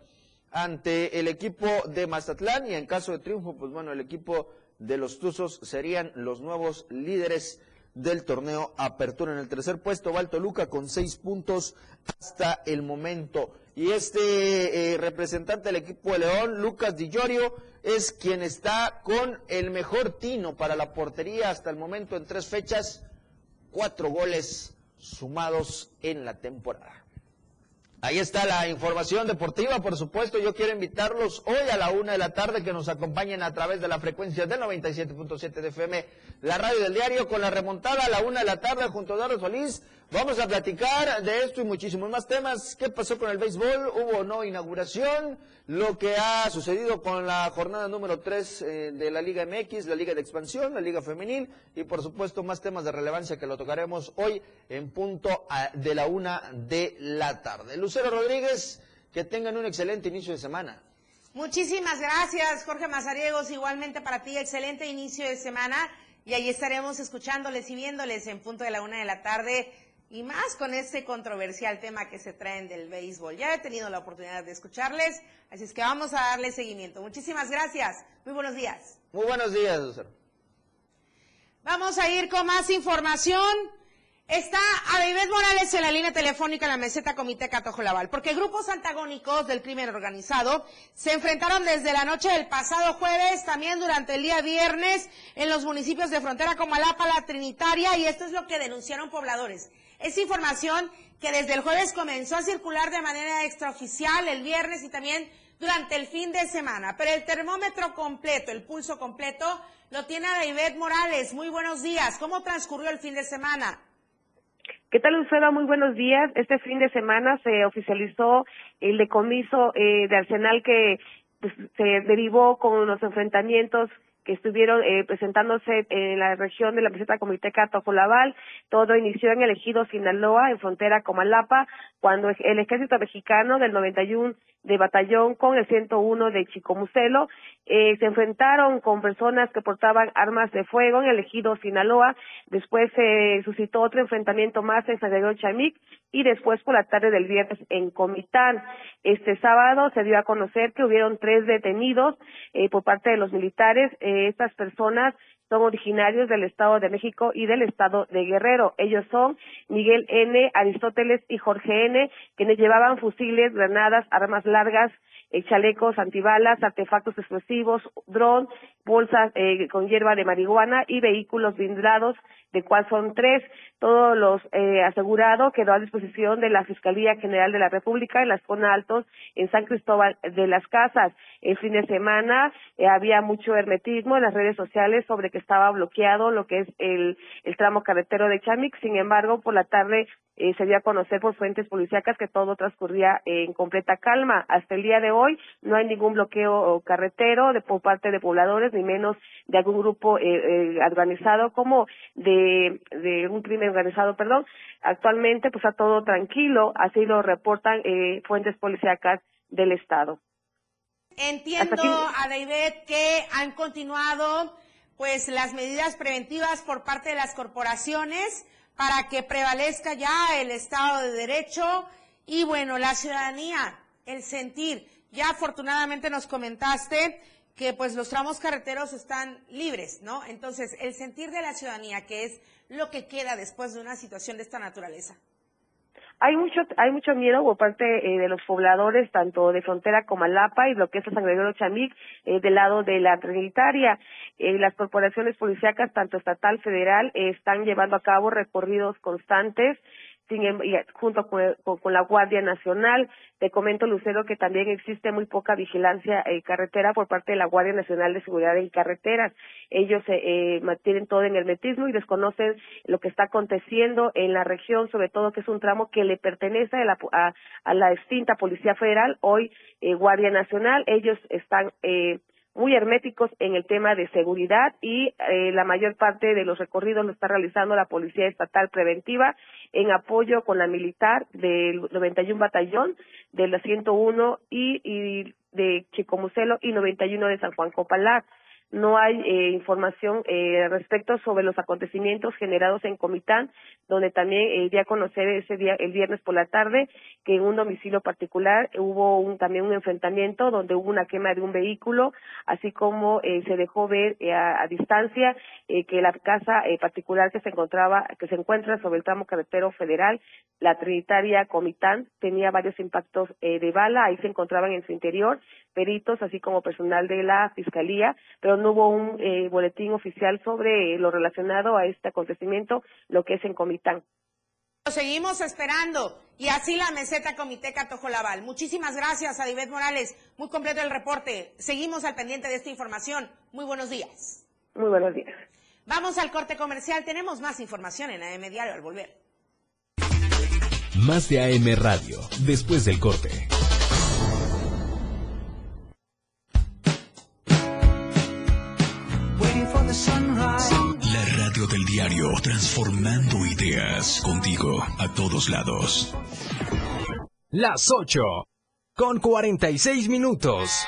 ante 0.51 1.19
el 1.19 1.27
equipo 1.27 1.67
de 1.87 2.07
Mazatlán 2.07 2.67
y 2.67 2.73
en 2.73 2.85
caso 2.85 3.11
de 3.11 3.19
triunfo, 3.19 3.57
pues 3.57 3.71
bueno, 3.71 3.91
el 3.91 3.99
equipo 3.99 4.49
de 4.79 4.97
los 4.97 5.19
Tuzos 5.19 5.59
serían 5.63 6.11
los 6.15 6.41
nuevos 6.41 6.85
líderes 6.89 7.59
del 7.93 8.23
torneo 8.23 8.73
Apertura. 8.77 9.33
En 9.33 9.39
el 9.39 9.49
tercer 9.49 9.81
puesto 9.81 10.13
va 10.13 10.21
el 10.21 10.29
Toluca 10.29 10.69
con 10.69 10.89
seis 10.89 11.15
puntos 11.15 11.75
hasta 12.19 12.61
el 12.65 12.83
momento. 12.83 13.51
Y 13.75 13.91
este 13.91 14.93
eh, 14.93 14.97
representante 14.97 15.69
del 15.69 15.77
equipo 15.77 16.11
de 16.11 16.19
León, 16.19 16.61
Lucas 16.61 16.95
Di 16.95 17.09
Llorio, 17.09 17.55
es 17.83 18.11
quien 18.11 18.41
está 18.41 19.01
con 19.03 19.39
el 19.47 19.71
mejor 19.71 20.17
tino 20.17 20.57
para 20.57 20.75
la 20.75 20.93
portería 20.93 21.49
hasta 21.49 21.69
el 21.69 21.75
momento 21.75 22.15
en 22.15 22.25
tres 22.25 22.47
fechas, 22.47 23.03
cuatro 23.71 24.09
goles 24.09 24.73
sumados 24.97 25.91
en 26.01 26.25
la 26.25 26.39
temporada. 26.39 27.07
Ahí 27.99 28.19
está 28.19 28.45
la 28.45 28.67
información 28.67 29.25
deportiva, 29.25 29.81
por 29.81 29.97
supuesto. 29.97 30.37
Yo 30.37 30.53
quiero 30.53 30.71
invitarlos 30.71 31.41
hoy 31.47 31.67
a 31.71 31.77
la 31.77 31.89
una 31.89 32.11
de 32.11 32.19
la 32.19 32.29
tarde 32.29 32.63
que 32.63 32.71
nos 32.71 32.89
acompañen 32.89 33.41
a 33.41 33.55
través 33.55 33.81
de 33.81 33.87
la 33.87 33.99
frecuencia 33.99 34.45
del 34.45 34.59
97.7 34.59 35.49
de 35.61 35.69
FM, 35.69 36.05
la 36.43 36.59
radio 36.59 36.79
del 36.79 36.93
diario, 36.93 37.27
con 37.27 37.41
la 37.41 37.49
remontada 37.49 38.03
a 38.05 38.09
la 38.09 38.19
una 38.19 38.41
de 38.41 38.45
la 38.45 38.61
tarde 38.61 38.87
junto 38.89 39.13
a 39.13 39.15
Eduardo 39.15 39.39
Solís. 39.39 39.81
Vamos 40.10 40.39
a 40.39 40.47
platicar 40.47 41.22
de 41.22 41.43
esto 41.43 41.60
y 41.60 41.66
muchísimos 41.66 42.10
más 42.10 42.26
temas. 42.26 42.78
¿Qué 42.78 42.89
pasó 42.89 43.20
con 43.20 43.30
el 43.30 43.38
béisbol? 43.38 43.89
¿Hubo 43.89 44.20
o 44.20 44.24
no 44.24 44.45
inauguración? 44.45 45.38
Lo 45.68 45.99
que 45.99 46.16
ha 46.16 46.49
sucedido 46.49 47.01
con 47.01 47.28
la 47.28 47.49
jornada 47.49 47.89
número 47.89 48.22
3 48.22 48.62
eh, 48.62 48.91
de 48.93 49.12
la 49.12 49.22
Liga 49.22 49.45
MX, 49.45 49.86
la 49.86 49.95
Liga 49.95 50.14
de 50.16 50.22
Expansión, 50.22 50.74
la 50.74 50.80
Liga 50.80 51.01
Femenil 51.01 51.49
y 51.76 51.84
por 51.84 52.01
supuesto 52.01 52.41
más 52.41 52.62
temas 52.62 52.86
de 52.86 52.93
relevancia 52.93 53.38
que 53.38 53.47
lo 53.47 53.58
tocaremos 53.58 54.14
hoy 54.16 54.41
en 54.70 54.91
punto 54.91 55.45
de 55.74 55.93
la 55.93 56.08
una 56.08 56.51
de 56.53 56.95
la 56.99 57.41
tarde. 57.41 57.76
Lucero 57.76 58.10
Rodríguez, 58.10 58.80
que 59.12 59.26
tengan 59.26 59.58
un 59.58 59.66
excelente 59.66 60.08
inicio 60.08 60.32
de 60.32 60.39
semana. 60.39 60.82
Muchísimas 61.34 61.99
gracias, 61.99 62.64
Jorge 62.64 62.88
Mazariegos. 62.88 63.51
Igualmente 63.51 63.99
para 63.99 64.24
ti, 64.24 64.38
excelente 64.38 64.86
inicio 64.86 65.28
de 65.28 65.36
semana. 65.36 65.76
Y 66.24 66.34
ahí 66.34 66.49
estaremos 66.49 66.99
escuchándoles 66.99 67.70
y 67.70 67.76
viéndoles 67.76 68.28
en 68.28 68.39
punto 68.39 68.64
de 68.64 68.72
la 68.72 68.82
una 68.82 68.99
de 68.99 69.05
la 69.05 69.22
tarde 69.22 69.72
y 70.10 70.24
más 70.24 70.55
con 70.55 70.74
este 70.74 71.03
controversial 71.03 71.80
tema 71.80 72.10
que 72.10 72.20
se 72.20 72.34
traen 72.34 72.68
del 72.68 72.89
béisbol. 72.89 73.36
Ya 73.36 73.53
he 73.53 73.60
tenido 73.60 73.89
la 73.89 73.99
oportunidad 73.99 74.43
de 74.43 74.51
escucharles, 74.51 75.22
así 75.49 75.66
es 75.66 75.74
que 75.74 75.82
vamos 75.82 76.14
a 76.14 76.18
darle 76.18 76.51
seguimiento. 76.51 77.01
Muchísimas 77.01 77.49
gracias. 77.49 78.05
Muy 78.26 78.34
buenos 78.34 78.55
días. 78.55 78.99
Muy 79.12 79.26
buenos 79.26 79.53
días, 79.53 79.80
Lucero. 79.80 80.10
Vamos 81.64 81.97
a 81.97 82.10
ir 82.10 82.30
con 82.30 82.45
más 82.45 82.70
información. 82.70 83.43
Está 84.30 84.60
Adeibet 84.93 85.30
Morales 85.30 85.74
en 85.74 85.82
la 85.82 85.91
línea 85.91 86.12
telefónica 86.12 86.66
en 86.66 86.72
la 86.72 86.78
meseta 86.78 87.16
Comité 87.16 87.47
Catojo 87.47 87.82
Laval, 87.82 88.10
porque 88.10 88.34
grupos 88.34 88.68
antagónicos 88.68 89.47
del 89.47 89.62
crimen 89.62 89.88
organizado 89.88 90.66
se 90.93 91.14
enfrentaron 91.14 91.64
desde 91.64 91.93
la 91.93 92.03
noche 92.03 92.30
del 92.30 92.47
pasado 92.47 92.93
jueves, 92.95 93.45
también 93.45 93.80
durante 93.80 94.16
el 94.16 94.24
día 94.24 94.41
viernes, 94.41 95.10
en 95.36 95.47
los 95.47 95.64
municipios 95.64 96.10
de 96.10 96.20
frontera 96.20 96.58
como 96.58 96.76
Alapa, 96.76 97.08
La 97.08 97.26
Trinitaria, 97.26 97.97
y 97.97 98.05
esto 98.05 98.26
es 98.26 98.34
lo 98.34 98.47
que 98.47 98.60
denunciaron 98.60 99.10
pobladores. 99.10 99.70
Es 99.99 100.17
información 100.17 100.89
que 101.19 101.31
desde 101.31 101.53
el 101.53 101.61
jueves 101.61 101.93
comenzó 101.93 102.35
a 102.35 102.41
circular 102.41 102.91
de 102.91 103.01
manera 103.01 103.45
extraoficial 103.45 104.27
el 104.27 104.43
viernes 104.43 104.83
y 104.83 104.91
también 104.91 105.27
durante 105.59 105.95
el 105.95 106.05
fin 106.05 106.31
de 106.31 106.45
semana. 106.45 106.95
Pero 106.97 107.11
el 107.11 107.25
termómetro 107.25 107.93
completo, 107.95 108.51
el 108.51 108.63
pulso 108.63 108.99
completo, 108.99 109.45
lo 109.91 110.05
tiene 110.05 110.27
David 110.27 110.77
Morales. 110.77 111.33
Muy 111.33 111.49
buenos 111.49 111.81
días. 111.81 112.17
¿Cómo 112.19 112.43
transcurrió 112.43 112.89
el 112.89 112.99
fin 112.99 113.15
de 113.15 113.23
semana? 113.23 113.79
¿Qué 114.91 114.99
tal, 114.99 115.13
Lucero? 115.15 115.51
Muy 115.51 115.65
buenos 115.65 115.95
días. 115.95 116.31
Este 116.35 116.59
fin 116.59 116.79
de 116.79 116.89
semana 116.89 117.39
se 117.43 117.65
oficializó 117.65 118.45
el 118.79 118.97
decomiso 118.97 119.73
eh, 119.75 120.07
de 120.07 120.15
Arsenal 120.15 120.61
que 120.63 120.99
pues, 121.41 121.53
se 121.75 121.83
derivó 121.83 122.57
con 122.57 122.85
los 122.85 123.01
enfrentamientos 123.01 123.89
que 124.28 124.34
estuvieron 124.34 124.84
eh, 124.84 125.05
presentándose 125.05 125.88
en 125.89 126.19
la 126.19 126.36
región 126.36 126.75
de 126.75 126.82
la 126.82 126.89
meseta 126.89 127.17
Comiteca 127.17 127.69
Tojolabal. 127.69 128.36
Todo 128.69 128.97
inició 128.97 129.32
en 129.32 129.41
el 129.41 129.51
ejido 129.51 129.86
Sinaloa, 129.86 130.51
en 130.51 130.59
frontera 130.59 131.01
con 131.01 131.15
Malapa, 131.15 131.65
cuando 132.01 132.28
el 132.30 132.59
ejército 132.59 132.99
mexicano 132.99 133.57
del 133.57 133.71
91 133.71 134.36
de 134.64 134.78
batallón 134.78 135.36
con 135.36 135.58
el 135.58 135.66
101 135.68 136.32
de 136.32 136.45
Chicomucelo 136.47 137.30
eh, 137.66 137.97
se 137.99 138.05
enfrentaron 138.05 138.80
con 138.80 139.01
personas 139.01 139.51
que 139.51 139.62
portaban 139.62 140.12
armas 140.16 140.51
de 140.51 140.64
fuego 140.64 141.01
en 141.01 141.10
el 141.10 141.20
ejido 141.20 141.58
Sinaloa. 141.58 142.16
Después 142.47 142.91
se 142.93 143.41
suscitó 143.43 143.82
otro 143.82 143.99
enfrentamiento 143.99 144.64
más 144.64 144.88
en 144.88 144.99
San 144.99 145.12
Diego 145.12 145.34
Chamic 145.34 145.76
y 146.12 146.24
después 146.24 146.62
por 146.64 146.76
la 146.76 146.86
tarde 146.86 147.12
del 147.12 147.26
viernes 147.26 147.60
en 147.70 147.91
Comitán. 147.91 148.64
Este 149.03 149.38
sábado 149.38 149.89
se 149.91 150.03
dio 150.03 150.18
a 150.18 150.24
conocer 150.24 150.74
que 150.74 150.84
hubieron 150.84 151.18
tres 151.18 151.45
detenidos 151.45 152.16
eh, 152.53 152.70
por 152.70 152.84
parte 152.84 153.10
de 153.10 153.18
los 153.18 153.34
militares. 153.34 153.91
Eh, 153.99 154.28
estas 154.28 154.53
personas 154.55 155.14
son 155.49 155.61
originarios 155.61 156.29
del 156.29 156.43
Estado 156.43 156.79
de 156.79 156.89
México 156.89 157.31
y 157.33 157.45
del 157.45 157.61
Estado 157.61 158.07
de 158.11 158.25
Guerrero. 158.25 158.73
Ellos 158.77 159.05
son 159.11 159.37
Miguel 159.69 160.05
N., 160.09 160.51
Aristóteles 160.53 161.21
y 161.29 161.37
Jorge 161.37 161.85
N., 161.85 162.11
quienes 162.35 162.57
llevaban 162.57 162.97
fusiles, 162.97 163.53
granadas, 163.53 164.05
armas 164.11 164.45
largas, 164.45 164.91
eh, 165.32 165.43
chalecos 165.43 165.97
antibalas, 165.99 166.61
artefactos 166.63 167.17
explosivos, 167.17 167.82
dron, 168.05 168.47
bolsas 168.86 169.32
eh, 169.36 169.67
con 169.67 169.88
hierba 169.88 170.15
de 170.15 170.25
marihuana 170.25 170.86
y 170.88 171.01
vehículos 171.01 171.55
blindados, 171.55 172.15
de 172.53 172.63
cual 172.63 172.88
son 172.89 173.13
tres. 173.13 173.43
Todos 173.80 174.17
los 174.17 174.41
eh, 174.53 174.82
asegurados 174.84 175.53
quedó 175.53 175.73
a 175.73 175.80
disposición 175.80 176.39
de 176.39 176.49
la 176.49 176.63
Fiscalía 176.63 177.15
General 177.17 177.51
de 177.51 177.59
la 177.59 177.69
República 177.69 178.21
en 178.21 178.30
las 178.30 178.41
zona 178.43 178.73
altos 178.73 179.05
en 179.36 179.51
San 179.51 179.65
Cristóbal 179.65 180.17
de 180.23 180.47
las 180.47 180.65
Casas. 180.67 181.13
El 181.41 181.57
fin 181.57 181.73
de 181.73 181.86
semana 181.86 182.51
eh, 182.78 182.88
había 182.88 183.21
mucho 183.21 183.55
hermetismo 183.55 184.15
en 184.15 184.23
las 184.23 184.34
redes 184.34 184.55
sociales 184.55 185.05
sobre 185.05 185.30
que 185.30 185.38
estaba 185.38 185.69
bloqueado 185.71 186.32
lo 186.32 186.47
que 186.47 186.59
es 186.59 186.67
el, 186.80 187.17
el 187.43 187.57
tramo 187.57 187.84
carretero 187.84 188.28
de 188.30 188.39
Chamix. 188.39 188.80
Sin 188.80 188.95
embargo, 188.95 189.41
por 189.41 189.53
la 189.53 189.65
tarde 189.65 190.07
eh, 190.38 190.53
se 190.57 190.65
dio 190.65 190.77
a 190.77 190.81
conocer 190.81 191.19
por 191.19 191.35
fuentes 191.35 191.67
policíacas 191.67 192.17
que 192.17 192.27
todo 192.27 192.55
transcurría 192.55 193.21
en 193.25 193.53
completa 193.53 193.97
calma. 193.97 194.45
Hasta 194.47 194.75
el 194.75 194.83
día 194.83 194.99
de 194.99 195.11
hoy 195.11 195.38
no 195.61 195.75
hay 195.75 195.88
ningún 195.88 196.13
bloqueo 196.13 196.79
carretero 196.81 197.53
de, 197.53 197.61
por 197.61 197.81
parte 197.81 198.11
de 198.11 198.19
pobladores, 198.19 198.71
ni 198.73 198.83
menos 198.83 199.17
de 199.47 199.57
algún 199.57 199.79
grupo 199.79 200.17
eh, 200.19 200.79
organizado 200.85 201.51
como 201.51 201.88
de, 202.15 202.79
de 202.91 203.27
un 203.27 203.41
crimen 203.41 203.69
organizado, 203.69 204.15
perdón. 204.15 204.45
Actualmente, 204.81 205.49
pues 205.51 205.63
está 205.65 205.75
todo 205.75 206.03
tranquilo, 206.03 206.71
así 206.75 207.05
lo 207.05 207.21
reportan 207.21 207.81
eh, 207.83 208.21
fuentes 208.27 208.55
policíacas 208.57 209.21
del 209.49 209.71
Estado. 209.71 210.19
Entiendo, 211.17 211.75
David 212.29 212.73
que 212.85 213.25
han 213.33 213.51
continuado 213.51 214.53
pues 214.97 215.27
las 215.29 215.53
medidas 215.53 215.95
preventivas 215.95 216.61
por 216.61 216.83
parte 216.83 217.09
de 217.09 217.15
las 217.15 217.33
corporaciones 217.33 218.45
para 218.78 219.09
que 219.09 219.23
prevalezca 219.23 219.95
ya 219.95 220.39
el 220.39 220.51
Estado 220.51 221.01
de 221.01 221.11
Derecho 221.11 221.86
y 222.25 222.43
bueno, 222.43 222.78
la 222.78 222.95
ciudadanía, 222.95 223.80
el 224.05 224.23
sentir. 224.23 224.88
Ya 225.11 225.32
afortunadamente 225.32 226.09
nos 226.09 226.28
comentaste 226.28 227.21
que 227.55 227.73
pues 227.73 227.95
los 227.95 228.09
tramos 228.09 228.39
carreteros 228.39 228.93
están 228.93 229.43
libres, 229.49 230.01
¿no? 230.03 230.23
Entonces, 230.25 230.75
el 230.80 230.93
sentir 230.93 231.32
de 231.32 231.41
la 231.41 231.55
ciudadanía, 231.55 232.05
que 232.05 232.25
es 232.25 232.39
lo 232.69 232.91
que 232.91 233.07
queda 233.07 233.36
después 233.36 233.73
de 233.73 233.82
una 233.82 233.95
situación 233.95 234.38
de 234.38 234.43
esta 234.43 234.59
naturaleza. 234.59 235.17
Hay 236.20 236.36
mucho 236.36 236.61
hay 236.78 236.91
mucho 236.91 237.13
miedo 237.13 237.43
por 237.43 237.57
parte 237.57 237.86
eh, 237.86 238.18
de 238.18 238.28
los 238.28 238.41
pobladores 238.43 239.11
tanto 239.11 239.51
de 239.51 239.61
frontera 239.61 240.05
como 240.05 240.24
Alapa 240.24 240.68
y 240.68 240.74
lo 240.74 240.89
que 240.89 240.99
es 240.99 241.05
San 241.05 241.24
Gregorio 241.24 241.53
Chamic 241.53 241.95
eh, 242.26 242.39
del 242.39 242.55
lado 242.55 242.84
de 242.84 242.99
la 242.99 243.20
Trinitaria. 243.20 243.99
Eh, 244.39 244.57
las 244.57 244.74
corporaciones 244.76 245.38
policíacas 245.38 245.93
tanto 245.93 246.18
estatal 246.18 246.59
federal 246.59 247.11
están 247.13 247.65
llevando 247.65 247.95
a 247.95 248.01
cabo 248.01 248.30
recorridos 248.30 248.97
constantes 248.99 249.78
y 250.30 250.75
junto 250.93 251.28
con, 251.28 251.55
con, 251.63 251.93
la 251.93 252.01
Guardia 252.01 252.41
Nacional. 252.41 253.09
Te 253.39 253.49
comento, 253.49 253.86
Lucero, 253.86 254.25
que 254.25 254.36
también 254.36 254.67
existe 254.69 255.11
muy 255.11 255.25
poca 255.25 255.55
vigilancia 255.55 256.23
en 256.25 256.41
carretera 256.41 256.93
por 256.93 257.07
parte 257.07 257.34
de 257.34 257.38
la 257.38 257.45
Guardia 257.45 257.73
Nacional 257.73 258.13
de 258.13 258.21
Seguridad 258.21 258.57
en 258.57 258.69
Carreteras. 258.69 259.34
Ellos 259.69 260.03
eh, 260.07 260.21
eh, 260.23 260.59
mantienen 260.61 261.07
todo 261.07 261.23
en 261.23 261.36
el 261.36 261.45
metismo 261.45 261.88
y 261.88 261.91
desconocen 261.91 262.55
lo 262.86 262.99
que 262.99 263.07
está 263.07 263.23
aconteciendo 263.23 264.11
en 264.15 264.34
la 264.34 264.43
región, 264.43 264.89
sobre 264.89 265.09
todo 265.09 265.32
que 265.32 265.41
es 265.41 265.47
un 265.47 265.59
tramo 265.59 265.89
que 265.91 266.03
le 266.03 266.17
pertenece 266.17 266.78
a 266.78 266.86
la, 266.86 266.97
a, 267.11 267.34
a 267.63 267.73
la 267.73 267.93
extinta 267.93 268.36
Policía 268.36 268.75
Federal, 268.75 269.17
hoy 269.21 269.51
eh, 269.82 269.93
Guardia 269.93 270.32
Nacional. 270.32 270.84
Ellos 270.88 271.17
están 271.30 271.71
eh, 271.84 272.19
muy 272.57 272.75
herméticos 272.75 273.30
en 273.39 273.55
el 273.55 273.65
tema 273.65 273.93
de 273.93 274.07
seguridad 274.09 274.73
y 274.82 275.13
eh, 275.30 275.51
la 275.53 275.63
mayor 275.63 275.95
parte 275.95 276.34
de 276.34 276.43
los 276.43 276.57
recorridos 276.57 277.05
lo 277.05 277.11
está 277.11 277.28
realizando 277.28 277.75
la 277.75 277.86
Policía 277.86 278.28
Estatal 278.28 278.69
Preventiva 278.69 279.36
en 279.74 279.91
apoyo 279.91 280.43
con 280.43 280.57
la 280.57 280.68
militar 280.68 281.28
del 281.34 281.82
91 281.91 282.39
Batallón, 282.39 282.95
de 283.32 283.47
la 283.47 283.59
101 283.59 284.39
y, 284.49 284.82
y 284.84 285.36
de 285.51 285.86
Chicomucelo 285.93 286.57
y 286.61 286.72
91 286.72 287.28
de 287.28 287.39
San 287.39 287.51
Juan 287.53 287.72
Copalar 287.72 288.24
no 288.72 288.97
hay 288.97 289.22
eh, 289.22 289.51
información 289.51 290.24
eh, 290.26 290.68
respecto 290.70 291.18
sobre 291.20 291.43
los 291.43 291.57
acontecimientos 291.57 292.36
generados 292.36 292.84
en 292.84 292.97
Comitán, 292.97 293.49
donde 293.88 294.11
también 294.11 294.49
eh, 294.51 294.70
di 294.70 294.78
a 294.78 294.86
conocer 294.86 295.28
ese 295.28 295.57
día, 295.57 295.76
el 295.80 295.91
viernes 295.91 296.22
por 296.22 296.36
la 296.36 296.45
tarde, 296.45 296.89
que 297.24 297.36
en 297.36 297.41
un 297.41 297.55
domicilio 297.55 298.01
particular 298.01 298.70
hubo 298.78 299.20
un, 299.20 299.38
también 299.38 299.65
un 299.65 299.74
enfrentamiento 299.74 300.51
donde 300.51 300.76
hubo 300.76 300.89
una 300.89 301.05
quema 301.05 301.34
de 301.34 301.41
un 301.41 301.51
vehículo, 301.51 302.13
así 302.45 302.72
como 302.72 303.22
eh, 303.24 303.43
se 303.45 303.55
dejó 303.55 303.88
ver 303.88 304.18
eh, 304.20 304.34
a, 304.34 304.61
a, 304.61 304.68
distancia 304.68 305.36
eh, 305.68 305.86
que 305.86 306.01
la 306.01 306.11
casa 306.13 306.63
particular 306.82 307.32
que 307.32 307.39
se 307.39 307.49
encontraba, 307.49 308.05
que 308.20 308.28
se 308.28 308.36
encuentra 308.36 308.78
sobre 308.80 308.97
el 308.97 309.03
tramo 309.03 309.26
carretero 309.26 309.72
federal, 309.72 310.20
la 310.59 310.78
Trinitaria 310.78 311.45
Comitán, 311.45 312.07
tenía 312.20 312.51
varios 312.51 312.78
impactos 312.80 313.30
de 313.41 313.72
bala, 313.72 314.05
ahí 314.05 314.18
se 314.18 314.28
encontraban 314.28 314.72
en 314.72 314.86
su 314.86 314.91
interior 314.91 315.39
peritos, 315.78 316.20
así 316.24 316.39
como 316.39 316.63
personal 316.63 317.07
de 317.07 317.22
la 317.22 317.51
Fiscalía, 317.55 318.15
pero 318.41 318.57
no 318.58 318.72
hubo 318.72 318.89
un 318.89 319.20
eh, 319.20 319.49
boletín 319.49 319.93
oficial 319.93 320.41
sobre 320.43 320.97
lo 320.97 321.12
relacionado 321.12 321.78
a 321.78 321.86
este 321.86 322.10
acontecimiento, 322.10 322.84
lo 323.08 323.24
que 323.24 323.36
es 323.36 323.45
en 323.45 323.53
Comitán. 323.53 324.03
Seguimos 324.86 325.41
esperando 325.41 326.18
y 326.38 326.47
así 326.47 326.78
la 326.78 326.91
meseta 326.91 327.36
Comité 327.36 327.74
Laval. 328.10 328.43
Muchísimas 328.43 328.95
gracias 328.95 329.39
a 329.39 329.45
Divet 329.45 329.70
Morales. 329.70 330.16
Muy 330.38 330.49
completo 330.49 330.82
el 330.82 330.89
reporte. 330.89 331.53
Seguimos 331.58 332.05
al 332.05 332.16
pendiente 332.16 332.47
de 332.47 332.55
esta 332.55 332.70
información. 332.70 333.30
Muy 333.51 333.66
buenos 333.66 333.89
días. 333.89 334.45
Muy 334.76 334.89
buenos 334.89 335.14
días. 335.14 335.34
Vamos 335.86 336.18
al 336.18 336.32
corte 336.32 336.55
comercial. 336.55 337.03
Tenemos 337.05 337.41
más 337.41 337.60
información 337.60 338.12
en 338.12 338.24
AM 338.24 338.49
Diario 338.49 338.74
al 338.74 338.82
volver. 338.82 339.18
Más 340.95 341.30
de 341.30 341.41
AM 341.41 341.82
Radio, 341.82 342.20
después 342.45 342.86
del 342.86 342.99
corte. 342.99 343.47
Del 351.78 351.86
diario, 351.86 352.32
transformando 352.41 353.45
ideas 353.45 354.21
contigo 354.21 354.84
a 354.97 355.13
todos 355.13 355.49
lados. 355.49 356.15
Las 357.49 357.91
8, 357.91 358.21
con 358.95 359.19
46 359.19 360.09
minutos. 360.09 360.88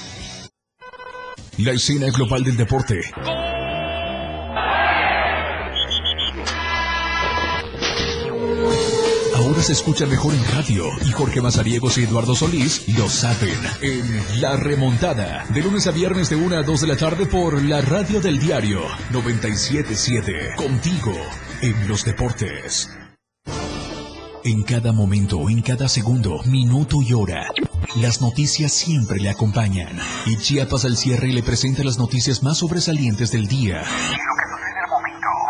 La 1.63 1.73
escena 1.73 2.07
global 2.07 2.43
del 2.43 2.57
deporte. 2.57 2.99
Ahora 9.35 9.61
se 9.61 9.73
escucha 9.73 10.07
mejor 10.07 10.33
en 10.33 10.43
radio 10.55 10.85
y 11.05 11.11
Jorge 11.11 11.39
Mazariegos 11.39 11.99
y 11.99 12.05
Eduardo 12.05 12.33
Solís 12.33 12.87
lo 12.97 13.07
saben 13.07 13.59
en 13.81 14.41
La 14.41 14.55
Remontada. 14.55 15.45
De 15.53 15.61
lunes 15.61 15.85
a 15.85 15.91
viernes 15.91 16.31
de 16.31 16.37
1 16.37 16.57
a 16.57 16.63
2 16.63 16.81
de 16.81 16.87
la 16.87 16.97
tarde 16.97 17.27
por 17.27 17.61
la 17.61 17.81
radio 17.81 18.19
del 18.21 18.39
diario 18.39 18.81
977. 19.11 20.55
Contigo 20.55 21.13
en 21.61 21.87
los 21.87 22.03
deportes. 22.03 22.89
En 24.43 24.63
cada 24.63 24.91
momento, 24.93 25.47
en 25.47 25.61
cada 25.61 25.87
segundo, 25.87 26.41
minuto 26.45 27.03
y 27.03 27.13
hora. 27.13 27.47
Las 27.95 28.21
noticias 28.21 28.71
siempre 28.71 29.19
le 29.19 29.29
acompañan. 29.29 29.99
Y 30.25 30.37
Chiapas 30.37 30.85
al 30.85 30.97
cierre 30.97 31.27
le 31.33 31.43
presenta 31.43 31.83
las 31.83 31.97
noticias 31.97 32.43
más 32.43 32.57
sobresalientes 32.59 33.31
del 33.31 33.47
día. 33.47 33.83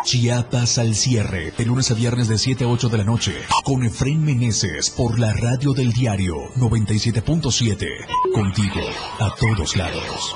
Chiapas 0.04 0.80
al 0.80 0.96
cierre, 0.96 1.52
de 1.56 1.66
lunes 1.66 1.92
a 1.92 1.94
viernes 1.94 2.28
de 2.28 2.38
7 2.38 2.64
a 2.64 2.68
8 2.68 2.90
de 2.90 2.98
la 2.98 3.04
noche, 3.04 3.36
con 3.64 3.84
Efren 3.84 4.24
Meneses 4.24 4.90
por 4.90 5.20
la 5.20 5.32
radio 5.34 5.74
del 5.74 5.94
diario 5.94 6.36
97.7. 6.56 7.86
Contigo, 8.34 8.82
a 9.20 9.36
todos 9.36 9.76
lados. 9.76 10.36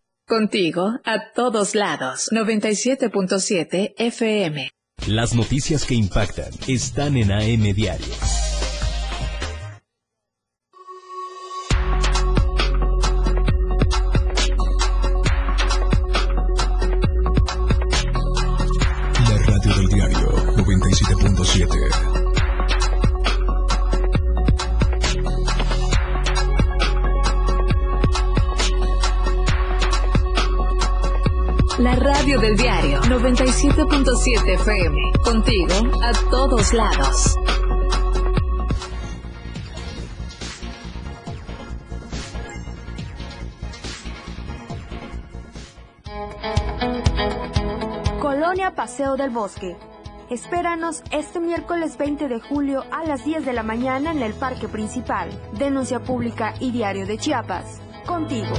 Contigo, 0.31 0.97
a 1.03 1.33
todos 1.35 1.75
lados. 1.75 2.29
97.7 2.31 3.95
FM. 3.97 4.69
Las 5.05 5.35
noticias 5.35 5.83
que 5.83 5.93
impactan 5.93 6.53
están 6.69 7.17
en 7.17 7.33
AM 7.33 7.73
Diario. 7.73 8.50
Del 32.41 32.57
diario 32.57 32.99
97.7 33.01 34.53
FM. 34.55 35.11
Contigo 35.23 35.73
a 36.01 36.11
todos 36.31 36.73
lados. 36.73 37.37
Colonia 48.19 48.73
Paseo 48.75 49.15
del 49.17 49.29
Bosque. 49.29 49.77
Espéranos 50.31 51.03
este 51.11 51.39
miércoles 51.39 51.97
20 51.99 52.27
de 52.27 52.39
julio 52.39 52.83
a 52.91 53.03
las 53.03 53.23
10 53.23 53.45
de 53.45 53.53
la 53.53 53.61
mañana 53.61 54.11
en 54.11 54.23
el 54.23 54.33
Parque 54.33 54.67
Principal. 54.67 55.29
Denuncia 55.59 55.99
Pública 55.99 56.55
y 56.59 56.71
Diario 56.71 57.05
de 57.05 57.19
Chiapas. 57.19 57.81
Contigo. 58.07 58.49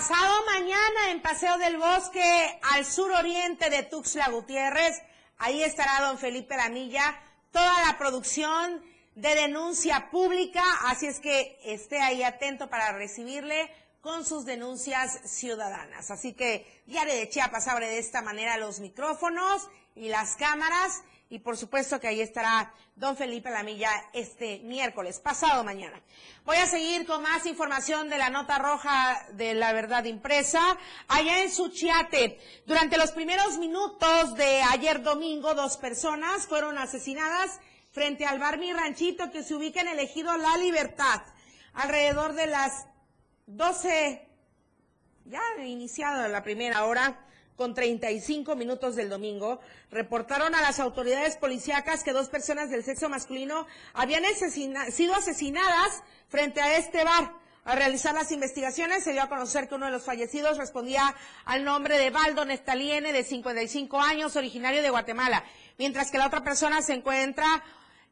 Pasa 0.00 0.14
Pasado 0.14 0.46
mañana 0.46 1.10
en 1.10 1.20
Paseo 1.20 1.58
del 1.58 1.76
Bosque, 1.76 2.58
al 2.72 2.86
suroriente 2.86 3.68
de 3.68 3.82
Tuxtla 3.82 4.30
Gutiérrez, 4.30 5.02
ahí 5.36 5.62
estará 5.62 6.06
don 6.06 6.16
Felipe 6.16 6.56
Lamilla, 6.56 7.20
toda 7.50 7.84
la 7.84 7.98
producción 7.98 8.82
de 9.14 9.34
denuncia 9.34 10.08
pública, 10.10 10.64
así 10.86 11.06
es 11.06 11.20
que 11.20 11.60
esté 11.64 12.00
ahí 12.00 12.22
atento 12.22 12.70
para 12.70 12.92
recibirle 12.92 13.70
con 14.00 14.24
sus 14.24 14.46
denuncias 14.46 15.20
ciudadanas. 15.26 16.10
Así 16.10 16.32
que 16.32 16.82
Diario 16.86 17.12
de 17.12 17.28
Chiapas 17.28 17.68
abre 17.68 17.88
de 17.88 17.98
esta 17.98 18.22
manera 18.22 18.56
los 18.56 18.80
micrófonos 18.80 19.68
y 19.94 20.08
las 20.08 20.34
cámaras 20.36 21.02
y 21.28 21.40
por 21.40 21.58
supuesto 21.58 22.00
que 22.00 22.08
ahí 22.08 22.22
estará 22.22 22.72
don 23.00 23.16
Felipe 23.16 23.50
Lamilla 23.50 23.90
este 24.12 24.58
miércoles, 24.58 25.20
pasado 25.20 25.64
mañana. 25.64 25.98
Voy 26.44 26.58
a 26.58 26.66
seguir 26.66 27.06
con 27.06 27.22
más 27.22 27.46
información 27.46 28.10
de 28.10 28.18
la 28.18 28.28
nota 28.28 28.58
roja 28.58 29.26
de 29.32 29.54
la 29.54 29.72
verdad 29.72 30.04
impresa. 30.04 30.60
Allá 31.08 31.42
en 31.42 31.50
Suchiate, 31.50 32.38
durante 32.66 32.98
los 32.98 33.12
primeros 33.12 33.56
minutos 33.56 34.34
de 34.34 34.60
ayer 34.70 35.02
domingo, 35.02 35.54
dos 35.54 35.78
personas 35.78 36.46
fueron 36.46 36.76
asesinadas 36.76 37.58
frente 37.90 38.26
al 38.26 38.38
bar 38.38 38.58
Mi 38.58 38.70
Ranchito 38.70 39.30
que 39.30 39.42
se 39.42 39.54
ubica 39.54 39.80
en 39.80 39.88
el 39.88 39.98
ejido 39.98 40.36
La 40.36 40.58
Libertad, 40.58 41.22
alrededor 41.72 42.34
de 42.34 42.48
las 42.48 42.86
12, 43.46 44.28
ya 45.24 45.40
iniciado 45.64 46.28
la 46.28 46.42
primera 46.42 46.84
hora, 46.84 47.29
con 47.60 47.74
35 47.74 48.56
minutos 48.56 48.96
del 48.96 49.10
domingo, 49.10 49.60
reportaron 49.90 50.54
a 50.54 50.62
las 50.62 50.80
autoridades 50.80 51.36
policíacas 51.36 52.02
que 52.02 52.14
dos 52.14 52.30
personas 52.30 52.70
del 52.70 52.82
sexo 52.82 53.10
masculino 53.10 53.66
habían 53.92 54.22
sido 54.90 55.14
asesinadas 55.14 56.02
frente 56.30 56.62
a 56.62 56.78
este 56.78 57.04
bar. 57.04 57.34
Al 57.64 57.76
realizar 57.76 58.14
las 58.14 58.32
investigaciones 58.32 59.04
se 59.04 59.12
dio 59.12 59.22
a 59.22 59.28
conocer 59.28 59.68
que 59.68 59.74
uno 59.74 59.84
de 59.84 59.92
los 59.92 60.04
fallecidos 60.04 60.56
respondía 60.56 61.14
al 61.44 61.62
nombre 61.62 61.98
de 61.98 62.08
Baldo 62.08 62.46
Nestaliene, 62.46 63.12
de 63.12 63.24
55 63.24 64.00
años, 64.00 64.36
originario 64.36 64.80
de 64.80 64.88
Guatemala, 64.88 65.44
mientras 65.76 66.10
que 66.10 66.16
la 66.16 66.28
otra 66.28 66.42
persona 66.42 66.80
se 66.80 66.94
encuentra 66.94 67.62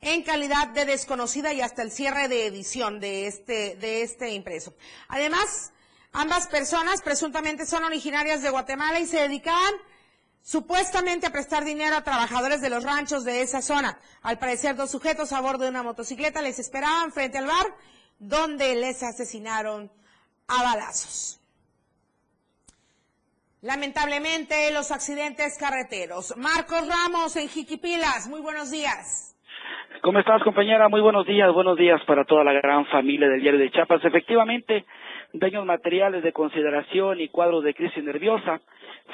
en 0.03 0.25
calidad 0.25 0.69
de 0.69 0.85
desconocida 0.85 1.55
y 1.55 1.63
hasta 1.63 1.81
el 1.81 1.91
cierre 1.91 2.29
de 2.29 2.45
edición 2.45 3.01
de 3.01 3.27
este, 3.27 3.77
de 3.77 4.03
este 4.03 4.29
impreso. 4.29 4.75
Además, 5.09 5.73
ambas 6.13 6.49
personas 6.49 7.03
presuntamente 7.03 7.67
son 7.67 7.85
originarias 7.85 8.43
de 8.43 8.51
Guatemala 8.51 9.01
y 9.01 9.07
se 9.07 9.21
dedicaban 9.21 9.75
supuestamente 10.43 11.27
a 11.27 11.31
prestar 11.31 11.65
dinero 11.65 11.97
a 11.97 12.05
trabajadores 12.05 12.61
de 12.61 12.71
los 12.71 12.85
ranchos 12.85 13.25
de 13.25 13.43
esa 13.43 13.61
zona. 13.61 13.99
Al 14.23 14.39
parecer, 14.39 14.77
dos 14.77 14.91
sujetos 14.91 15.33
a 15.33 15.41
bordo 15.41 15.65
de 15.65 15.71
una 15.71 15.83
motocicleta 15.83 16.43
les 16.43 16.59
esperaban 16.59 17.13
frente 17.13 17.39
al 17.39 17.47
bar, 17.47 17.67
donde 18.19 18.75
les 18.75 19.03
asesinaron 19.03 19.91
a 20.49 20.63
balazos. 20.63 21.39
Lamentablemente, 23.61 24.71
los 24.73 24.93
accidentes 24.93 25.59
carreteros. 25.59 26.37
Marcos 26.37 26.89
Ramos 26.89 27.37
en 27.37 27.49
Jiquipilas, 27.49 28.29
muy 28.29 28.41
buenos 28.41 28.71
días. 28.71 29.37
¿Cómo 30.01 30.21
estás, 30.21 30.43
compañera? 30.45 30.89
Muy 30.89 31.01
buenos 31.01 31.27
días, 31.27 31.53
buenos 31.53 31.77
días 31.77 32.01
para 32.07 32.25
toda 32.25 32.45
la 32.45 32.53
gran 32.53 32.87
familia 32.87 33.29
del 33.29 33.41
diario 33.41 33.59
de 33.59 33.71
Chiapas. 33.71 34.05
Efectivamente, 34.05 34.87
daños 35.33 35.65
materiales 35.65 36.23
de 36.23 36.33
consideración 36.33 37.21
y 37.21 37.29
cuadros 37.29 37.65
de 37.65 37.75
crisis 37.75 38.03
nerviosa 38.03 38.61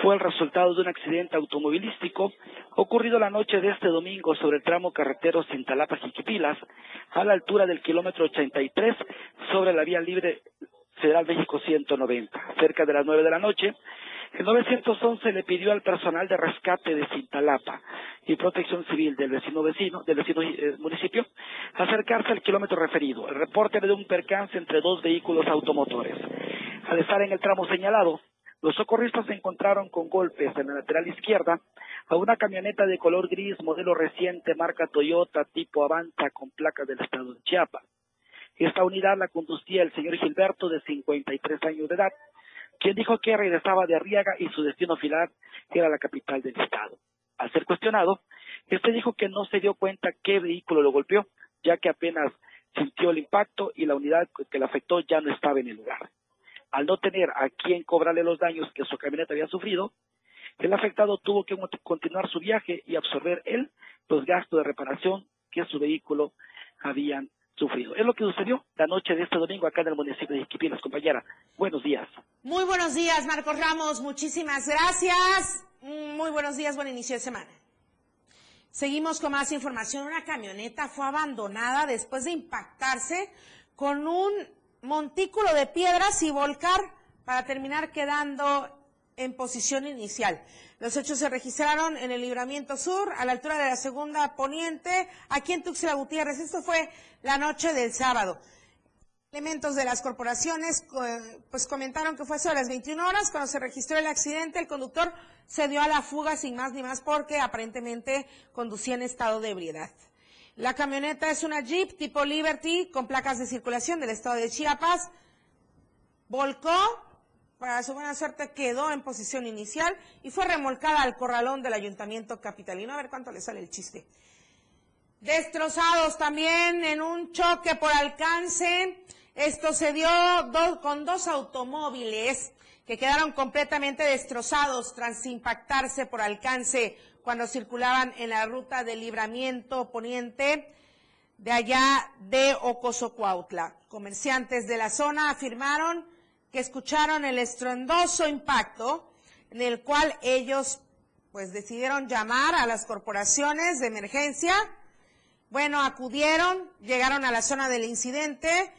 fue 0.03 0.15
el 0.15 0.21
resultado 0.21 0.75
de 0.75 0.83
un 0.83 0.89
accidente 0.89 1.37
automovilístico 1.37 2.33
ocurrido 2.77 3.19
la 3.19 3.31
noche 3.31 3.61
de 3.61 3.71
este 3.71 3.89
domingo 3.89 4.35
sobre 4.37 4.59
el 4.59 4.63
tramo 4.63 4.93
carretero 4.93 5.45
Cintalapa-Jiquipilas, 5.45 6.59
a 7.13 7.25
la 7.25 7.33
altura 7.33 7.67
del 7.67 7.81
kilómetro 7.81 8.25
83 8.25 8.97
sobre 9.53 9.73
la 9.73 9.85
vía 9.85 10.01
libre 10.01 10.43
Federal 10.97 11.27
México 11.27 11.59
190. 11.61 12.55
Cerca 12.59 12.85
de 12.85 12.93
las 12.93 13.07
nueve 13.07 13.23
de 13.23 13.31
la 13.31 13.39
noche, 13.39 13.75
el 14.39 14.45
911 14.45 15.33
le 15.33 15.45
pidió 15.45 15.71
al 15.71 15.83
personal 15.83 16.27
de 16.27 16.37
rescate 16.37 16.95
de 16.95 17.07
Cintalapa 17.07 17.81
y 18.27 18.35
protección 18.37 18.85
civil 18.87 19.15
del 19.15 19.31
vecino 19.31 19.63
vecino, 19.63 20.03
del 20.03 20.17
vecino 20.17 20.43
eh, 20.43 20.77
municipio, 20.79 21.25
acercarse 21.75 22.33
al 22.33 22.43
kilómetro 22.43 22.77
referido. 22.77 23.29
El 23.29 23.37
reporte 23.37 23.79
de 23.81 23.93
un 23.93 24.07
percance 24.07 24.59
entre 24.59 24.81
dos 24.81 25.03
vehículos 25.03 25.47
automotores. 25.47 26.17
Al 26.89 26.99
estar 26.99 27.23
en 27.23 27.33
el 27.33 27.39
tramo 27.39 27.67
señalado, 27.67 28.21
los 28.61 28.75
socorristas 28.75 29.29
encontraron 29.31 29.89
con 29.89 30.09
golpes 30.09 30.57
en 30.57 30.67
la 30.67 30.75
lateral 30.75 31.07
izquierda 31.07 31.61
a 32.09 32.17
una 32.17 32.37
camioneta 32.37 32.87
de 32.87 32.99
color 32.99 33.29
gris 33.29 33.63
modelo 33.63 33.95
reciente 33.95 34.55
marca 34.55 34.89
Toyota 34.89 35.45
tipo 35.53 35.85
Avanza 35.85 36.31
con 36.31 36.51
placas 36.51 36.89
del 36.89 37.01
estado 37.01 37.35
de 37.35 37.43
Chiapas. 37.43 37.85
Esta 38.57 38.85
unidad 38.85 39.19
la 39.19 39.29
conducía 39.29 39.83
el 39.83 39.93
señor 39.93 40.17
Gilberto 40.17 40.69
de 40.69 40.81
53 40.81 41.63
años 41.65 41.89
de 41.89 41.95
edad, 41.95 42.13
quien 42.85 42.97
dijo 42.97 43.17
que 43.17 43.35
regresaba 43.35 43.87
de 43.87 43.97
Arriaga 43.97 44.35
y 44.39 44.47
su 44.51 44.63
destino 44.63 44.97
final 44.97 45.31
era 45.71 45.89
la 45.89 45.97
capital 45.97 46.43
del 46.43 46.61
estado. 46.61 46.99
Al 47.39 47.51
ser 47.51 47.65
cuestionado, 47.65 48.21
este 48.67 48.93
dijo 48.93 49.15
que 49.15 49.31
no 49.31 49.47
se 49.47 49.59
dio 49.59 49.73
cuenta 49.73 50.13
qué 50.23 50.39
vehículo 50.39 50.83
lo 50.83 50.93
golpeó, 50.93 51.27
ya 51.63 51.79
que 51.79 51.89
apenas 51.89 52.31
sintió 52.77 53.09
el 53.09 53.17
impacto 53.17 53.73
y 53.75 53.87
la 53.87 53.95
unidad 53.95 54.29
que 54.51 54.59
le 54.59 54.67
afectó 54.67 55.01
ya 55.01 55.23
no 55.23 55.33
estaba 55.33 55.61
en 55.61 55.69
el 55.69 55.77
lugar. 55.77 56.11
Al 56.73 56.85
no 56.85 56.99
tener 56.99 57.31
a 57.31 57.49
quien 57.49 57.85
cobrarle 57.85 58.23
los 58.23 58.39
daños 58.39 58.71
que 58.75 58.85
su 58.85 58.99
camioneta 58.99 59.33
había 59.33 59.47
sufrido, 59.47 59.95
el 60.59 60.71
afectado 60.75 61.17
tuvo 61.17 61.45
que 61.45 61.57
continuar 61.83 62.29
su 62.29 62.39
viaje 62.39 62.83
y 62.85 62.97
absorber 62.97 63.41
él 63.47 63.71
los 64.11 64.27
gastos 64.27 64.59
de 64.59 64.65
reparación 64.65 65.25
que 65.51 65.65
su 65.65 65.79
vehículo 65.79 66.35
habían 66.83 67.31
sufrido. 67.57 67.95
Es 67.95 68.05
lo 68.05 68.15
que 68.15 68.25
sucedió 68.25 68.65
la 68.77 68.87
noche 68.87 69.15
de 69.15 69.23
este 69.23 69.39
domingo 69.39 69.67
acá 69.67 69.83
en 69.83 69.89
el 69.89 69.95
municipio 69.95 70.35
de 70.35 70.43
Iquipinas, 70.43 70.81
compañera. 70.81 71.25
Buenos 71.57 71.83
días. 71.83 72.09
Muy 72.43 72.65
buenos 72.65 72.95
días, 72.95 73.27
Marcos 73.27 73.59
Ramos. 73.59 74.01
Muchísimas 74.01 74.69
gracias. 74.69 75.65
Muy 75.81 76.31
buenos 76.31 76.57
días, 76.57 76.77
buen 76.77 76.89
inicio 76.89 77.17
de 77.17 77.21
semana. 77.21 77.51
Seguimos 78.71 79.21
con 79.21 79.33
más 79.33 79.53
información. 79.53 80.07
Una 80.07 80.25
camioneta 80.25 80.89
fue 80.89 81.07
abandonada 81.07 81.87
después 81.87 82.25
de 82.25 82.33
impactarse 82.33 83.33
con 83.77 84.07
un 84.07 84.33
montículo 84.83 85.55
de 85.55 85.67
piedras 85.67 86.23
y 86.23 86.31
volcar 86.31 86.81
para 87.25 87.45
terminar 87.45 87.93
quedando 87.93 88.69
en 89.17 89.37
posición 89.37 89.87
inicial. 89.87 90.43
Los 90.81 90.97
hechos 90.97 91.19
se 91.19 91.29
registraron 91.29 91.97
en 91.97 92.11
el 92.11 92.21
Libramiento 92.21 92.77
Sur, 92.77 93.13
a 93.17 93.25
la 93.25 93.33
altura 93.33 93.57
de 93.57 93.71
la 93.71 93.77
segunda 93.77 94.35
poniente, 94.35 95.09
aquí 95.29 95.53
en 95.53 95.63
Tuxtla 95.63 95.95
Gutiérrez. 95.95 96.41
Esto 96.41 96.63
fue 96.63 96.91
la 97.23 97.39
noche 97.39 97.73
del 97.73 97.93
sábado. 97.93 98.41
Elementos 99.31 99.75
de 99.77 99.85
las 99.85 100.03
corporaciones 100.03 100.85
pues 101.51 101.67
comentaron 101.67 102.17
que 102.17 102.25
fue 102.25 102.39
sobre 102.39 102.57
las 102.57 102.69
21 102.69 103.07
horas 103.07 103.31
cuando 103.31 103.47
se 103.49 103.59
registró 103.59 103.99
el 103.99 104.07
accidente. 104.07 104.59
El 104.59 104.69
conductor 104.69 105.13
se 105.47 105.69
dio 105.69 105.81
a 105.81 105.89
la 105.89 106.03
fuga 106.03 106.37
sin 106.37 106.57
más 106.57 106.73
ni 106.73 106.83
más 106.83 107.01
porque 107.01 107.41
aparentemente 107.41 108.27
conducía 108.53 108.95
en 108.95 109.03
estado 109.03 109.41
de 109.41 109.51
ebriedad. 109.51 109.91
La 110.57 110.75
camioneta 110.75 111.31
es 111.31 111.43
una 111.43 111.61
Jeep 111.61 111.97
tipo 111.99 112.25
Liberty 112.25 112.91
con 112.93 113.09
placas 113.09 113.39
de 113.39 113.47
circulación 113.47 113.99
del 113.99 114.11
estado 114.11 114.37
de 114.37 114.51
Chiapas. 114.51 115.11
Volcó 116.29 116.71
para 117.65 117.83
su 117.83 117.95
buena 117.95 118.15
suerte 118.15 118.51
quedó 118.51 118.93
en 118.93 119.01
posición 119.01 119.47
inicial 119.47 119.97
y 120.23 120.31
fue 120.31 120.45
remolcada 120.45 121.01
al 121.01 121.17
corralón 121.17 121.63
del 121.63 121.73
ayuntamiento 121.73 122.39
capitalino. 122.39 122.93
A 122.93 122.99
ver 122.99 123.09
cuánto 123.09 123.33
le 123.33 123.41
sale 123.41 123.61
el 123.61 123.71
chiste. 123.71 124.05
Destrozados 125.21 126.19
también 126.19 126.85
en 126.85 127.01
un 127.01 127.33
choque 127.33 127.75
por 127.77 127.91
alcance. 127.91 129.03
Esto 129.35 129.73
se 129.73 129.95
dio 129.95 130.07
con 130.83 131.07
dos 131.07 131.27
automóviles 131.27 132.53
que 132.87 132.99
quedaron 132.99 133.33
completamente 133.33 134.03
destrozados 134.03 134.95
tras 134.95 135.25
impactarse 135.25 136.05
por 136.05 136.21
alcance 136.21 136.99
cuando 137.23 137.47
circulaban 137.47 138.13
en 138.19 138.29
la 138.29 138.45
ruta 138.45 138.85
de 138.85 138.97
libramiento 138.97 139.91
poniente 139.91 140.71
de 141.39 141.51
allá 141.51 142.13
de 142.19 142.59
Ocosocuautla. 142.61 143.75
Comerciantes 143.89 144.67
de 144.67 144.77
la 144.77 144.91
zona 144.91 145.31
afirmaron 145.31 146.13
que 146.55 146.61
escucharon 146.61 147.25
el 147.25 147.41
estruendoso 147.41 148.29
impacto 148.29 149.13
en 149.51 149.61
el 149.61 149.83
cual 149.83 150.17
ellos 150.23 150.79
pues 151.33 151.53
decidieron 151.53 152.07
llamar 152.09 152.55
a 152.55 152.65
las 152.65 152.87
corporaciones 152.87 153.81
de 153.81 153.89
emergencia. 153.89 154.55
Bueno, 155.51 155.83
acudieron, 155.83 156.71
llegaron 156.81 157.25
a 157.25 157.33
la 157.33 157.43
zona 157.43 157.69
del 157.69 157.83
incidente. 157.83 158.73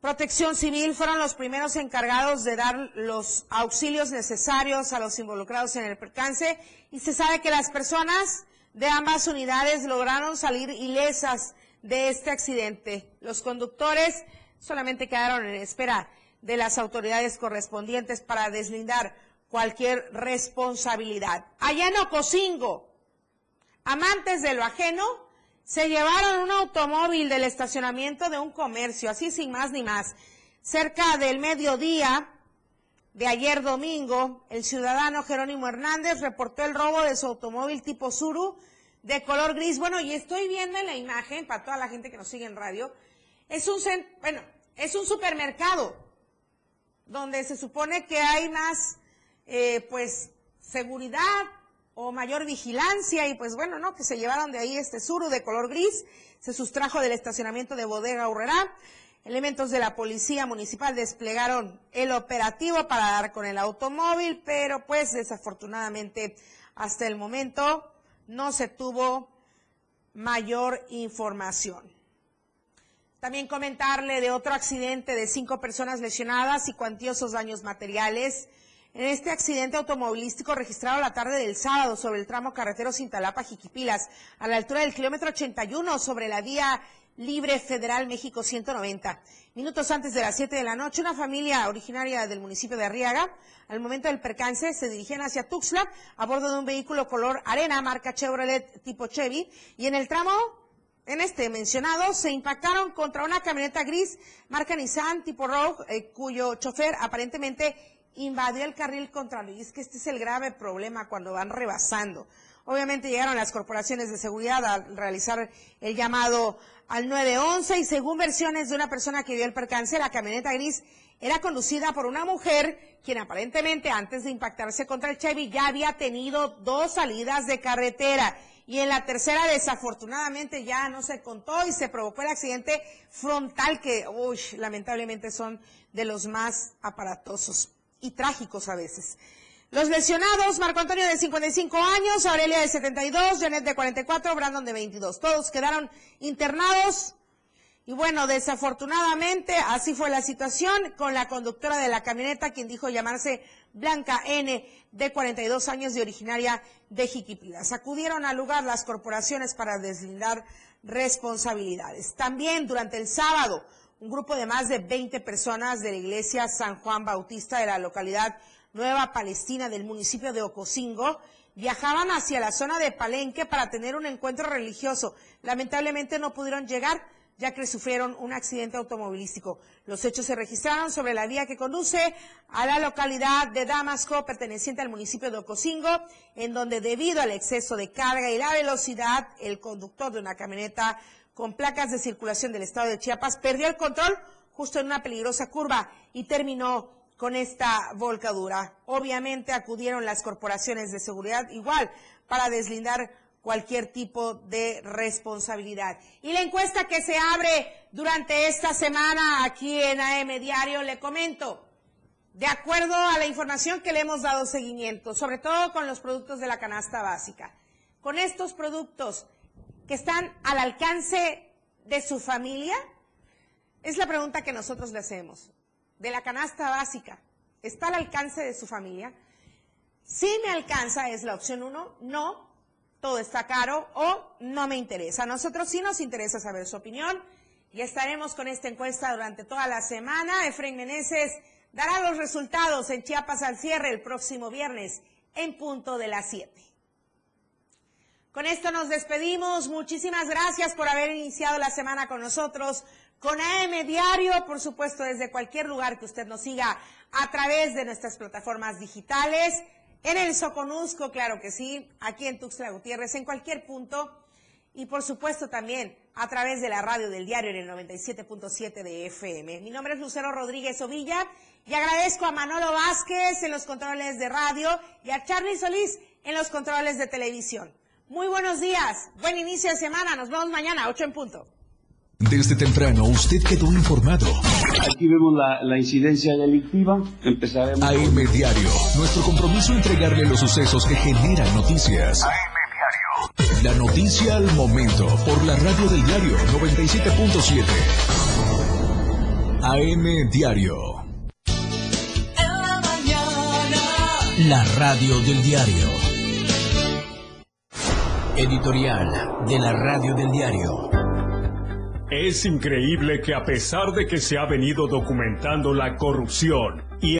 Protección 0.00 0.54
Civil 0.54 0.94
fueron 0.94 1.18
los 1.18 1.34
primeros 1.34 1.74
encargados 1.74 2.44
de 2.44 2.54
dar 2.54 2.76
los 2.94 3.46
auxilios 3.50 4.12
necesarios 4.12 4.92
a 4.92 5.00
los 5.00 5.18
involucrados 5.18 5.74
en 5.74 5.86
el 5.86 5.98
percance 5.98 6.56
y 6.92 7.00
se 7.00 7.12
sabe 7.12 7.40
que 7.40 7.50
las 7.50 7.68
personas 7.68 8.44
de 8.74 8.86
ambas 8.86 9.26
unidades 9.26 9.82
lograron 9.82 10.36
salir 10.36 10.70
ilesas 10.70 11.56
de 11.82 12.10
este 12.10 12.30
accidente. 12.30 13.10
Los 13.20 13.42
conductores 13.42 14.22
solamente 14.60 15.08
quedaron 15.08 15.44
en 15.46 15.56
espera 15.56 16.08
de 16.42 16.56
las 16.56 16.78
autoridades 16.78 17.38
correspondientes 17.38 18.20
para 18.20 18.50
deslindar 18.50 19.14
cualquier 19.48 20.08
responsabilidad. 20.12 21.46
Allá 21.58 21.88
en 21.88 21.96
Ocosingo, 21.96 22.92
amantes 23.84 24.42
de 24.42 24.54
lo 24.54 24.64
ajeno, 24.64 25.04
se 25.64 25.88
llevaron 25.88 26.42
un 26.42 26.50
automóvil 26.52 27.28
del 27.28 27.42
estacionamiento 27.42 28.30
de 28.30 28.38
un 28.38 28.52
comercio, 28.52 29.10
así 29.10 29.30
sin 29.30 29.50
más 29.50 29.72
ni 29.72 29.82
más. 29.82 30.14
Cerca 30.62 31.16
del 31.16 31.38
mediodía 31.38 32.28
de 33.14 33.26
ayer 33.26 33.62
domingo, 33.62 34.44
el 34.50 34.62
ciudadano 34.62 35.22
Jerónimo 35.22 35.66
Hernández 35.68 36.20
reportó 36.20 36.64
el 36.64 36.74
robo 36.74 37.00
de 37.02 37.16
su 37.16 37.26
automóvil 37.26 37.82
tipo 37.82 38.10
Suru 38.10 38.58
de 39.02 39.24
color 39.24 39.54
gris. 39.54 39.78
Bueno, 39.78 40.00
y 40.00 40.12
estoy 40.12 40.48
viendo 40.48 40.78
en 40.78 40.86
la 40.86 40.96
imagen, 40.96 41.46
para 41.46 41.64
toda 41.64 41.76
la 41.76 41.88
gente 41.88 42.10
que 42.10 42.16
nos 42.16 42.28
sigue 42.28 42.44
en 42.44 42.56
radio, 42.56 42.92
es 43.48 43.66
un, 43.68 43.80
bueno, 44.20 44.42
es 44.76 44.94
un 44.94 45.06
supermercado 45.06 45.96
donde 47.06 47.44
se 47.44 47.56
supone 47.56 48.06
que 48.06 48.18
hay 48.20 48.48
más, 48.50 48.98
eh, 49.46 49.86
pues, 49.88 50.30
seguridad 50.60 51.44
o 51.94 52.12
mayor 52.12 52.44
vigilancia 52.44 53.26
y 53.26 53.34
pues 53.34 53.54
bueno, 53.54 53.78
¿no? 53.78 53.94
Que 53.94 54.04
se 54.04 54.18
llevaron 54.18 54.52
de 54.52 54.58
ahí 54.58 54.76
este 54.76 55.00
Suru 55.00 55.28
de 55.28 55.42
color 55.42 55.70
gris, 55.70 56.04
se 56.40 56.52
sustrajo 56.52 57.00
del 57.00 57.12
estacionamiento 57.12 57.74
de 57.74 57.86
Bodega 57.86 58.28
Urrera. 58.28 58.74
Elementos 59.24 59.70
de 59.70 59.78
la 59.78 59.96
policía 59.96 60.46
municipal 60.46 60.94
desplegaron 60.94 61.80
el 61.92 62.12
operativo 62.12 62.86
para 62.86 63.12
dar 63.12 63.32
con 63.32 63.46
el 63.46 63.58
automóvil, 63.58 64.42
pero 64.44 64.86
pues 64.86 65.12
desafortunadamente 65.12 66.36
hasta 66.74 67.06
el 67.06 67.16
momento 67.16 67.90
no 68.26 68.52
se 68.52 68.68
tuvo 68.68 69.28
mayor 70.12 70.84
información. 70.90 71.95
También 73.20 73.48
comentarle 73.48 74.20
de 74.20 74.30
otro 74.30 74.52
accidente 74.52 75.14
de 75.14 75.26
cinco 75.26 75.60
personas 75.60 76.00
lesionadas 76.00 76.68
y 76.68 76.74
cuantiosos 76.74 77.32
daños 77.32 77.62
materiales. 77.62 78.48
En 78.92 79.04
este 79.04 79.30
accidente 79.30 79.78
automovilístico 79.78 80.54
registrado 80.54 81.00
la 81.00 81.14
tarde 81.14 81.38
del 81.38 81.56
sábado 81.56 81.96
sobre 81.96 82.20
el 82.20 82.26
tramo 82.26 82.52
carretero 82.52 82.92
Cintalapa-Jiquipilas, 82.92 84.08
a 84.38 84.48
la 84.48 84.56
altura 84.56 84.80
del 84.80 84.94
kilómetro 84.94 85.30
81 85.30 85.98
sobre 85.98 86.28
la 86.28 86.42
vía 86.42 86.80
Libre 87.16 87.58
Federal 87.58 88.06
México 88.06 88.42
190. 88.42 89.20
Minutos 89.54 89.90
antes 89.90 90.12
de 90.12 90.20
las 90.20 90.36
7 90.36 90.54
de 90.54 90.62
la 90.62 90.76
noche, 90.76 91.00
una 91.00 91.14
familia 91.14 91.66
originaria 91.68 92.26
del 92.26 92.40
municipio 92.40 92.76
de 92.76 92.84
Arriaga, 92.84 93.34
al 93.68 93.80
momento 93.80 94.08
del 94.08 94.20
percance, 94.20 94.74
se 94.74 94.90
dirigían 94.90 95.22
hacia 95.22 95.48
Tuxtla 95.48 95.90
a 96.18 96.26
bordo 96.26 96.52
de 96.52 96.58
un 96.58 96.66
vehículo 96.66 97.08
color 97.08 97.42
arena, 97.46 97.80
marca 97.80 98.14
Chevrolet 98.14 98.82
tipo 98.82 99.06
Chevy, 99.06 99.50
y 99.78 99.86
en 99.86 99.94
el 99.94 100.08
tramo, 100.08 100.30
en 101.06 101.20
este 101.20 101.48
mencionado, 101.48 102.12
se 102.14 102.32
impactaron 102.32 102.90
contra 102.90 103.24
una 103.24 103.40
camioneta 103.40 103.84
gris, 103.84 104.18
marca 104.48 104.74
Nissan 104.74 105.22
tipo 105.22 105.46
Rogue, 105.46 105.84
eh, 105.88 106.10
cuyo 106.12 106.56
chofer 106.56 106.96
aparentemente 107.00 107.76
invadió 108.16 108.64
el 108.64 108.74
carril 108.74 109.10
contrario. 109.10 109.54
Y 109.54 109.60
es 109.60 109.72
que 109.72 109.80
este 109.80 109.98
es 109.98 110.06
el 110.08 110.18
grave 110.18 110.50
problema 110.50 111.08
cuando 111.08 111.32
van 111.32 111.50
rebasando. 111.50 112.26
Obviamente 112.64 113.08
llegaron 113.08 113.36
las 113.36 113.52
corporaciones 113.52 114.10
de 114.10 114.18
seguridad 114.18 114.64
a 114.64 114.78
realizar 114.78 115.48
el 115.80 115.94
llamado 115.94 116.58
al 116.88 117.08
911 117.08 117.78
y 117.78 117.84
según 117.84 118.18
versiones 118.18 118.68
de 118.68 118.74
una 118.74 118.90
persona 118.90 119.22
que 119.22 119.36
vio 119.36 119.44
el 119.44 119.52
percance, 119.52 119.98
la 119.98 120.10
camioneta 120.10 120.52
gris 120.52 120.82
era 121.20 121.40
conducida 121.40 121.92
por 121.92 122.06
una 122.06 122.24
mujer 122.24 122.98
quien 123.02 123.18
aparentemente 123.18 123.90
antes 123.90 124.24
de 124.24 124.30
impactarse 124.30 124.86
contra 124.86 125.10
el 125.10 125.18
Chevy 125.18 125.48
ya 125.48 125.68
había 125.68 125.92
tenido 125.96 126.48
dos 126.48 126.94
salidas 126.94 127.46
de 127.46 127.60
carretera 127.60 128.36
y 128.66 128.80
en 128.80 128.88
la 128.88 129.06
tercera 129.06 129.46
desafortunadamente 129.46 130.64
ya 130.64 130.88
no 130.88 131.02
se 131.02 131.22
contó 131.22 131.66
y 131.66 131.72
se 131.72 131.88
provocó 131.88 132.22
el 132.22 132.28
accidente 132.28 132.82
frontal 133.10 133.80
que 133.80 134.06
uy, 134.08 134.38
lamentablemente 134.58 135.30
son 135.30 135.60
de 135.92 136.04
los 136.04 136.26
más 136.26 136.72
aparatosos 136.82 137.70
y 138.00 138.10
trágicos 138.10 138.68
a 138.68 138.74
veces. 138.74 139.18
Los 139.70 139.88
lesionados, 139.88 140.58
Marco 140.58 140.80
Antonio 140.80 141.04
de 141.06 141.18
55 141.18 141.76
años, 141.76 142.26
Aurelia 142.26 142.60
de 142.60 142.68
72, 142.68 143.40
Janet 143.40 143.64
de 143.64 143.74
44, 143.74 144.34
Brandon 144.34 144.64
de 144.64 144.72
22. 144.72 145.20
Todos 145.20 145.50
quedaron 145.50 145.90
internados. 146.20 147.14
Y 147.88 147.92
bueno, 147.92 148.26
desafortunadamente 148.26 149.54
así 149.68 149.94
fue 149.94 150.10
la 150.10 150.20
situación 150.20 150.92
con 150.96 151.14
la 151.14 151.28
conductora 151.28 151.78
de 151.78 151.86
la 151.86 152.02
camioneta, 152.02 152.50
quien 152.50 152.66
dijo 152.66 152.88
llamarse 152.88 153.44
Blanca 153.74 154.20
N, 154.26 154.68
de 154.90 155.12
42 155.12 155.68
años, 155.68 155.94
de 155.94 156.02
originaria 156.02 156.60
de 156.90 157.06
Jiquipilas. 157.06 157.70
Acudieron 157.70 158.24
al 158.24 158.36
lugar 158.36 158.64
las 158.64 158.84
corporaciones 158.84 159.54
para 159.54 159.78
deslindar 159.78 160.44
responsabilidades. 160.82 162.16
También 162.16 162.66
durante 162.66 162.96
el 162.96 163.06
sábado, 163.06 163.64
un 164.00 164.10
grupo 164.10 164.34
de 164.34 164.46
más 164.46 164.68
de 164.68 164.80
20 164.80 165.20
personas 165.20 165.80
de 165.80 165.92
la 165.92 165.96
iglesia 165.98 166.48
San 166.48 166.80
Juan 166.80 167.04
Bautista 167.04 167.60
de 167.60 167.66
la 167.66 167.78
localidad 167.78 168.36
Nueva 168.72 169.12
Palestina 169.12 169.68
del 169.68 169.84
municipio 169.84 170.32
de 170.32 170.42
Ocosingo, 170.42 171.20
viajaban 171.54 172.10
hacia 172.10 172.40
la 172.40 172.50
zona 172.50 172.80
de 172.80 172.90
Palenque 172.90 173.46
para 173.46 173.70
tener 173.70 173.94
un 173.94 174.06
encuentro 174.06 174.50
religioso. 174.50 175.14
Lamentablemente 175.42 176.18
no 176.18 176.34
pudieron 176.34 176.66
llegar 176.66 177.00
ya 177.38 177.52
que 177.52 177.66
sufrieron 177.66 178.16
un 178.18 178.32
accidente 178.32 178.76
automovilístico. 178.76 179.58
Los 179.84 180.04
hechos 180.04 180.26
se 180.26 180.34
registraron 180.34 180.90
sobre 180.90 181.14
la 181.14 181.26
vía 181.26 181.46
que 181.46 181.56
conduce 181.56 182.14
a 182.48 182.66
la 182.66 182.78
localidad 182.78 183.48
de 183.48 183.66
Damasco, 183.66 184.24
perteneciente 184.24 184.82
al 184.82 184.88
municipio 184.88 185.30
de 185.30 185.38
Ocosingo, 185.38 185.88
en 186.34 186.54
donde 186.54 186.80
debido 186.80 187.20
al 187.20 187.30
exceso 187.30 187.76
de 187.76 187.92
carga 187.92 188.30
y 188.30 188.38
la 188.38 188.52
velocidad, 188.52 189.28
el 189.40 189.60
conductor 189.60 190.12
de 190.12 190.20
una 190.20 190.34
camioneta 190.34 190.98
con 191.34 191.52
placas 191.52 191.90
de 191.90 191.98
circulación 191.98 192.52
del 192.52 192.62
estado 192.62 192.88
de 192.88 192.98
Chiapas 192.98 193.36
perdió 193.36 193.66
el 193.66 193.76
control 193.76 194.18
justo 194.52 194.80
en 194.80 194.86
una 194.86 195.02
peligrosa 195.02 195.50
curva 195.50 195.90
y 196.14 196.24
terminó 196.24 196.90
con 197.18 197.36
esta 197.36 197.92
volcadura. 197.94 198.74
Obviamente 198.86 199.52
acudieron 199.52 200.06
las 200.06 200.22
corporaciones 200.22 200.92
de 200.92 201.00
seguridad 201.00 201.50
igual 201.50 201.90
para 202.26 202.48
deslindar 202.48 203.10
cualquier 203.46 203.86
tipo 203.92 204.34
de 204.34 204.80
responsabilidad. 204.82 206.00
Y 206.20 206.32
la 206.32 206.40
encuesta 206.40 206.88
que 206.88 207.00
se 207.00 207.16
abre 207.16 207.86
durante 207.92 208.48
esta 208.48 208.74
semana 208.74 209.44
aquí 209.44 209.80
en 209.80 210.00
AM 210.00 210.40
Diario, 210.40 210.82
le 210.82 210.98
comento, 210.98 211.64
de 212.32 212.46
acuerdo 212.46 212.96
a 212.96 213.20
la 213.20 213.26
información 213.26 213.82
que 213.82 213.92
le 213.92 214.00
hemos 214.00 214.22
dado 214.22 214.46
seguimiento, 214.46 215.14
sobre 215.14 215.38
todo 215.38 215.72
con 215.72 215.86
los 215.86 216.00
productos 216.00 216.40
de 216.40 216.48
la 216.48 216.58
canasta 216.58 217.02
básica, 217.02 217.54
con 218.00 218.18
estos 218.18 218.52
productos 218.52 219.26
que 219.86 219.94
están 219.94 220.36
al 220.42 220.58
alcance 220.58 221.48
de 221.84 222.02
su 222.02 222.18
familia, 222.18 222.74
es 223.84 223.96
la 223.96 224.08
pregunta 224.08 224.42
que 224.42 224.52
nosotros 224.52 224.90
le 224.90 224.98
hacemos 224.98 225.52
de 226.00 226.10
la 226.10 226.22
canasta 226.22 226.68
básica 226.68 227.20
está 227.62 227.86
al 227.86 227.94
alcance 227.94 228.42
de 228.42 228.54
su 228.54 228.66
familia. 228.66 229.14
Si 230.02 230.26
me 230.44 230.50
alcanza 230.50 231.10
es 231.10 231.22
la 231.22 231.36
opción 231.36 231.62
uno, 231.62 231.96
no, 232.00 232.45
todo 233.06 233.20
está 233.20 233.46
caro 233.46 233.86
o 233.94 234.36
no 234.40 234.66
me 234.66 234.74
interesa. 234.74 235.22
A 235.22 235.26
nosotros 235.26 235.68
sí 235.68 235.80
nos 235.80 236.00
interesa 236.00 236.40
saber 236.40 236.66
su 236.66 236.76
opinión 236.76 237.22
y 237.72 237.80
estaremos 237.80 238.34
con 238.34 238.48
esta 238.48 238.66
encuesta 238.66 239.12
durante 239.12 239.44
toda 239.44 239.68
la 239.68 239.80
semana. 239.80 240.48
Efraín 240.48 240.76
Meneses 240.76 241.30
dará 241.70 242.00
los 242.00 242.18
resultados 242.18 242.90
en 242.90 243.04
Chiapas 243.04 243.44
al 243.44 243.58
cierre 243.58 243.90
el 243.90 244.02
próximo 244.02 244.50
viernes 244.50 245.02
en 245.36 245.56
punto 245.56 245.98
de 245.98 246.08
las 246.08 246.30
7. 246.30 246.50
Con 248.32 248.44
esto 248.44 248.72
nos 248.72 248.88
despedimos. 248.88 249.68
Muchísimas 249.68 250.28
gracias 250.28 250.74
por 250.74 250.88
haber 250.88 251.12
iniciado 251.12 251.58
la 251.58 251.70
semana 251.70 252.08
con 252.08 252.20
nosotros 252.20 252.82
con 253.20 253.40
AM 253.40 253.86
Diario, 253.86 254.32
por 254.46 254.60
supuesto, 254.60 255.04
desde 255.04 255.30
cualquier 255.30 255.66
lugar 255.66 255.98
que 255.98 256.04
usted 256.06 256.26
nos 256.26 256.42
siga 256.42 256.76
a 257.12 257.30
través 257.30 257.74
de 257.74 257.84
nuestras 257.84 258.18
plataformas 258.18 258.78
digitales, 258.80 259.62
en 260.06 260.18
el 260.18 260.36
Soconusco, 260.36 261.10
claro 261.10 261.40
que 261.40 261.50
sí, 261.50 261.88
aquí 261.98 262.28
en 262.28 262.38
Tuxtla 262.38 262.70
Gutiérrez, 262.70 263.16
en 263.16 263.24
cualquier 263.24 263.66
punto, 263.66 264.08
y 264.72 264.86
por 264.86 265.02
supuesto 265.02 265.48
también 265.48 265.98
a 266.14 266.28
través 266.28 266.60
de 266.60 266.68
la 266.68 266.80
radio 266.80 267.10
del 267.10 267.26
diario 267.26 267.50
en 267.50 267.56
el 267.56 267.68
97.7 267.68 268.84
de 268.84 269.06
FM. 269.06 269.60
Mi 269.62 269.70
nombre 269.70 269.94
es 269.94 270.00
Lucero 270.00 270.30
Rodríguez 270.30 270.80
Ovilla 270.80 271.26
y 271.64 271.74
agradezco 271.74 272.24
a 272.24 272.30
Manolo 272.30 272.72
Vázquez 272.72 273.42
en 273.42 273.50
los 273.50 273.64
controles 273.64 274.20
de 274.20 274.28
radio 274.28 274.68
y 275.02 275.10
a 275.10 275.24
Charlie 275.24 275.58
Solís 275.58 275.98
en 276.22 276.34
los 276.34 276.50
controles 276.50 276.98
de 276.98 277.08
televisión. 277.08 277.72
Muy 278.08 278.28
buenos 278.28 278.60
días, 278.60 279.10
buen 279.20 279.36
inicio 279.36 279.70
de 279.70 279.76
semana, 279.76 280.14
nos 280.14 280.28
vemos 280.28 280.48
mañana, 280.50 280.88
8 280.88 281.02
en 281.02 281.12
punto. 281.12 281.48
Desde 282.18 282.54
temprano 282.54 283.04
usted 283.06 283.42
quedó 283.42 283.66
informado. 283.72 284.26
Aquí 284.92 285.08
vemos 285.08 285.34
la, 285.34 285.78
incidencia 285.78 286.36
delictiva. 286.36 287.02
Empezaremos. 287.22 287.82
AM 287.82 288.14
Diario. 288.32 288.68
Nuestro 288.96 289.22
compromiso 289.22 289.72
entregarle 289.72 290.26
los 290.26 290.38
sucesos 290.40 290.86
que 290.86 290.94
generan 290.94 291.54
noticias. 291.54 292.22
AM 292.22 292.30
Diario. 292.72 293.62
La 293.62 293.74
noticia 293.74 294.36
al 294.36 294.52
momento 294.52 295.06
por 295.24 295.42
la 295.44 295.56
radio 295.56 295.88
del 295.88 296.04
diario 296.04 296.36
97.7. 296.52 297.64
AM 299.62 300.30
Diario. 300.30 300.76
En 302.36 302.52
la 302.62 302.80
mañana. 302.80 303.80
La 304.48 304.64
radio 304.76 305.18
del 305.20 305.42
diario. 305.42 305.88
Editorial 308.36 309.46
de 309.48 309.58
la 309.58 309.72
radio 309.72 310.14
del 310.14 310.30
diario. 310.30 311.05
Es 312.10 312.44
increíble 312.46 313.20
que 313.20 313.34
a 313.34 313.42
pesar 313.42 313.90
de 313.92 314.06
que 314.06 314.18
se 314.18 314.38
ha 314.38 314.46
venido 314.46 314.86
documentando 314.86 315.74
la 315.74 315.96
corrupción 315.96 316.82
y 317.00 317.14